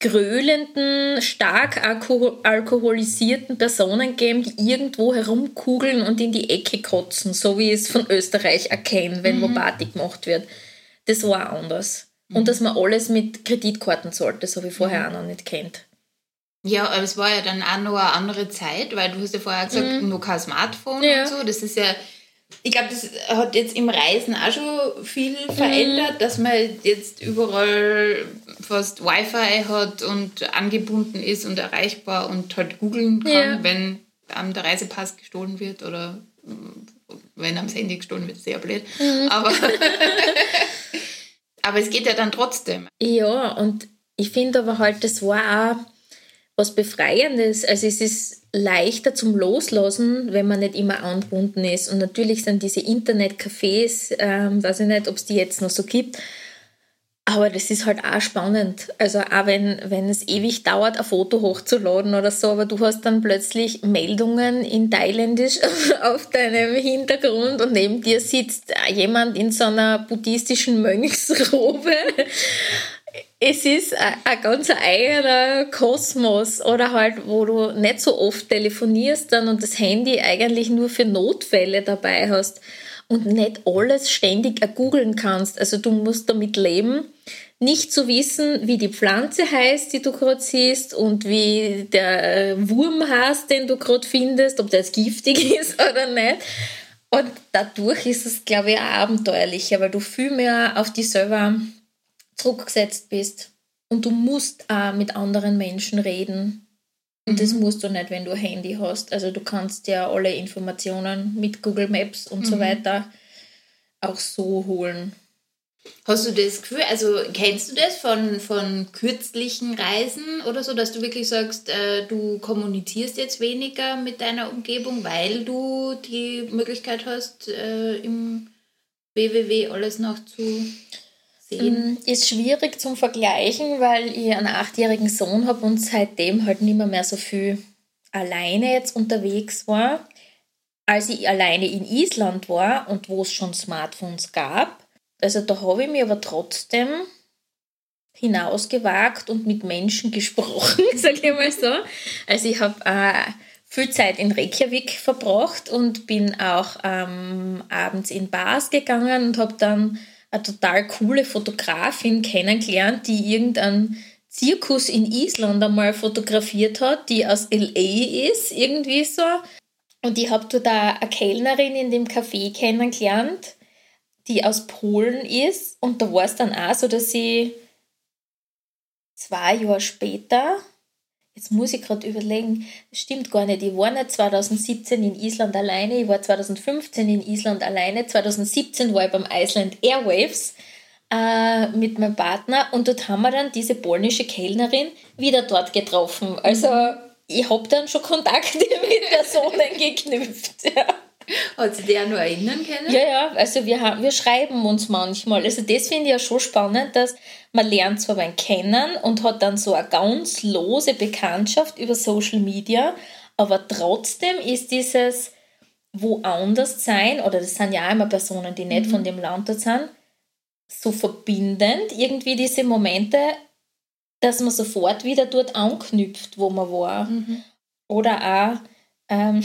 gröhlenden, 0.00 1.20
stark 1.20 1.86
alkoholisierten 1.86 3.58
Personen 3.58 4.16
geben, 4.16 4.42
die 4.42 4.70
irgendwo 4.70 5.14
herumkugeln 5.14 6.02
und 6.02 6.20
in 6.20 6.32
die 6.32 6.48
Ecke 6.48 6.80
kotzen, 6.80 7.34
so 7.34 7.58
wie 7.58 7.70
es 7.70 7.88
von 7.88 8.06
Österreich 8.08 8.70
erkennen, 8.70 9.22
wenn 9.22 9.38
mhm. 9.38 9.42
wo 9.42 9.48
Party 9.48 9.84
gemacht 9.84 10.26
wird. 10.26 10.48
Das 11.04 11.22
war 11.22 11.52
anders. 11.52 12.08
Mhm. 12.28 12.36
Und 12.36 12.48
dass 12.48 12.60
man 12.60 12.76
alles 12.76 13.10
mit 13.10 13.44
Kreditkarten 13.44 14.10
das 14.10 14.56
habe 14.56 14.68
ich 14.68 14.74
vorher 14.74 15.00
mhm. 15.00 15.06
auch 15.06 15.20
noch 15.20 15.26
nicht 15.26 15.44
kennt. 15.44 15.84
Ja, 16.62 16.88
aber 16.88 17.02
es 17.02 17.16
war 17.16 17.30
ja 17.34 17.42
dann 17.42 17.62
auch 17.62 17.78
noch 17.78 17.98
eine 17.98 18.12
andere 18.12 18.48
Zeit, 18.48 18.94
weil 18.94 19.10
du 19.10 19.20
hast 19.20 19.34
ja 19.34 19.40
vorher 19.40 19.66
gesagt, 19.66 20.02
mhm. 20.02 20.08
nur 20.08 20.20
kein 20.20 20.40
Smartphone 20.40 21.02
ja. 21.02 21.22
und 21.22 21.28
so. 21.28 21.42
Das 21.42 21.58
ist 21.58 21.76
ja 21.76 21.94
ich 22.62 22.72
glaube, 22.72 22.88
das 22.90 23.08
hat 23.28 23.54
jetzt 23.54 23.76
im 23.76 23.88
Reisen 23.88 24.34
auch 24.34 24.52
schon 24.52 25.04
viel 25.04 25.36
verändert, 25.54 26.14
mhm. 26.14 26.18
dass 26.18 26.38
man 26.38 26.52
jetzt 26.82 27.22
überall 27.22 28.26
fast 28.60 29.04
Wi-Fi 29.04 29.64
hat 29.68 30.02
und 30.02 30.54
angebunden 30.54 31.22
ist 31.22 31.46
und 31.46 31.58
erreichbar 31.58 32.28
und 32.28 32.56
halt 32.56 32.78
googeln 32.78 33.24
kann, 33.24 33.32
ja. 33.32 33.62
wenn 33.62 34.00
einem 34.28 34.52
der 34.52 34.64
Reisepass 34.64 35.16
gestohlen 35.16 35.58
wird 35.58 35.82
oder 35.82 36.18
wenn 37.34 37.58
am 37.58 37.68
Handy 37.68 37.96
gestohlen 37.96 38.26
wird, 38.26 38.38
sehr 38.38 38.58
blöd. 38.58 38.82
Mhm. 38.98 39.28
Aber, 39.28 39.50
aber 41.62 41.78
es 41.78 41.90
geht 41.90 42.06
ja 42.06 42.12
dann 42.12 42.32
trotzdem. 42.32 42.88
Ja, 43.00 43.52
und 43.52 43.88
ich 44.16 44.30
finde 44.30 44.60
aber 44.60 44.78
halt, 44.78 45.02
das 45.02 45.22
war 45.22 45.72
auch 45.72 45.76
was 46.60 46.74
Befreiendes. 46.74 47.64
Also 47.64 47.86
es 47.86 48.00
ist 48.00 48.42
leichter 48.52 49.14
zum 49.14 49.34
Loslassen, 49.34 50.32
wenn 50.32 50.46
man 50.46 50.60
nicht 50.60 50.74
immer 50.74 51.02
angebunden 51.02 51.64
ist. 51.64 51.90
Und 51.90 51.98
natürlich 51.98 52.44
sind 52.44 52.62
diese 52.62 52.80
Internetcafés, 52.80 54.14
ähm, 54.18 54.62
weiß 54.62 54.80
ich 54.80 54.86
nicht, 54.86 55.08
ob 55.08 55.16
es 55.16 55.24
die 55.24 55.36
jetzt 55.36 55.62
noch 55.62 55.70
so 55.70 55.84
gibt, 55.84 56.18
aber 57.26 57.48
das 57.48 57.70
ist 57.70 57.86
halt 57.86 58.04
auch 58.04 58.20
spannend. 58.20 58.88
Also 58.98 59.20
auch 59.20 59.46
wenn, 59.46 59.80
wenn 59.84 60.08
es 60.08 60.26
ewig 60.26 60.64
dauert, 60.64 60.98
ein 60.98 61.04
Foto 61.04 61.40
hochzuladen 61.40 62.14
oder 62.14 62.32
so, 62.32 62.48
aber 62.48 62.66
du 62.66 62.78
hast 62.80 63.02
dann 63.02 63.20
plötzlich 63.20 63.82
Meldungen 63.82 64.64
in 64.64 64.90
Thailändisch 64.90 65.60
auf 66.02 66.28
deinem 66.30 66.74
Hintergrund 66.74 67.62
und 67.62 67.72
neben 67.72 68.02
dir 68.02 68.20
sitzt 68.20 68.74
jemand 68.92 69.38
in 69.38 69.52
so 69.52 69.64
einer 69.64 70.00
buddhistischen 70.00 70.82
Mönchsrobe 70.82 71.94
es 73.40 73.64
ist 73.64 73.94
ein 73.94 74.40
ganz 74.42 74.70
eigener 74.70 75.64
Kosmos 75.66 76.64
oder 76.64 76.92
halt, 76.92 77.26
wo 77.26 77.44
du 77.44 77.72
nicht 77.72 78.00
so 78.00 78.18
oft 78.18 78.48
telefonierst 78.48 79.32
dann 79.32 79.48
und 79.48 79.62
das 79.62 79.78
Handy 79.78 80.20
eigentlich 80.20 80.70
nur 80.70 80.88
für 80.88 81.04
Notfälle 81.04 81.82
dabei 81.82 82.28
hast 82.28 82.60
und 83.08 83.26
nicht 83.26 83.62
alles 83.64 84.10
ständig 84.10 84.60
googeln 84.74 85.16
kannst. 85.16 85.58
Also 85.58 85.78
du 85.78 85.90
musst 85.90 86.28
damit 86.28 86.56
leben, 86.56 87.08
nicht 87.58 87.92
zu 87.92 88.08
wissen, 88.08 88.66
wie 88.66 88.78
die 88.78 88.88
Pflanze 88.88 89.50
heißt, 89.50 89.92
die 89.92 90.00
du 90.00 90.12
gerade 90.12 90.40
siehst 90.40 90.94
und 90.94 91.24
wie 91.24 91.88
der 91.92 92.56
Wurm 92.68 93.06
heißt, 93.06 93.50
den 93.50 93.66
du 93.66 93.76
gerade 93.76 94.06
findest, 94.06 94.60
ob 94.60 94.70
der 94.70 94.80
jetzt 94.80 94.94
giftig 94.94 95.52
ist 95.60 95.74
oder 95.74 96.06
nicht. 96.06 96.38
Und 97.10 97.30
dadurch 97.52 98.06
ist 98.06 98.24
es, 98.24 98.44
glaube 98.44 98.72
ich, 98.72 98.78
auch 98.78 98.82
abenteuerlicher, 98.82 99.80
weil 99.80 99.90
du 99.90 99.98
viel 99.98 100.30
mehr 100.30 100.74
auf 100.76 100.92
dich 100.92 101.10
selber 101.10 101.60
zurückgesetzt 102.40 103.08
bist. 103.08 103.52
Und 103.88 104.04
du 104.04 104.10
musst 104.10 104.68
auch 104.68 104.94
mit 104.94 105.16
anderen 105.16 105.58
Menschen 105.58 105.98
reden. 105.98 106.66
Und 107.26 107.34
mhm. 107.34 107.38
das 107.38 107.52
musst 107.52 107.82
du 107.82 107.88
nicht, 107.88 108.10
wenn 108.10 108.24
du 108.24 108.30
ein 108.30 108.36
Handy 108.36 108.74
hast. 108.80 109.12
Also 109.12 109.30
du 109.30 109.40
kannst 109.40 109.88
ja 109.88 110.08
alle 110.10 110.32
Informationen 110.34 111.34
mit 111.34 111.62
Google 111.62 111.88
Maps 111.88 112.26
und 112.26 112.40
mhm. 112.40 112.44
so 112.44 112.58
weiter 112.58 113.10
auch 114.00 114.18
so 114.18 114.64
holen. 114.66 115.12
Hast 116.04 116.26
du 116.26 116.32
das 116.32 116.60
Gefühl, 116.60 116.82
also 116.90 117.18
kennst 117.32 117.70
du 117.70 117.74
das 117.74 117.96
von, 117.96 118.38
von 118.38 118.88
kürzlichen 118.92 119.74
Reisen 119.74 120.42
oder 120.46 120.62
so, 120.62 120.74
dass 120.74 120.92
du 120.92 121.00
wirklich 121.00 121.28
sagst, 121.28 121.70
äh, 121.70 122.06
du 122.06 122.38
kommunizierst 122.38 123.16
jetzt 123.16 123.40
weniger 123.40 123.96
mit 123.96 124.20
deiner 124.20 124.50
Umgebung, 124.50 125.04
weil 125.04 125.44
du 125.44 125.94
die 125.94 126.48
Möglichkeit 126.50 127.06
hast, 127.06 127.48
äh, 127.48 127.96
im 127.96 128.48
WWW 129.14 129.68
alles 129.68 129.98
noch 129.98 130.22
zu 130.24 130.64
sehen? 131.50 131.94
Mm, 131.94 131.98
ist 132.06 132.28
schwierig 132.28 132.80
zum 132.80 132.96
Vergleichen, 132.96 133.80
weil 133.80 134.08
ich 134.08 134.34
einen 134.34 134.46
achtjährigen 134.46 135.08
Sohn 135.08 135.46
habe 135.46 135.64
und 135.66 135.78
seitdem 135.78 136.46
halt 136.46 136.62
nicht 136.62 136.76
mehr, 136.76 136.86
mehr 136.86 137.04
so 137.04 137.16
viel 137.16 137.62
alleine 138.12 138.72
jetzt 138.72 138.96
unterwegs 138.96 139.66
war. 139.66 140.08
Als 140.86 141.08
ich 141.08 141.28
alleine 141.28 141.66
in 141.66 141.84
Island 141.84 142.48
war 142.48 142.88
und 142.88 143.08
wo 143.08 143.22
es 143.22 143.32
schon 143.32 143.54
Smartphones 143.54 144.32
gab, 144.32 144.86
Also 145.22 145.42
da 145.42 145.60
habe 145.60 145.84
ich 145.84 145.90
mich 145.90 146.02
aber 146.02 146.20
trotzdem 146.20 146.88
hinausgewagt 148.12 149.30
und 149.30 149.46
mit 149.46 149.64
Menschen 149.64 150.10
gesprochen, 150.18 150.84
sage 150.96 151.20
ich 151.22 151.32
mal 151.32 151.52
so. 151.52 151.72
Also 152.26 152.48
ich 152.48 152.60
habe 152.60 152.74
äh, 152.84 153.30
viel 153.66 153.90
Zeit 153.90 154.18
in 154.18 154.32
Reykjavik 154.32 154.90
verbracht 154.90 155.68
und 155.68 156.06
bin 156.06 156.40
auch 156.40 156.78
ähm, 156.82 157.62
abends 157.68 158.10
in 158.10 158.28
Bars 158.28 158.70
gegangen 158.70 159.28
und 159.28 159.38
habe 159.38 159.54
dann 159.58 159.98
eine 160.30 160.42
total 160.42 160.86
coole 160.86 161.24
Fotografin 161.24 162.22
kennengelernt, 162.22 163.06
die 163.06 163.32
irgendeinen 163.32 164.02
Zirkus 164.28 164.88
in 164.88 165.10
Island 165.10 165.62
einmal 165.62 165.92
fotografiert 165.92 166.80
hat, 166.80 167.08
die 167.08 167.26
aus 167.26 167.48
LA 167.50 168.30
ist, 168.30 168.52
irgendwie 168.52 169.04
so. 169.04 169.22
Und 170.02 170.16
ich 170.18 170.30
habe 170.30 170.46
dort 170.48 170.66
eine 170.66 171.10
Kellnerin 171.10 171.74
in 171.74 171.90
dem 171.90 172.06
Café 172.06 172.54
kennengelernt, 172.54 173.56
die 174.28 174.44
aus 174.44 174.66
Polen 174.66 175.26
ist. 175.26 175.76
Und 175.80 176.00
da 176.00 176.12
war 176.12 176.24
es 176.24 176.36
dann 176.36 176.54
auch 176.54 176.74
so, 176.74 176.86
dass 176.86 177.10
sie 177.10 177.54
zwei 179.14 179.56
Jahre 179.56 179.80
später, 179.80 180.58
jetzt 181.40 181.52
muss 181.52 181.72
ich 181.72 181.80
gerade 181.80 182.06
überlegen, 182.06 182.66
das 182.90 183.00
stimmt 183.00 183.30
gar 183.30 183.46
nicht, 183.46 183.62
ich 183.62 183.74
war 183.74 183.90
nicht 183.90 184.10
2017 184.10 185.02
in 185.02 185.14
Island 185.18 185.56
alleine, 185.56 186.02
ich 186.02 186.06
war 186.06 186.20
2015 186.20 187.08
in 187.08 187.26
Island 187.26 187.62
alleine, 187.62 188.06
2017 188.06 188.92
war 188.92 189.06
ich 189.06 189.10
beim 189.10 189.24
Iceland 189.32 189.78
Airwaves 189.80 190.52
äh, 191.10 191.68
mit 191.68 191.98
meinem 191.98 192.14
Partner 192.14 192.66
und 192.72 192.88
dort 192.88 193.08
haben 193.08 193.22
wir 193.22 193.30
dann 193.30 193.52
diese 193.52 193.74
polnische 193.74 194.24
Kellnerin 194.24 194.88
wieder 195.16 195.40
dort 195.40 195.72
getroffen. 195.72 196.38
Also 196.40 196.68
ich 197.26 197.48
habe 197.48 197.66
dann 197.68 197.88
schon 197.88 198.02
Kontakte 198.02 198.58
mit 198.58 199.08
Personen 199.08 199.78
geknüpft. 199.78 200.56
Ja. 200.76 200.94
Hat 201.56 201.76
sie 201.76 201.82
der 201.82 202.06
nur 202.06 202.18
erinnern 202.18 202.64
können? 202.64 202.92
Ja, 202.92 203.00
ja, 203.00 203.28
also 203.34 203.64
wir, 203.64 203.80
haben, 203.80 204.02
wir 204.02 204.10
schreiben 204.10 204.64
uns 204.64 204.88
manchmal. 204.88 205.44
Also 205.44 205.62
das 205.62 205.88
finde 205.88 206.04
ich 206.04 206.10
ja 206.10 206.18
schon 206.18 206.40
spannend, 206.40 206.96
dass 206.96 207.14
man 207.52 207.66
lernt 207.66 208.00
zwar 208.00 208.16
beim 208.16 208.36
Kennen 208.36 208.96
und 209.02 209.22
hat 209.22 209.42
dann 209.42 209.56
so 209.56 209.74
eine 209.74 209.88
ganz 209.88 210.42
lose 210.42 210.94
Bekanntschaft 210.94 211.78
über 211.78 211.94
Social 211.94 212.40
Media, 212.40 212.94
aber 213.36 213.66
trotzdem 213.66 214.38
ist 214.38 214.70
dieses 214.70 215.32
woanders 215.92 216.84
sein, 216.84 217.20
oder 217.20 217.40
das 217.40 217.54
sind 217.54 217.72
ja 217.72 217.88
auch 217.88 217.92
immer 217.92 218.06
Personen, 218.06 218.54
die 218.54 218.64
nicht 218.64 218.86
mhm. 218.86 218.90
von 218.90 219.04
dem 219.04 219.18
Land 219.18 219.48
dort 219.48 219.60
sind, 219.60 219.88
so 220.68 220.92
verbindend, 220.92 221.92
irgendwie 221.96 222.36
diese 222.36 222.62
Momente, 222.62 223.18
dass 224.20 224.40
man 224.40 224.50
sofort 224.50 225.04
wieder 225.04 225.26
dort 225.26 225.56
anknüpft, 225.56 226.38
wo 226.38 226.50
man 226.50 226.70
war. 226.70 227.04
Mhm. 227.04 227.42
Oder 227.88 228.60
auch, 228.60 228.68
ähm, 229.08 229.42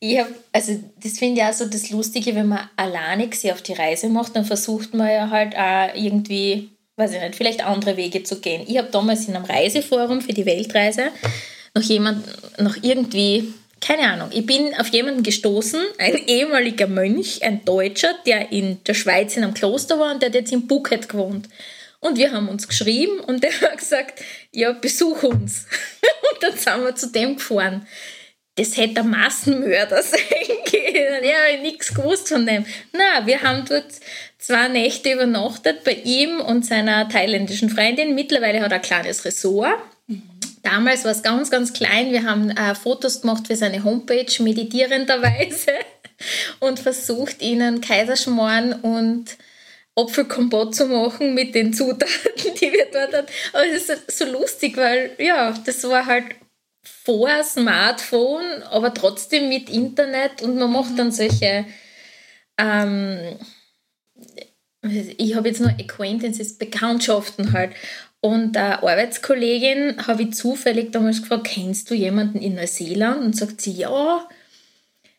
ich 0.00 0.18
hab, 0.18 0.28
also 0.52 0.78
das 1.02 1.18
finde 1.18 1.40
ich 1.40 1.46
auch 1.46 1.52
so 1.52 1.66
das 1.66 1.90
Lustige, 1.90 2.34
wenn 2.34 2.48
man 2.48 2.68
alleine 2.76 3.32
sich 3.32 3.52
auf 3.52 3.62
die 3.62 3.72
Reise 3.72 4.08
macht, 4.08 4.36
dann 4.36 4.44
versucht 4.44 4.94
man 4.94 5.08
ja 5.08 5.30
halt 5.30 5.56
auch 5.56 5.94
irgendwie, 5.94 6.70
weiß 6.96 7.12
ich 7.14 7.20
nicht, 7.20 7.36
vielleicht 7.36 7.64
andere 7.64 7.96
Wege 7.96 8.22
zu 8.22 8.40
gehen. 8.40 8.64
Ich 8.66 8.76
habe 8.76 8.88
damals 8.90 9.26
in 9.26 9.36
einem 9.36 9.46
Reiseforum 9.46 10.20
für 10.20 10.34
die 10.34 10.46
Weltreise 10.46 11.08
noch 11.74 11.82
jemand, 11.82 12.26
noch 12.60 12.76
irgendwie, 12.82 13.54
keine 13.80 14.10
Ahnung, 14.10 14.28
ich 14.32 14.44
bin 14.44 14.74
auf 14.74 14.88
jemanden 14.88 15.22
gestoßen, 15.22 15.80
ein 15.98 16.26
ehemaliger 16.26 16.86
Mönch, 16.86 17.42
ein 17.42 17.64
Deutscher, 17.64 18.14
der 18.26 18.52
in 18.52 18.82
der 18.84 18.94
Schweiz 18.94 19.36
in 19.36 19.44
einem 19.44 19.54
Kloster 19.54 19.98
war 19.98 20.12
und 20.12 20.20
der 20.20 20.28
hat 20.28 20.34
jetzt 20.34 20.52
in 20.52 20.68
Phuket 20.68 21.08
gewohnt. 21.08 21.48
Und 22.00 22.18
wir 22.18 22.30
haben 22.32 22.48
uns 22.48 22.68
geschrieben 22.68 23.20
und 23.20 23.42
der 23.42 23.52
hat 23.62 23.78
gesagt, 23.78 24.22
ja, 24.52 24.72
besuch 24.72 25.22
uns. 25.22 25.66
und 26.32 26.42
dann 26.42 26.56
sind 26.56 26.84
wir 26.84 26.94
zu 26.94 27.10
dem 27.10 27.36
gefahren 27.36 27.86
das 28.56 28.76
hätte 28.76 29.00
ein 29.00 29.10
Massenmörder 29.10 30.02
sein 30.02 30.20
können. 30.68 31.22
Ich 31.22 31.34
habe 31.34 31.62
nichts 31.62 31.94
gewusst 31.94 32.28
von 32.28 32.46
dem. 32.46 32.66
Na, 32.92 33.26
wir 33.26 33.42
haben 33.42 33.64
dort 33.68 33.86
zwei 34.38 34.68
Nächte 34.68 35.12
übernachtet 35.12 35.84
bei 35.84 35.92
ihm 35.92 36.40
und 36.40 36.66
seiner 36.66 37.08
thailändischen 37.08 37.70
Freundin. 37.70 38.14
Mittlerweile 38.14 38.60
hat 38.60 38.72
er 38.72 38.76
ein 38.76 38.82
kleines 38.82 39.24
Ressort. 39.24 39.78
Damals 40.62 41.04
war 41.04 41.12
es 41.12 41.22
ganz, 41.22 41.50
ganz 41.50 41.72
klein. 41.72 42.10
Wir 42.10 42.24
haben 42.24 42.50
äh, 42.50 42.74
Fotos 42.74 43.20
gemacht 43.20 43.46
für 43.46 43.54
seine 43.54 43.84
Homepage, 43.84 44.42
meditierenderweise, 44.42 45.72
und 46.60 46.80
versucht, 46.80 47.40
ihnen 47.40 47.80
Kaiserschmarrn 47.80 48.72
und 48.72 49.36
Apfelkompott 49.94 50.74
zu 50.74 50.86
machen 50.86 51.34
mit 51.34 51.54
den 51.54 51.72
Zutaten, 51.72 52.54
die 52.60 52.72
wir 52.72 52.86
dort 52.92 53.14
hatten. 53.14 53.32
Aber 53.52 53.66
es 53.66 53.88
ist 53.88 54.18
so 54.18 54.24
lustig, 54.24 54.76
weil 54.76 55.12
ja, 55.18 55.54
das 55.64 55.84
war 55.84 56.06
halt 56.06 56.24
vor 56.86 57.42
Smartphone, 57.42 58.62
aber 58.70 58.94
trotzdem 58.94 59.48
mit 59.48 59.68
Internet 59.70 60.42
und 60.42 60.56
man 60.56 60.72
macht 60.72 60.98
dann 60.98 61.12
solche. 61.12 61.66
Ähm, 62.58 63.36
ich 65.18 65.34
habe 65.34 65.48
jetzt 65.48 65.60
nur 65.60 65.70
Acquaintances, 65.70 66.58
Bekanntschaften 66.58 67.52
halt. 67.52 67.72
Und 68.20 68.56
eine 68.56 68.82
Arbeitskollegin 68.82 70.06
habe 70.06 70.22
ich 70.22 70.34
zufällig 70.34 70.92
damals 70.92 71.22
gefragt, 71.22 71.48
kennst 71.48 71.90
du 71.90 71.94
jemanden 71.94 72.38
in 72.38 72.54
Neuseeland? 72.54 73.20
Und 73.20 73.36
sagt 73.36 73.60
sie, 73.60 73.72
ja, 73.72 74.28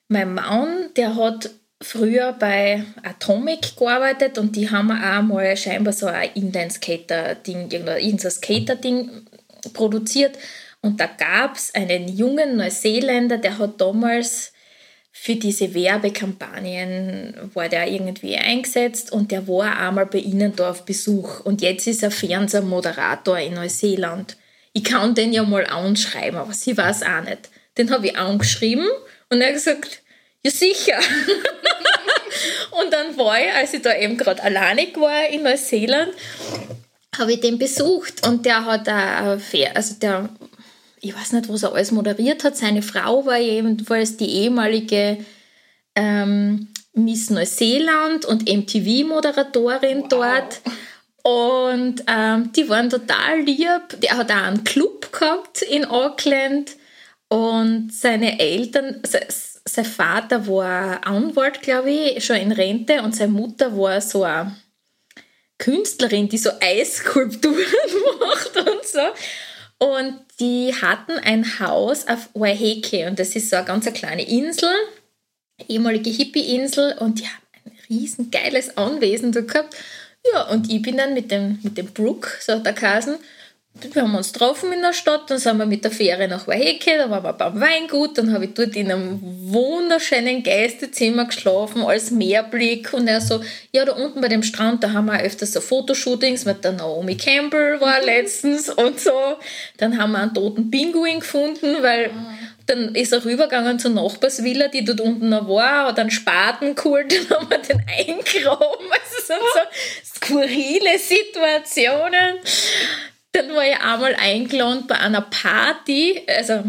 mein 0.07 0.33
Mann, 0.33 0.89
der 0.95 1.15
hat 1.15 1.49
früher 1.81 2.33
bei 2.33 2.83
Atomic 3.03 3.77
gearbeitet 3.77 4.37
und 4.37 4.55
die 4.55 4.69
haben 4.69 4.91
auch 4.91 5.21
mal 5.21 5.55
scheinbar 5.55 5.93
so 5.93 6.07
ein 6.07 6.29
Inline-Skater-Ding, 6.33 7.69
irgendein 7.71 8.31
Skater-Ding 8.31 9.27
produziert. 9.73 10.37
Und 10.87 11.01
da 11.01 11.05
gab 11.05 11.57
es 11.57 11.75
einen 11.75 12.07
jungen 12.07 12.55
Neuseeländer, 12.55 13.39
der 13.39 13.57
hat 13.57 13.81
damals 13.81 14.53
für 15.11 15.35
diese 15.35 15.73
Werbekampagnen 15.73 17.51
war 17.53 17.67
der 17.67 17.91
irgendwie 17.91 18.37
eingesetzt 18.37 19.11
und 19.11 19.29
der 19.31 19.49
war 19.49 19.77
einmal 19.77 20.05
bei 20.05 20.19
ihnen 20.19 20.55
da 20.55 20.69
auf 20.69 20.85
Besuch 20.85 21.41
und 21.41 21.61
jetzt 21.61 21.87
ist 21.87 22.03
er 22.03 22.11
Fernsehmoderator 22.11 23.37
in 23.37 23.55
Neuseeland. 23.55 24.37
Ich 24.71 24.85
kann 24.85 25.13
den 25.13 25.33
ja 25.33 25.43
mal 25.43 25.65
anschreiben, 25.65 26.39
aber 26.39 26.53
sie 26.53 26.77
weiß 26.77 27.03
auch 27.03 27.23
nicht. 27.25 27.49
Den 27.77 27.91
habe 27.91 28.07
ich 28.07 28.17
angeschrieben 28.17 28.87
und 29.29 29.41
er 29.41 29.47
hat 29.47 29.55
gesagt, 29.55 30.03
ja 30.41 30.51
sicher. 30.51 30.99
und 32.81 32.93
dann 32.93 33.17
war 33.17 33.37
ich, 33.41 33.51
als 33.51 33.73
ich 33.73 33.81
da 33.81 33.93
eben 33.93 34.15
gerade 34.15 34.41
alleinig 34.41 34.95
war 34.95 35.27
in 35.27 35.43
Neuseeland, 35.43 36.13
habe 37.17 37.33
ich 37.33 37.41
den 37.41 37.57
besucht 37.57 38.25
und 38.25 38.45
der 38.45 38.63
hat 38.63 38.87
ein, 38.87 39.41
also 39.73 39.95
der 39.95 40.29
ich 41.01 41.15
weiß 41.15 41.33
nicht, 41.33 41.49
was 41.49 41.63
er 41.63 41.73
alles 41.73 41.91
moderiert 41.91 42.43
hat. 42.43 42.57
Seine 42.57 42.81
Frau 42.81 43.25
war 43.25 43.37
jedenfalls 43.37 44.17
die 44.17 44.29
ehemalige 44.29 45.17
ähm, 45.95 46.67
Miss 46.93 47.29
Neuseeland 47.29 48.25
und 48.25 48.49
MTV-Moderatorin 48.49 50.03
wow. 50.03 50.07
dort. 50.09 50.61
Und 51.23 52.03
ähm, 52.07 52.51
die 52.53 52.69
waren 52.69 52.89
total 52.89 53.41
lieb. 53.41 53.99
Der 54.01 54.17
hat 54.17 54.31
auch 54.31 54.35
einen 54.35 54.63
Club 54.63 55.11
gehabt 55.11 55.61
in 55.61 55.85
Auckland. 55.85 56.71
Und 57.29 57.91
seine 57.91 58.39
Eltern, 58.39 59.01
sein 59.03 59.85
Vater 59.85 60.47
war 60.47 61.05
Anwalt, 61.05 61.61
glaube 61.61 61.91
ich, 61.91 62.25
schon 62.25 62.37
in 62.37 62.53
Rente. 62.53 63.01
Und 63.01 63.15
seine 63.15 63.33
Mutter 63.33 63.77
war 63.77 63.99
so 63.99 64.23
eine 64.23 64.55
Künstlerin, 65.57 66.29
die 66.29 66.37
so 66.37 66.51
Eisskulpturen 66.61 67.57
macht 68.19 68.55
und 68.57 68.85
so. 68.85 68.99
Und 69.79 70.19
die 70.39 70.73
hatten 70.73 71.19
ein 71.19 71.59
Haus 71.59 72.07
auf 72.07 72.29
Waiheke 72.33 73.07
und 73.07 73.19
das 73.19 73.35
ist 73.35 73.49
so 73.49 73.57
eine 73.57 73.65
ganz 73.65 73.85
kleine 73.93 74.27
Insel, 74.27 74.73
ehemalige 75.67 76.09
Hippie-Insel 76.09 76.97
und 76.99 77.19
die 77.19 77.25
haben 77.25 77.43
ein 77.65 77.77
riesen 77.89 78.31
geiles 78.31 78.75
Anwesen 78.77 79.31
da 79.31 79.41
gehabt. 79.41 79.75
Ja, 80.33 80.49
und 80.49 80.71
ich 80.71 80.81
bin 80.81 80.97
dann 80.97 81.13
mit 81.13 81.31
dem, 81.31 81.59
mit 81.61 81.77
dem 81.77 81.87
Brook, 81.87 82.37
so 82.41 82.53
hat 82.53 82.65
der 82.65 82.73
Kasen, 82.73 83.17
wir 83.81 84.01
haben 84.01 84.15
uns 84.15 84.33
getroffen 84.33 84.71
in 84.71 84.81
der 84.81 84.93
Stadt, 84.93 85.29
dann 85.29 85.37
sind 85.37 85.57
wir 85.57 85.65
mit 85.65 85.83
der 85.83 85.91
Fähre 85.91 86.27
nach 86.27 86.47
Waiheke, 86.47 86.97
da 86.97 87.09
waren 87.09 87.23
wir 87.23 87.33
beim 87.33 87.59
Weingut, 87.59 88.17
dann 88.17 88.33
habe 88.33 88.45
ich 88.45 88.53
dort 88.53 88.75
in 88.75 88.91
einem 88.91 89.19
wunderschönen 89.21 90.43
Gästezimmer 90.43 91.25
geschlafen, 91.25 91.83
als 91.83 92.11
Meerblick 92.11 92.93
und 92.93 93.07
er 93.07 93.21
so, 93.21 93.41
ja, 93.71 93.85
da 93.85 93.93
unten 93.93 94.21
bei 94.21 94.27
dem 94.27 94.43
Strand, 94.43 94.83
da 94.83 94.93
haben 94.93 95.05
wir 95.05 95.19
öfters 95.21 95.53
so 95.53 95.61
Fotoshootings 95.61 96.45
mit 96.45 96.63
der 96.63 96.73
Naomi 96.73 97.15
Campbell 97.15 97.79
war 97.81 98.01
letztens 98.03 98.69
und 98.69 98.99
so. 98.99 99.11
Dann 99.77 99.97
haben 99.97 100.11
wir 100.11 100.19
einen 100.19 100.33
toten 100.33 100.71
Pinguin 100.71 101.19
gefunden, 101.19 101.77
weil 101.81 102.11
dann 102.67 102.95
ist 102.95 103.13
er 103.13 103.23
rübergegangen 103.23 103.79
zur 103.79 103.91
Nachbarsvilla, 103.91 104.67
die 104.67 104.83
dort 104.83 105.01
unten 105.01 105.29
noch 105.29 105.47
war, 105.47 105.87
hat 105.87 105.99
einen 105.99 106.11
Spaten 106.11 106.75
geholt, 106.75 107.13
dann 107.29 107.39
haben 107.39 107.49
wir 107.49 107.57
den 107.59 107.83
eingraben. 107.87 108.87
Also 108.91 109.25
sind 109.25 109.39
so 109.53 110.15
skurrile 110.15 110.99
Situationen. 110.99 112.39
Dann 113.37 113.55
war 113.55 113.67
ich 113.67 113.79
einmal 113.79 114.15
eingeladen 114.15 114.87
bei 114.87 114.95
einer 114.95 115.21
Party, 115.21 116.23
also 116.27 116.63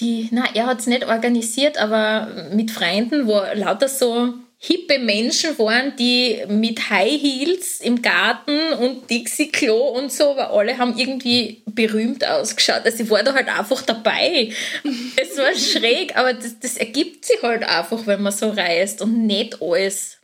die, 0.00 0.28
na, 0.32 0.44
er 0.54 0.66
hat 0.66 0.80
es 0.80 0.86
nicht 0.86 1.06
organisiert, 1.06 1.78
aber 1.78 2.50
mit 2.52 2.70
Freunden, 2.70 3.26
wo 3.26 3.40
lauter 3.54 3.88
so 3.88 4.34
hippe 4.58 4.98
Menschen 4.98 5.58
waren, 5.58 5.94
die 5.96 6.42
mit 6.48 6.88
High 6.88 7.20
Heels 7.20 7.80
im 7.80 8.00
Garten 8.00 8.72
und 8.74 9.10
Dixie-Klo 9.10 9.76
und 9.76 10.10
so, 10.10 10.30
aber 10.30 10.52
alle 10.52 10.78
haben 10.78 10.96
irgendwie 10.96 11.62
berühmt 11.66 12.26
ausgeschaut. 12.26 12.82
Also 12.84 13.02
ich 13.02 13.10
war 13.10 13.22
da 13.22 13.34
halt 13.34 13.48
einfach 13.48 13.82
dabei. 13.82 14.52
es 15.16 15.36
war 15.36 15.54
schräg, 15.54 16.16
aber 16.16 16.32
das, 16.32 16.58
das 16.60 16.76
ergibt 16.76 17.26
sich 17.26 17.42
halt 17.42 17.62
einfach, 17.62 18.06
wenn 18.06 18.22
man 18.22 18.32
so 18.32 18.50
reist 18.50 19.02
und 19.02 19.26
nicht 19.26 19.60
alles 19.60 20.18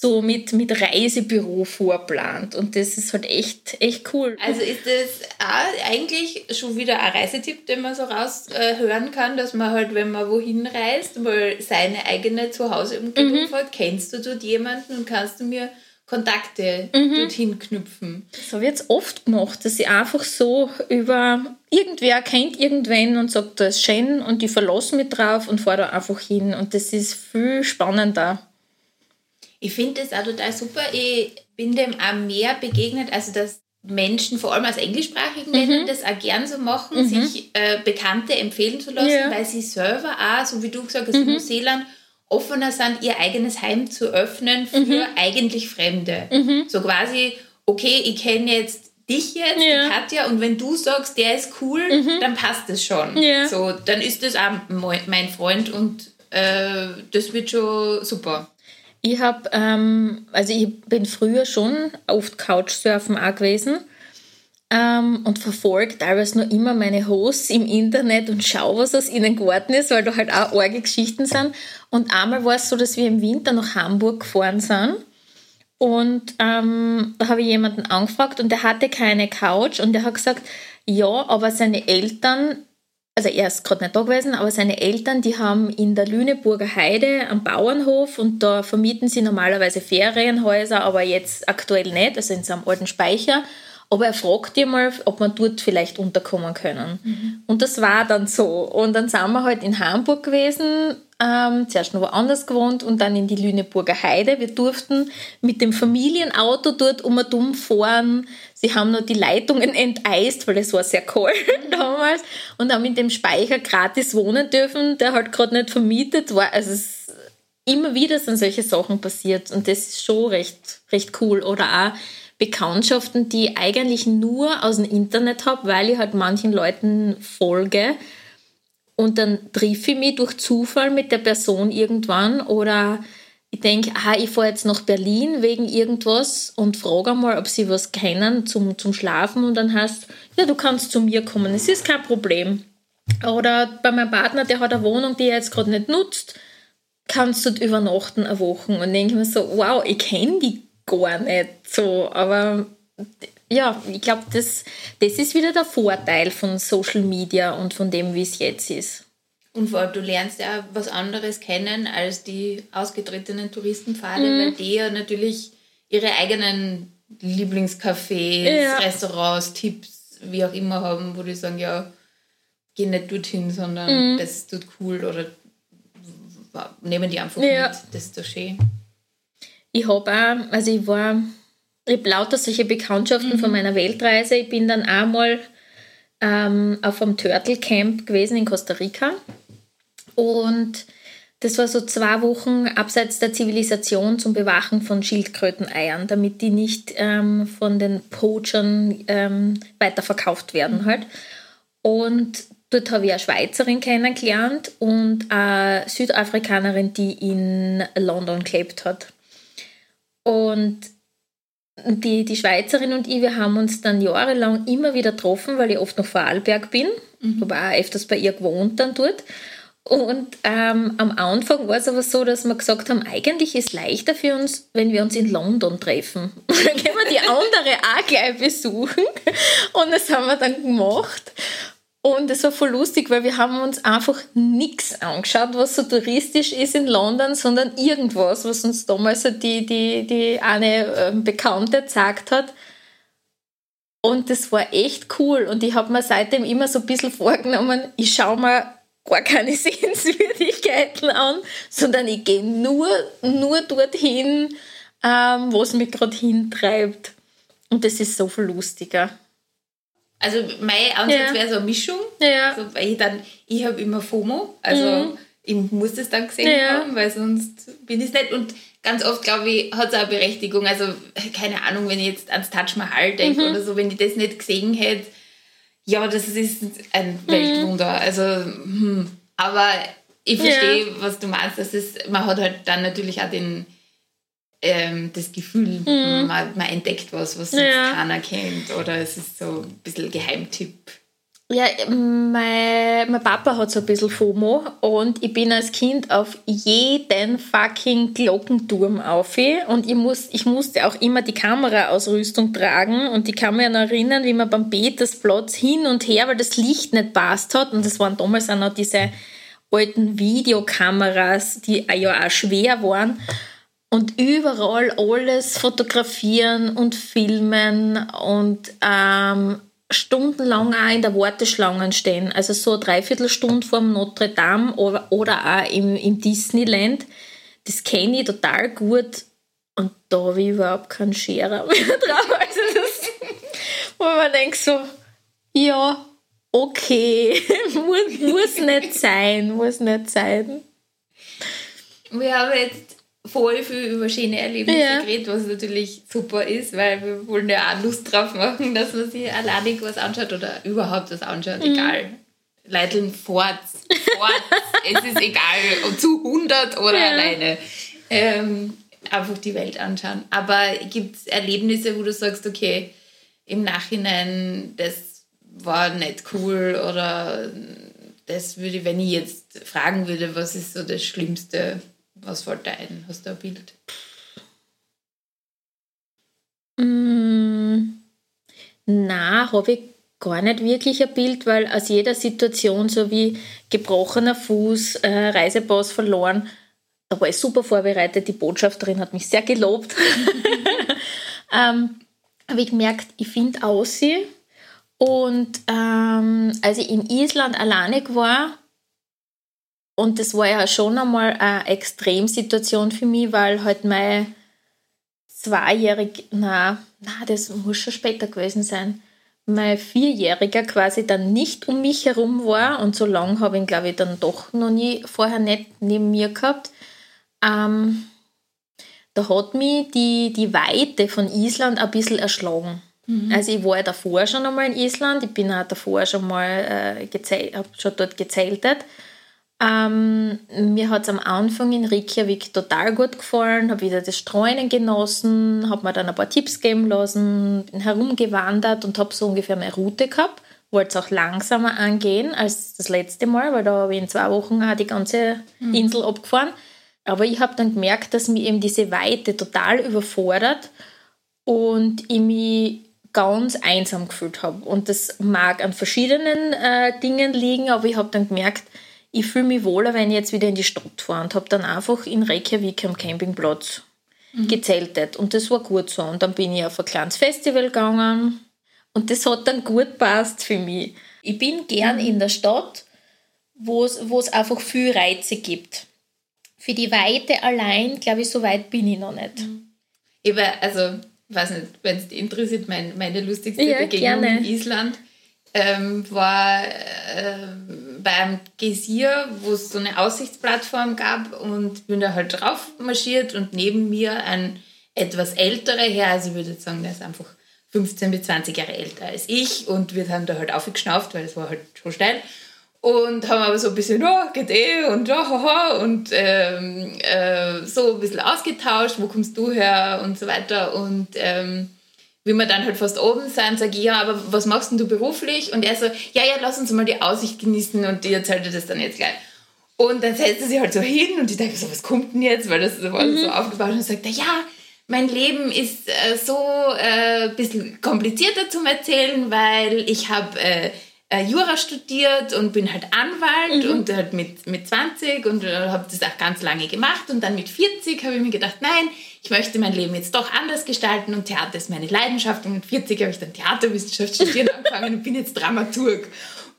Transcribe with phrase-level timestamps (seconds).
[0.00, 2.54] so mit, mit Reisebüro vorplant.
[2.54, 4.36] Und das ist halt echt, echt cool.
[4.42, 9.36] Also ist das auch eigentlich schon wieder ein Reisetipp, den man so raushören äh, kann,
[9.36, 13.52] dass man halt, wenn man wohin reist, mal seine eigene Zuhauseumgebung mhm.
[13.52, 13.72] hat.
[13.72, 15.68] Kennst du dort jemanden und kannst du mir
[16.06, 17.14] Kontakte mhm.
[17.16, 18.26] dorthin knüpfen?
[18.32, 23.30] Das habe ich jetzt oft gemacht, dass ich einfach so über irgendwer kennt irgendwen und
[23.30, 26.54] sagt, das ist schön und ich verlasse mich drauf und fahre da einfach hin.
[26.54, 28.46] Und das ist viel spannender.
[29.60, 30.80] Ich finde das auch total super.
[30.92, 35.86] Ich bin dem auch mehr begegnet, also dass Menschen, vor allem aus englischsprachigen Ländern, mhm.
[35.86, 37.08] das auch gern so machen, mhm.
[37.08, 39.30] sich äh, Bekannte empfehlen zu lassen, ja.
[39.30, 41.22] weil sie selber auch, so wie du gesagt hast, mhm.
[41.22, 41.86] in Neuseeland,
[42.28, 45.06] offener sind, ihr eigenes Heim zu öffnen für mhm.
[45.16, 46.28] eigentlich Fremde.
[46.30, 46.64] Mhm.
[46.68, 47.32] So quasi,
[47.66, 49.84] okay, ich kenne jetzt dich jetzt, ja.
[49.84, 52.20] die Katja, und wenn du sagst, der ist cool, mhm.
[52.20, 53.20] dann passt das schon.
[53.20, 53.48] Ja.
[53.48, 58.48] So, dann ist das auch mein Freund und äh, das wird schon super.
[59.02, 63.78] Ich habe, ähm, also ich bin früher schon oft Couchsurfen auch gewesen
[64.70, 69.36] ähm, und verfolge teilweise noch immer meine Hosts im Internet und schaue, was aus ihnen
[69.36, 71.54] geworden ist, weil da halt auch arge Geschichten sind.
[71.88, 74.96] Und einmal war es so, dass wir im Winter nach Hamburg gefahren sind
[75.82, 80.12] und ähm, da habe ich jemanden angefragt und der hatte keine Couch und der hat
[80.12, 80.42] gesagt,
[80.84, 82.66] ja, aber seine Eltern
[83.20, 86.74] also er ist gerade nicht da gewesen, aber seine Eltern, die haben in der Lüneburger
[86.74, 92.44] Heide am Bauernhof und da vermieten sie normalerweise Ferienhäuser, aber jetzt aktuell nicht, also in
[92.44, 93.42] seinem alten Speicher.
[93.90, 96.98] Aber er fragt die mal, ob man dort vielleicht unterkommen können.
[97.02, 97.42] Mhm.
[97.46, 98.46] Und das war dann so.
[98.62, 103.16] Und dann sind wir halt in Hamburg gewesen, ähm, zuerst noch woanders gewohnt und dann
[103.16, 104.40] in die Lüneburger Heide.
[104.40, 105.10] Wir durften
[105.42, 108.26] mit dem Familienauto dort um und um fahren.
[108.62, 111.34] Sie haben noch die Leitungen enteist, weil es war sehr kalt
[111.70, 112.22] damals
[112.58, 116.52] und haben in dem Speicher gratis wohnen dürfen, der halt gerade nicht vermietet war.
[116.52, 117.06] Also es
[117.64, 121.42] immer wieder sind solche Sachen passiert und das ist schon recht, recht cool.
[121.42, 121.98] Oder auch
[122.38, 127.94] Bekanntschaften, die ich eigentlich nur aus dem Internet habe, weil ich halt manchen Leuten folge.
[128.94, 133.02] Und dann treffe ich mich durch Zufall mit der Person irgendwann oder
[133.52, 137.68] ich denke, ah, ich fahre jetzt nach Berlin wegen irgendwas und frage mal, ob sie
[137.68, 141.68] was kennen zum, zum Schlafen und dann heißt, ja, du kannst zu mir kommen, es
[141.68, 142.64] ist kein Problem.
[143.26, 146.38] Oder bei meinem Partner, der hat eine Wohnung, die er jetzt gerade nicht nutzt,
[147.08, 151.48] kannst du übernachten eine Woche und denke mir so, wow, ich kenne die gar nicht
[151.68, 152.10] so.
[152.12, 152.66] Aber
[153.50, 154.64] ja, ich glaube, das,
[155.00, 159.04] das ist wieder der Vorteil von Social Media und von dem, wie es jetzt ist.
[159.60, 164.38] Und vor allem, du lernst ja was anderes kennen als die ausgetretenen Touristenpfade, mhm.
[164.38, 165.52] weil die ja natürlich
[165.88, 168.78] ihre eigenen Lieblingscafés, ja.
[168.78, 171.92] Restaurants, Tipps, wie auch immer haben, wo die sagen, ja,
[172.74, 174.18] geh nicht dorthin, sondern mhm.
[174.18, 175.26] das dort cool oder
[176.80, 177.68] nehmen die einfach ja.
[177.68, 178.58] mit, das ist so schön
[179.72, 181.22] ich habe auch, also ich war,
[181.86, 183.38] ich habe lauter solche Bekanntschaften mhm.
[183.38, 184.36] von meiner Weltreise.
[184.36, 185.38] Ich bin dann einmal
[186.20, 189.12] ähm, auf einem Turtle Camp gewesen in Costa Rica
[190.14, 190.86] und
[191.40, 196.92] das war so zwei Wochen abseits der Zivilisation zum Bewachen von Schildkröteneiern, damit die nicht
[196.96, 200.84] ähm, von den Poachern ähm, weiterverkauft werden mhm.
[200.84, 201.06] halt.
[201.80, 209.10] Und dort habe ich eine Schweizerin kennengelernt und eine Südafrikanerin, die in London gelebt hat.
[210.22, 210.80] Und
[211.86, 215.78] die, die Schweizerin und ich, wir haben uns dann jahrelang immer wieder getroffen, weil ich
[215.78, 216.88] oft noch Vorarlberg bin.
[217.20, 217.40] Mhm.
[217.40, 219.24] Habe auch öfters bei ihr gewohnt dann dort.
[219.84, 223.72] Und ähm, am Anfang war es aber so, dass wir gesagt haben, eigentlich ist es
[223.72, 226.32] leichter für uns, wenn wir uns in London treffen.
[226.46, 229.04] dann können wir die andere auch gleich besuchen.
[229.72, 231.32] Und das haben wir dann gemacht.
[232.02, 236.52] Und es war voll lustig, weil wir haben uns einfach nichts angeschaut, was so touristisch
[236.52, 242.30] ist in London, sondern irgendwas, was uns damals die, die, die eine ähm, Bekannte gesagt
[242.30, 242.54] hat.
[244.02, 245.46] Und das war echt cool.
[245.50, 248.79] Und ich habe mir seitdem immer so ein bisschen vorgenommen, ich schaue mir
[249.10, 252.88] gar keine Sehenswürdigkeiten an, sondern ich gehe nur,
[253.22, 254.54] nur dorthin,
[255.02, 257.12] ähm, wo es mich gerade hintreibt.
[257.68, 259.10] Und das ist so viel lustiger.
[260.18, 261.34] Also mein Ansatz ja.
[261.34, 261.98] wäre so eine Mischung.
[262.20, 262.50] Ja.
[262.50, 265.18] Also, weil ich dann, ich habe immer FOMO, also mhm.
[265.42, 266.80] ich muss das dann gesehen ja.
[266.80, 268.32] haben, weil sonst bin ich es nicht.
[268.32, 270.66] Und ganz oft, glaube ich, hat es auch Berechtigung.
[270.66, 270.92] Also
[271.32, 273.50] keine Ahnung, wenn ich jetzt ans Taj Mahal denke mhm.
[273.50, 275.06] oder so, wenn ich das nicht gesehen hätte,
[275.90, 276.62] ja, das ist
[276.92, 277.32] ein mhm.
[277.32, 278.00] Weltwunder.
[278.00, 279.10] Also, hm.
[279.36, 279.68] aber
[280.24, 281.58] ich verstehe, was du meinst.
[281.58, 283.66] Das ist, man hat halt dann natürlich auch den
[284.62, 286.26] ähm, das Gefühl, mhm.
[286.26, 287.92] man, man, entdeckt was, was ja.
[287.92, 288.70] keiner kennt.
[288.78, 290.90] Oder es ist so ein bisschen Geheimtipp.
[291.52, 296.38] Ja, mein, mein Papa hat so ein bisschen FOMO und ich bin als Kind auf
[296.46, 299.36] jeden fucking Glockenturm auf
[299.66, 303.80] und ich, muss, ich musste auch immer die Kameraausrüstung tragen und ich kann mich noch
[303.80, 307.84] erinnern, wie man beim Petersplatz hin und her, weil das Licht nicht passt hat und
[307.84, 309.10] das waren damals auch noch diese
[309.72, 313.20] alten Videokameras, die ja auch schwer waren
[313.92, 319.60] und überall alles fotografieren und filmen und ähm,
[319.90, 322.32] stundenlang auch in der Warteschlange stehen.
[322.32, 327.06] Also so eine Dreiviertelstunde dem Notre Dame oder, oder auch im, im Disneyland.
[327.64, 329.24] Das kenne ich total gut.
[329.76, 332.30] Und da habe ich überhaupt keinen Scherer mehr drauf.
[332.38, 333.10] Also das,
[333.98, 334.78] wo man denkt so,
[335.52, 336.04] ja,
[336.52, 337.42] okay,
[337.74, 340.62] muss, muss nicht sein, muss nicht sein.
[342.10, 345.00] Wir haben jetzt voll viel über schöne Erlebnisse ja.
[345.00, 349.10] geredet, was natürlich super ist, weil wir wollen ja auch Lust drauf machen, dass man
[349.10, 351.72] sich alleinig was anschaut oder überhaupt was anschaut, mhm.
[351.72, 352.10] egal.
[352.66, 353.58] Leiteln fort,
[354.16, 354.44] fort,
[354.94, 357.10] es ist egal, zu 100 oder ja.
[357.10, 357.58] alleine.
[358.08, 358.74] Ähm,
[359.10, 360.24] einfach die Welt anschauen.
[360.30, 362.90] Aber gibt es Erlebnisse, wo du sagst, okay,
[363.46, 367.50] im Nachhinein, das war nicht cool oder
[368.26, 371.80] das würde, wenn ich jetzt fragen würde, was ist so das Schlimmste,
[372.22, 373.04] was fällt dir ein?
[373.08, 373.74] Hast du ein Bild?
[376.78, 378.00] Mm,
[378.86, 379.80] na, habe ich
[380.18, 383.38] gar nicht wirklich ein Bild, weil aus jeder Situation, so wie
[383.70, 386.48] gebrochener Fuß, äh, Reisepass verloren,
[387.08, 388.28] da war ich super vorbereitet.
[388.28, 389.96] Die Botschafterin hat mich sehr gelobt.
[391.52, 392.00] ähm,
[392.48, 394.26] habe ich gemerkt, ich finde Aussie.
[394.96, 398.58] Und ähm, als ich in Island alleinig war,
[400.00, 404.34] und das war ja schon einmal eine Extremsituation für mich, weil halt mein
[405.26, 409.02] zweijährig, na, na, das muss schon später gewesen sein,
[409.44, 413.66] mein Vierjähriger quasi dann nicht um mich herum war und so lange habe ich ihn,
[413.66, 416.70] glaube ich, dann doch noch nie vorher nicht neben mir gehabt.
[417.44, 418.06] Ähm,
[419.12, 422.80] da hat mich die, die Weite von Island ein bisschen erschlagen.
[423.06, 423.32] Mhm.
[423.34, 426.96] Also ich war ja davor schon einmal in Island, ich bin auch davor schon mal
[427.00, 428.78] äh, gezählt, habe schon dort gezeltet
[429.62, 434.70] ähm, mir hat es am Anfang in Reykjavik total gut gefallen, habe wieder das Streunen
[434.70, 439.56] genossen, habe mir dann ein paar Tipps geben lassen, bin herumgewandert und habe so ungefähr
[439.56, 440.42] meine Route gehabt.
[440.70, 444.30] Wollte es auch langsamer angehen als das letzte Mal, weil da habe ich in zwei
[444.30, 445.74] Wochen auch die ganze mhm.
[445.74, 446.50] Insel abgefahren.
[447.04, 450.70] Aber ich habe dann gemerkt, dass mich eben diese Weite total überfordert
[451.44, 452.80] und ich mich
[453.12, 454.64] ganz einsam gefühlt habe.
[454.64, 458.62] Und das mag an verschiedenen äh, Dingen liegen, aber ich habe dann gemerkt,
[459.12, 461.64] ich fühle mich wohler, wenn ich jetzt wieder in die Stadt fahre und habe dann
[461.64, 463.82] einfach in Reykjavik am Campingplatz
[464.32, 464.48] mhm.
[464.48, 466.02] gezeltet und das war gut so.
[466.02, 468.40] Und dann bin ich auf ein kleines Festival gegangen
[468.92, 470.94] und das hat dann gut passt für mich.
[471.22, 472.06] Ich bin gern mhm.
[472.06, 472.84] in der Stadt,
[473.54, 475.86] wo es einfach viel Reize gibt.
[476.56, 479.40] Für die Weite allein, glaube ich, so weit bin ich noch nicht.
[479.40, 479.72] Mhm.
[480.22, 480.98] Ich war, also,
[481.28, 484.38] weiß nicht, wenn es dich interessiert, mein, meine lustigste ja, Begegnung gerne.
[484.38, 484.98] in Island
[485.54, 487.48] ähm, war äh,
[488.02, 493.52] beim Geysir, wo es so eine Aussichtsplattform gab und bin da halt drauf marschiert und
[493.52, 494.60] neben mir ein
[494.94, 497.26] etwas älterer Herr, also ich würde sagen, der ist einfach
[497.70, 501.36] 15 bis 20 Jahre älter als ich und wir haben da halt aufgeschnauft, weil es
[501.36, 502.20] war halt schon steil
[502.80, 507.64] und haben aber so ein bisschen, oh, geht eh und ja, haha und ähm, äh,
[507.66, 511.70] so ein bisschen ausgetauscht, wo kommst du her und so weiter und ähm,
[512.30, 514.86] wie wir dann halt fast oben sind, sage ich, ja, aber was machst denn du
[514.86, 515.52] beruflich?
[515.52, 518.52] Und er so, ja, ja, lass uns mal die Aussicht genießen und die erzählt dir
[518.52, 519.14] das dann jetzt gleich.
[519.76, 522.22] Und dann setzt er sich halt so hin und ich denke so, was kommt denn
[522.22, 522.48] jetzt?
[522.48, 523.18] Weil das war mhm.
[523.18, 524.44] so aufgebaut und sagt er, ja,
[524.86, 530.70] mein Leben ist äh, so ein äh, bisschen komplizierter zum Erzählen, weil ich habe äh,
[531.10, 533.70] äh, Jura studiert und bin halt Anwalt mhm.
[533.70, 537.34] und halt mit, mit 20 und äh, habe das auch ganz lange gemacht und dann
[537.34, 538.88] mit 40 habe ich mir gedacht, nein,
[539.22, 542.64] ich möchte mein Leben jetzt doch anders gestalten und Theater ist meine Leidenschaft und mit
[542.64, 546.06] 40 habe ich dann Theaterwissenschaft studieren angefangen und bin jetzt Dramaturg.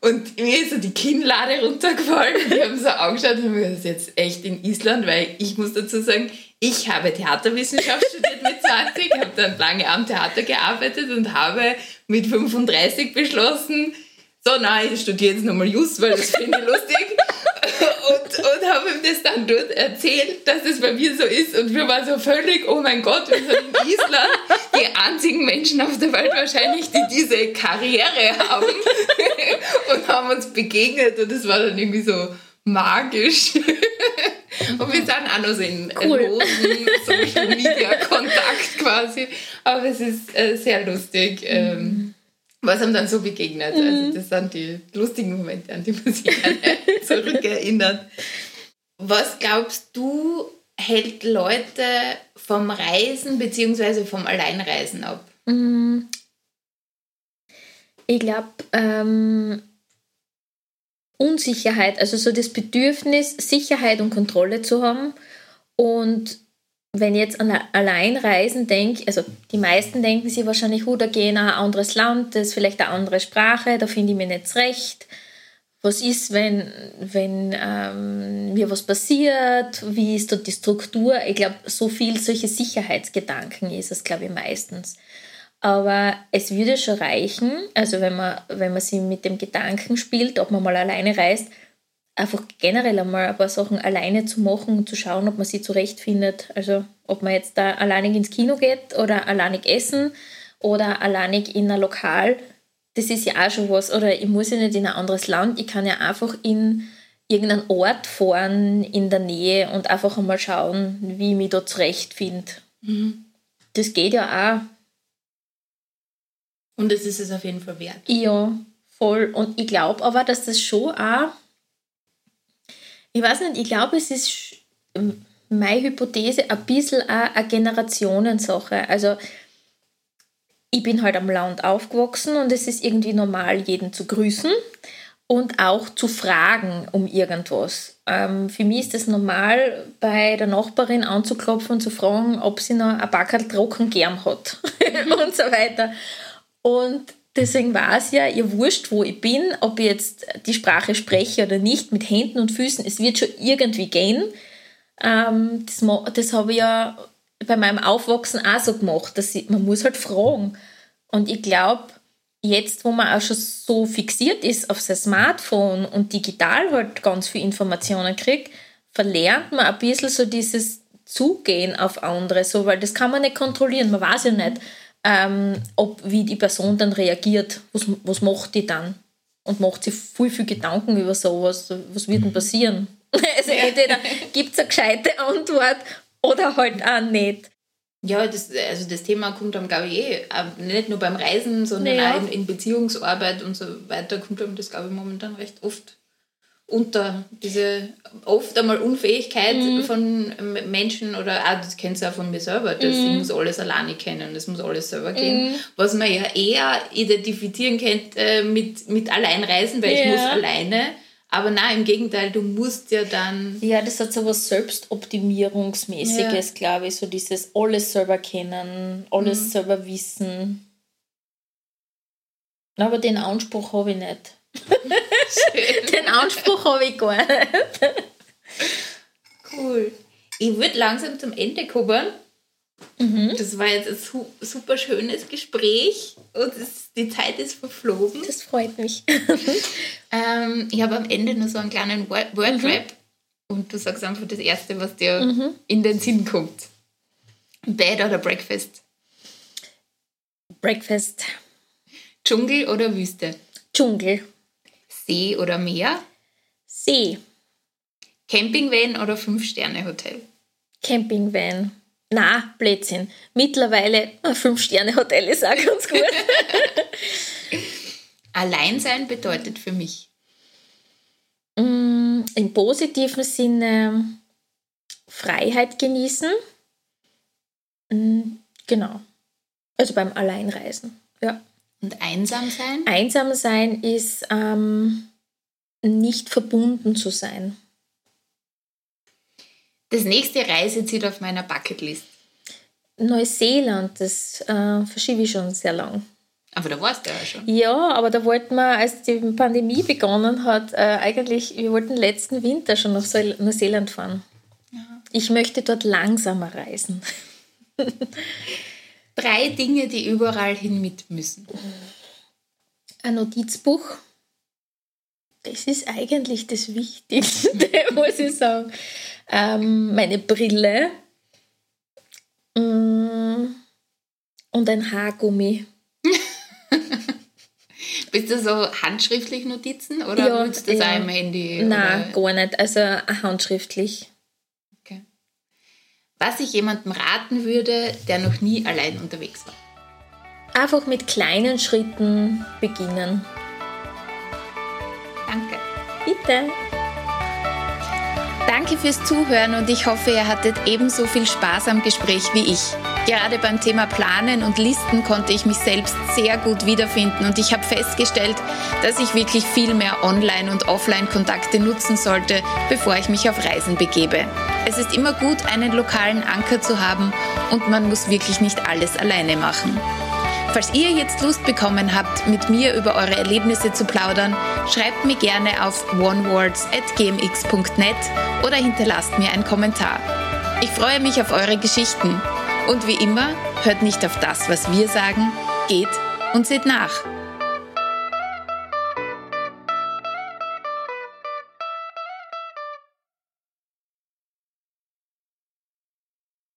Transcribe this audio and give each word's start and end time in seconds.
Und 0.02 0.40
mir 0.40 0.60
ist 0.60 0.72
so 0.72 0.78
die 0.80 0.92
Kinnlade 0.92 1.64
runtergefallen 1.64 2.36
und 2.36 2.54
ich 2.54 2.64
habe 2.64 2.78
so 2.78 2.90
angeschaut 2.90 3.38
und 3.38 3.54
mir 3.54 3.70
das 3.70 3.80
ist 3.80 3.86
jetzt 3.86 4.18
echt 4.18 4.44
in 4.44 4.64
Island, 4.64 5.06
weil 5.06 5.36
ich 5.38 5.58
muss 5.58 5.74
dazu 5.74 6.02
sagen, 6.02 6.30
ich 6.60 6.90
habe 6.90 7.14
Theaterwissenschaft 7.14 8.04
studiert 8.06 8.44
mit 8.44 8.62
20, 8.62 9.12
habe 9.14 9.32
dann 9.36 9.58
lange 9.58 9.88
am 9.88 10.06
Theater 10.06 10.42
gearbeitet 10.42 11.10
und 11.10 11.34
habe 11.34 11.76
mit 12.08 12.28
35 12.28 13.14
beschlossen, 13.14 13.94
so 14.44 14.52
nein, 14.60 14.90
ich 14.92 15.02
studiere 15.02 15.36
jetzt 15.36 15.46
nochmal 15.46 15.68
Just, 15.68 16.02
weil 16.02 16.12
das 16.12 16.32
finde 16.32 16.60
ich 16.60 16.66
lustig. 16.66 17.18
und, 18.10 18.40
und 18.40 18.74
habe 18.74 18.90
ihm 18.90 19.02
das 19.04 19.22
dann 19.22 19.46
dort 19.46 19.72
erzählt, 19.72 20.48
dass 20.48 20.66
es 20.66 20.82
bei 20.82 20.94
mir 20.94 21.16
so 21.16 21.24
ist. 21.24 21.58
Und 21.58 21.74
wir 21.74 21.88
waren 21.88 22.06
so 22.06 22.18
völlig, 22.18 22.68
oh 22.68 22.82
mein 22.82 23.04
Gott, 23.04 23.30
wir 23.30 23.38
sind 23.38 23.52
in 23.52 23.88
Island 23.88 24.40
die 24.76 24.96
einzigen 24.96 25.46
Menschen 25.46 25.80
auf 25.82 25.98
der 26.00 26.12
Welt 26.12 26.32
wahrscheinlich, 26.34 26.90
die 26.90 27.04
diese 27.12 27.54
Karriere 27.54 28.38
haben. 28.50 28.66
und 29.94 30.08
haben 30.08 30.30
uns 30.32 30.48
begegnet 30.48 31.20
und 31.20 31.32
es 31.32 31.48
war 31.48 31.60
dann 31.60 31.78
irgendwie 31.78 32.02
so 32.02 32.30
magisch. 32.64 33.54
Und 34.78 34.94
wir 34.94 35.02
sind 35.02 35.12
auch 35.12 35.40
noch 35.40 35.56
so 35.56 35.62
in 35.62 35.94
cool. 36.04 36.20
losen 36.20 36.90
Social 37.06 37.48
Media 37.48 37.96
Kontakt 37.96 38.78
quasi. 38.80 39.28
Aber 39.64 39.86
es 39.86 40.00
ist 40.00 40.36
äh, 40.36 40.56
sehr 40.56 40.86
lustig. 40.86 41.42
Ähm, 41.44 42.14
Was 42.62 42.82
einem 42.82 42.94
dann 42.94 43.08
so 43.08 43.22
begegnet. 43.22 43.74
Also 43.74 43.82
mhm. 43.82 44.06
Also 44.06 44.14
das 44.14 44.30
sind 44.30 44.54
die 44.54 44.80
lustigen 44.94 45.36
Momente, 45.38 45.74
an 45.74 45.84
die 45.84 45.94
man 45.94 46.14
sich 46.14 46.30
zurückerinnert. 47.08 48.06
Was 48.98 49.40
glaubst 49.40 49.90
du, 49.94 50.50
hält 50.80 51.24
Leute 51.24 51.84
vom 52.36 52.70
Reisen 52.70 53.40
bzw. 53.40 54.06
vom 54.06 54.28
Alleinreisen 54.28 55.04
ab? 55.04 55.28
Mhm. 55.46 56.08
Ich 58.06 58.20
glaube, 58.20 58.50
ähm, 58.74 59.64
Unsicherheit, 61.18 62.00
also 62.00 62.18
so 62.18 62.32
das 62.32 62.50
Bedürfnis, 62.50 63.36
Sicherheit 63.38 64.02
und 64.02 64.10
Kontrolle 64.10 64.62
zu 64.62 64.84
haben. 64.84 65.14
Und 65.76 66.40
wenn 66.94 67.16
ich 67.16 67.22
jetzt 67.22 67.40
an 67.40 67.58
Alleinreisen 67.72 68.68
denke, 68.68 69.04
also 69.08 69.24
die 69.52 69.58
meisten 69.58 70.02
denken 70.02 70.30
sich 70.30 70.46
wahrscheinlich, 70.46 70.88
oh, 70.88 70.98
da 70.98 71.08
gehe 71.08 71.24
ich 71.24 71.30
in 71.30 71.38
ein 71.38 71.50
anderes 71.50 71.96
Land, 71.96 72.36
das 72.36 72.50
ist 72.50 72.54
vielleicht 72.54 72.82
eine 72.82 72.90
andere 72.90 73.20
Sprache, 73.20 73.78
da 73.78 73.88
finde 73.88 74.12
ich 74.12 74.18
mich 74.18 74.28
nicht 74.28 74.56
recht. 74.56 75.08
Was 75.84 76.02
ist, 76.02 76.32
wenn, 76.32 76.72
wenn 77.00 77.56
ähm, 77.60 78.54
mir 78.54 78.70
was 78.70 78.84
passiert? 78.84 79.84
Wie 79.96 80.16
ist 80.16 80.32
dort 80.32 80.46
die 80.46 80.52
Struktur? 80.52 81.16
Ich 81.26 81.36
glaube, 81.36 81.56
so 81.66 81.90
viel 81.90 82.20
solche 82.20 82.48
Sicherheitsgedanken 82.48 83.72
ist 83.72 83.92
es, 83.92 84.04
glaube 84.04 84.26
ich, 84.26 84.30
meistens. 84.30 84.98
Aber 85.60 86.16
es 86.32 86.52
würde 86.52 86.78
schon 86.78 87.00
reichen, 87.00 87.52
also 87.74 88.02
wenn 88.02 88.16
man, 88.16 88.42
wenn 88.50 88.74
man 88.74 88.82
sich 88.82 89.00
mit 89.00 89.26
dem 89.26 89.38
Gedanken 89.38 89.96
spielt, 89.98 90.40
ob 90.40 90.52
man 90.52 90.62
mal 90.62 90.76
alleine 90.76 91.18
reist, 91.18 91.48
einfach 92.16 92.44
generell 92.60 93.00
einmal 93.00 93.28
ein 93.28 93.38
paar 93.38 93.50
Sachen 93.50 93.80
alleine 93.80 94.26
zu 94.26 94.42
machen 94.42 94.78
und 94.78 94.90
zu 94.90 94.96
schauen, 94.96 95.28
ob 95.28 95.38
man 95.38 95.46
sie 95.46 95.62
zurechtfindet. 95.62 96.50
Also 96.56 96.86
ob 97.08 97.22
man 97.22 97.34
jetzt 97.34 97.58
da 97.58 97.74
alleinig 97.76 98.16
ins 98.16 98.30
Kino 98.30 98.58
geht 98.58 98.98
oder 98.98 99.28
alleinig 99.28 99.66
essen 99.66 100.14
oder 100.60 101.02
alleinig 101.02 101.56
in 101.56 101.72
ein 101.72 101.80
Lokal, 101.80 102.38
das 102.96 103.06
ist 103.06 103.26
ja 103.26 103.34
auch 103.46 103.52
schon 103.52 103.70
was. 103.70 103.92
Oder 103.94 104.14
ich 104.20 104.28
muss 104.28 104.50
ja 104.50 104.58
nicht 104.58 104.76
in 104.76 104.86
ein 104.86 104.94
anderes 104.94 105.28
Land, 105.28 105.60
ich 105.60 105.68
kann 105.68 105.86
ja 105.86 105.98
einfach 105.98 106.36
in 106.44 106.88
irgendeinen 107.28 107.64
Ort 107.70 108.08
fahren 108.08 108.84
in 108.84 109.10
der 109.10 109.20
Nähe 109.20 109.72
und 109.72 109.90
einfach 109.90 110.18
einmal 110.18 110.38
schauen, 110.38 110.98
wie 111.02 111.32
ich 111.32 111.38
mich 111.38 111.50
da 111.50 111.66
zurechtfinde. 111.66 112.52
Mhm. 112.82 113.26
Das 113.74 113.94
geht 113.94 114.14
ja 114.14 114.60
auch. 114.60 114.62
Und 116.76 116.92
es 116.92 117.06
ist 117.06 117.20
es 117.20 117.32
auf 117.32 117.46
jeden 117.46 117.62
Fall 117.62 117.80
wert. 117.80 118.02
Ja, 118.08 118.52
voll. 118.88 119.32
Und 119.34 119.60
ich 119.60 119.68
glaube 119.68 120.04
aber, 120.04 120.24
dass 120.24 120.46
das 120.46 120.60
schon 120.60 120.92
auch, 120.92 121.30
ich 123.14 123.22
weiß 123.22 123.42
nicht, 123.42 123.58
ich 123.58 123.68
glaube, 123.68 123.98
es 123.98 124.12
ist 124.12 124.56
meine 125.50 125.82
Hypothese 125.82 126.50
ein 126.50 126.66
bisschen 126.66 127.02
eine 127.10 127.48
Generationensache. 127.48 128.88
Also 128.90 129.18
ich 130.70 130.84
bin 130.84 131.02
halt 131.02 131.18
am 131.18 131.30
Land 131.30 131.64
aufgewachsen 131.64 132.38
und 132.38 132.52
es 132.52 132.68
ist 132.68 132.84
irgendwie 132.84 133.14
normal, 133.14 133.58
jeden 133.60 133.92
zu 133.92 134.06
grüßen 134.06 134.52
und 135.28 135.60
auch 135.60 135.90
zu 135.90 136.08
fragen 136.08 136.88
um 136.94 137.08
irgendwas. 137.08 137.98
Ähm, 138.06 138.50
für 138.50 138.64
mich 138.64 138.88
ist 138.88 138.94
es 138.94 139.08
normal, 139.08 139.86
bei 140.00 140.38
der 140.38 140.48
Nachbarin 140.48 141.04
anzuklopfen 141.04 141.74
und 141.74 141.82
zu 141.82 141.90
fragen, 141.90 142.42
ob 142.42 142.62
sie 142.62 142.74
noch 142.74 142.98
ein 142.98 143.12
Backerl 143.12 143.48
trocken 143.48 143.90
gern 143.90 144.24
hat 144.24 144.58
und 145.26 145.36
so 145.36 145.44
weiter. 145.44 145.94
Und 146.62 147.14
deswegen 147.36 147.74
war 147.74 147.98
es 147.98 148.12
ja, 148.12 148.28
ihr 148.28 148.52
wurscht, 148.52 148.92
wo 148.92 149.04
ich 149.04 149.22
bin, 149.22 149.56
ob 149.62 149.80
ich 149.80 149.86
jetzt 149.86 150.26
die 150.46 150.54
Sprache 150.54 150.96
spreche 150.96 151.46
oder 151.46 151.58
nicht, 151.58 151.92
mit 151.92 152.10
Händen 152.10 152.40
und 152.40 152.52
Füßen, 152.52 152.86
es 152.86 153.00
wird 153.00 153.20
schon 153.20 153.30
irgendwie 153.40 153.90
gehen. 153.90 154.26
Ähm, 155.02 155.66
das, 155.66 155.84
das 156.14 156.34
habe 156.34 156.52
ich 156.52 156.58
ja 156.60 156.98
bei 157.46 157.58
meinem 157.58 157.80
Aufwachsen 157.80 158.46
auch 158.46 158.60
so 158.60 158.78
gemacht, 158.78 159.18
dass 159.18 159.34
ich, 159.36 159.50
man 159.50 159.66
muss 159.66 159.84
halt 159.84 159.98
fragen. 159.98 160.58
Und 161.08 161.30
ich 161.30 161.42
glaube, 161.42 161.88
jetzt, 162.42 162.86
wo 162.86 162.92
man 162.92 163.08
auch 163.08 163.22
schon 163.22 163.38
so 163.38 163.86
fixiert 163.86 164.44
ist 164.44 164.70
auf 164.70 164.80
sein 164.80 164.96
Smartphone 164.96 165.86
und 165.86 166.14
digital 166.14 166.72
halt 166.72 167.04
ganz 167.04 167.28
viele 167.28 167.46
Informationen 167.46 168.16
kriegt, 168.16 168.52
verlernt 168.92 169.52
man 169.52 169.66
ein 169.66 169.80
bisschen 169.80 170.10
so 170.10 170.26
dieses 170.26 170.82
Zugehen 171.06 171.76
auf 171.76 172.04
andere, 172.04 172.44
so, 172.44 172.66
weil 172.66 172.80
das 172.80 172.94
kann 172.94 173.12
man 173.12 173.22
nicht 173.22 173.36
kontrollieren, 173.36 173.92
man 173.92 174.02
weiß 174.02 174.26
ja 174.26 174.32
nicht 174.32 174.62
ähm, 175.04 175.62
ob 175.76 176.02
wie 176.04 176.24
die 176.24 176.36
Person 176.36 176.78
dann 176.78 176.94
reagiert, 176.94 177.62
was, 177.74 177.86
was 178.04 178.22
macht 178.22 178.56
die 178.56 178.66
dann? 178.66 178.96
Und 179.44 179.60
macht 179.60 179.84
sich 179.84 179.96
viel, 179.96 180.30
viel 180.30 180.46
Gedanken 180.46 180.98
über 180.98 181.16
sowas, 181.16 181.74
was 181.94 182.08
wird 182.08 182.22
denn 182.22 182.30
mhm. 182.30 182.34
passieren? 182.34 182.88
Also 183.38 183.52
entweder 183.52 183.98
gibt 184.32 184.54
es 184.54 184.60
eine 184.60 184.68
gescheite 184.68 185.20
Antwort 185.20 185.78
oder 186.22 186.56
halt 186.56 186.82
auch 186.82 187.02
nicht. 187.02 187.50
Ja, 188.04 188.26
das, 188.26 188.50
also 188.70 188.90
das 188.90 189.04
Thema 189.04 189.32
kommt 189.32 189.56
dann, 189.56 189.68
glaube 189.68 189.88
ich, 189.88 189.98
eh, 189.98 190.26
nicht 190.58 190.90
nur 190.90 190.98
beim 190.98 191.16
Reisen, 191.16 191.66
sondern 191.66 191.98
naja. 191.98 192.16
auch 192.16 192.22
in, 192.22 192.30
in 192.30 192.46
Beziehungsarbeit 192.46 193.44
und 193.44 193.56
so 193.56 193.66
weiter, 193.90 194.20
kommt 194.20 194.42
einem 194.42 194.56
das, 194.56 194.70
glaube 194.70 194.88
ich, 194.88 194.94
momentan 194.94 195.36
recht 195.36 195.62
oft 195.62 195.98
unter 196.72 197.26
diese 197.32 197.90
oft 198.26 198.58
einmal 198.58 198.78
Unfähigkeit 198.78 199.58
mhm. 199.58 199.84
von 199.84 200.34
Menschen 200.70 201.16
oder 201.16 201.40
auch, 201.40 201.58
das 201.58 201.78
kennst 201.78 202.02
du 202.02 202.08
auch 202.08 202.14
von 202.14 202.32
mir 202.32 202.40
selber, 202.40 202.76
dass 202.76 202.96
mhm. 202.96 203.06
ich 203.06 203.18
muss 203.18 203.32
alles 203.32 203.60
alleine 203.60 203.96
kennen, 203.96 204.34
das 204.34 204.48
muss 204.48 204.60
alles 204.60 204.90
selber 204.90 205.14
gehen, 205.14 205.52
mhm. 205.52 205.56
was 205.76 205.94
man 205.94 206.12
ja 206.12 206.24
eher 206.34 206.82
identifizieren 206.94 207.78
könnte 207.78 208.20
äh, 208.20 208.44
mit, 208.44 208.90
mit 208.90 209.12
Alleinreisen, 209.12 209.82
weil 209.82 209.94
ja. 209.94 210.04
ich 210.04 210.12
muss 210.12 210.22
alleine, 210.22 210.92
aber 211.30 211.50
nein, 211.50 211.80
im 211.80 211.86
Gegenteil, 211.86 212.32
du 212.32 212.42
musst 212.42 212.92
ja 212.92 213.06
dann... 213.06 213.58
Ja, 213.62 213.82
das 213.82 214.00
hat 214.02 214.12
so 214.12 214.26
was 214.26 214.50
Selbstoptimierungsmäßiges, 214.50 216.50
ja. 216.50 216.54
glaube 216.56 216.88
ich, 216.88 216.98
so 216.98 217.06
dieses 217.06 217.56
alles 217.56 217.94
selber 217.94 218.18
kennen, 218.18 219.06
alles 219.12 219.42
mhm. 219.42 219.50
selber 219.50 219.86
wissen. 219.86 220.68
Aber 222.78 222.98
den 222.98 223.18
Anspruch 223.18 223.74
habe 223.74 223.92
ich 223.92 223.98
nicht. 223.98 224.41
Den 225.94 226.08
Anspruch 226.08 226.66
habe 226.66 226.86
ich 226.86 226.98
gar 226.98 227.16
nicht. 227.16 227.50
Cool. 229.56 229.92
Ich 230.40 230.58
würde 230.58 230.78
langsam 230.78 231.20
zum 231.20 231.34
Ende 231.34 231.68
kommen. 231.68 232.08
Mhm. 232.98 233.36
Das 233.38 233.58
war 233.58 233.68
jetzt 233.68 233.88
ein 233.88 234.26
super 234.40 234.78
schönes 234.78 235.28
Gespräch 235.28 236.16
und 236.34 236.56
es, 236.58 236.92
die 236.96 237.10
Zeit 237.10 237.40
ist 237.40 237.56
verflogen. 237.56 238.24
Das 238.26 238.42
freut 238.42 238.78
mich. 238.78 239.04
ähm, 240.12 240.68
ich 240.72 240.82
habe 240.82 240.98
am 240.98 241.10
Ende 241.10 241.36
nur 241.36 241.48
so 241.48 241.60
einen 241.60 241.70
kleinen 241.70 242.10
Wordrap 242.10 242.62
mhm. 242.62 242.82
und 243.50 243.72
du 243.72 243.78
sagst 243.78 244.04
einfach 244.04 244.28
das 244.28 244.40
Erste, 244.40 244.80
was 244.80 244.96
dir 244.96 245.22
mhm. 245.22 245.56
in 245.68 245.84
den 245.84 246.00
Sinn 246.00 246.26
kommt. 246.26 246.68
Bed 247.66 248.04
oder 248.04 248.18
Breakfast? 248.18 248.82
Breakfast. 250.60 251.24
Dschungel 252.26 252.68
oder 252.68 252.96
Wüste? 252.96 253.36
Dschungel. 253.74 254.24
See 255.12 255.36
oder 255.36 255.58
Meer? 255.58 256.02
See. 256.66 257.18
Campingvan 258.30 258.96
oder 259.02 259.18
Fünf-Sterne-Hotel? 259.18 260.22
Campingvan. 260.82 261.72
Na, 262.12 262.56
Blödsinn. 262.58 263.12
Mittlerweile 263.34 264.14
ein 264.24 264.36
Fünf-Sterne-Hotel 264.36 265.28
ist 265.28 265.44
auch 265.44 265.54
ganz 265.54 265.90
gut. 265.90 266.00
Alleinsein 268.34 269.10
bedeutet 269.10 269.60
für 269.60 269.74
mich? 269.74 270.08
Mm, 271.58 272.22
Im 272.36 272.54
positiven 272.54 273.26
Sinne 273.26 274.18
Freiheit 275.10 275.78
genießen. 275.78 276.32
Mm, 277.90 278.22
genau. 278.66 279.02
Also 279.76 279.94
beim 279.94 280.14
Alleinreisen. 280.14 281.02
Ja. 281.20 281.42
Und 281.82 282.02
einsam 282.02 282.50
sein? 282.50 282.84
Einsam 282.86 283.34
sein 283.34 283.82
ist 283.84 284.28
ähm, 284.30 285.10
nicht 285.82 286.30
verbunden 286.30 286.96
zu 286.96 287.10
sein. 287.10 287.58
Das 289.90 290.04
nächste 290.04 290.48
Reiseziel 290.48 291.06
auf 291.06 291.20
meiner 291.22 291.44
Bucketlist. 291.44 292.04
Neuseeland, 292.98 294.00
das 294.00 294.42
äh, 294.42 294.86
verschiebe 294.86 295.24
ich 295.24 295.32
schon 295.32 295.54
sehr 295.54 295.74
lang. 295.74 296.04
Aber 296.54 296.70
da 296.70 296.80
warst 296.80 297.06
du 297.06 297.10
ja 297.10 297.26
schon. 297.26 297.48
Ja, 297.48 297.94
aber 297.94 298.10
da 298.10 298.24
wollten 298.26 298.56
wir, 298.56 298.78
als 298.78 299.02
die 299.04 299.20
Pandemie 299.36 299.84
begonnen 299.84 300.44
hat, 300.44 300.74
äh, 300.74 300.78
eigentlich, 300.78 301.58
wir 301.58 301.72
wollten 301.72 301.96
letzten 301.96 302.44
Winter 302.44 302.76
schon 302.76 302.94
nach 302.94 303.06
Neuseeland 303.40 303.90
fahren. 303.90 304.22
Ja. 304.72 305.02
Ich 305.12 305.30
möchte 305.30 305.62
dort 305.62 305.84
langsamer 305.84 306.54
reisen. 306.54 307.02
drei 309.16 309.50
Dinge, 309.50 309.88
die 309.88 310.08
überall 310.08 310.56
hin 310.56 310.82
mit 310.82 311.10
müssen? 311.10 311.48
Ein 313.04 313.16
Notizbuch. 313.16 313.98
Das 315.44 315.66
ist 315.66 315.88
eigentlich 315.88 316.48
das 316.48 316.76
Wichtigste, 316.76 317.70
muss 317.94 318.20
ich 318.20 318.36
sagen. 318.36 318.72
Ähm, 319.28 319.96
meine 319.96 320.20
Brille 320.20 320.92
mm, 322.56 323.48
und 324.52 324.70
ein 324.70 324.92
Haargummi. 324.92 325.66
Bist 328.12 328.30
du 328.30 328.40
so 328.40 328.72
handschriftlich 328.82 329.46
Notizen 329.46 330.04
oder 330.04 330.28
ja, 330.28 330.46
nutzt 330.46 330.68
du 330.68 330.72
das 330.72 330.82
ja. 330.82 330.92
auch 330.92 330.98
im 330.98 331.10
Handy? 331.10 331.64
Nein, 331.64 332.12
gar 332.14 332.34
nicht. 332.34 332.60
Also 332.60 332.80
handschriftlich 332.80 334.11
was 336.22 336.40
ich 336.40 336.54
jemandem 336.54 336.94
raten 336.94 337.44
würde, 337.44 337.92
der 338.08 338.20
noch 338.20 338.40
nie 338.40 338.66
allein 338.66 338.98
unterwegs 339.00 339.46
war? 339.46 339.54
einfach 340.54 340.86
mit 340.88 341.08
kleinen 341.08 341.60
Schritten 341.60 342.46
beginnen. 342.60 343.26
Danke. 345.28 345.56
Bitte. 346.06 346.50
Danke 348.48 348.78
fürs 348.78 349.04
Zuhören 349.06 349.56
und 349.56 349.70
ich 349.70 349.86
hoffe, 349.86 350.12
ihr 350.12 350.28
hattet 350.28 350.56
ebenso 350.66 351.06
viel 351.06 351.26
Spaß 351.26 351.68
am 351.68 351.82
Gespräch 351.84 352.24
wie 352.34 352.52
ich. 352.52 352.62
Gerade 353.08 353.40
beim 353.40 353.60
Thema 353.60 353.88
Planen 353.88 354.44
und 354.44 354.60
Listen 354.60 355.04
konnte 355.04 355.34
ich 355.34 355.46
mich 355.46 355.58
selbst 355.58 355.96
sehr 356.16 356.38
gut 356.38 356.68
wiederfinden 356.68 357.26
und 357.26 357.40
ich 357.40 357.52
habe 357.52 357.64
festgestellt, 357.64 358.36
dass 358.84 359.00
ich 359.00 359.16
wirklich 359.16 359.44
viel 359.44 359.74
mehr 359.74 360.04
Online- 360.04 360.52
und 360.52 360.68
Offline-Kontakte 360.68 361.60
nutzen 361.60 361.98
sollte, 361.98 362.44
bevor 362.70 362.96
ich 362.96 363.10
mich 363.10 363.28
auf 363.28 363.44
Reisen 363.44 363.76
begebe. 363.76 364.26
Es 364.68 364.78
ist 364.78 364.96
immer 364.96 365.14
gut, 365.14 365.38
einen 365.52 365.72
lokalen 365.72 366.24
Anker 366.24 366.62
zu 366.62 366.80
haben 366.80 367.12
und 367.50 367.68
man 367.70 367.90
muss 367.90 368.10
wirklich 368.10 368.40
nicht 368.40 368.68
alles 368.68 368.96
alleine 368.98 369.36
machen. 369.36 369.80
Falls 370.54 370.74
ihr 370.74 370.92
jetzt 370.92 371.22
Lust 371.22 371.46
bekommen 371.46 371.96
habt, 371.96 372.28
mit 372.28 372.50
mir 372.50 372.76
über 372.76 372.96
eure 372.96 373.16
Erlebnisse 373.16 373.72
zu 373.72 373.86
plaudern, 373.86 374.36
schreibt 374.72 375.06
mir 375.06 375.16
gerne 375.16 375.66
auf 375.66 375.94
onewords.gmx.net 375.94 377.96
oder 378.46 378.58
hinterlasst 378.58 379.18
mir 379.18 379.32
einen 379.32 379.46
Kommentar. 379.46 380.00
Ich 380.62 380.70
freue 380.70 381.00
mich 381.00 381.22
auf 381.22 381.32
eure 381.32 381.58
Geschichten. 381.58 382.22
Und 382.68 382.88
wie 382.88 382.96
immer, 382.96 383.30
hört 383.64 383.82
nicht 383.82 384.06
auf 384.06 384.20
das, 384.20 384.50
was 384.50 384.72
wir 384.72 384.88
sagen, 384.88 385.32
geht 385.68 385.90
und 386.34 386.48
seht 386.48 386.66
nach. 386.66 386.92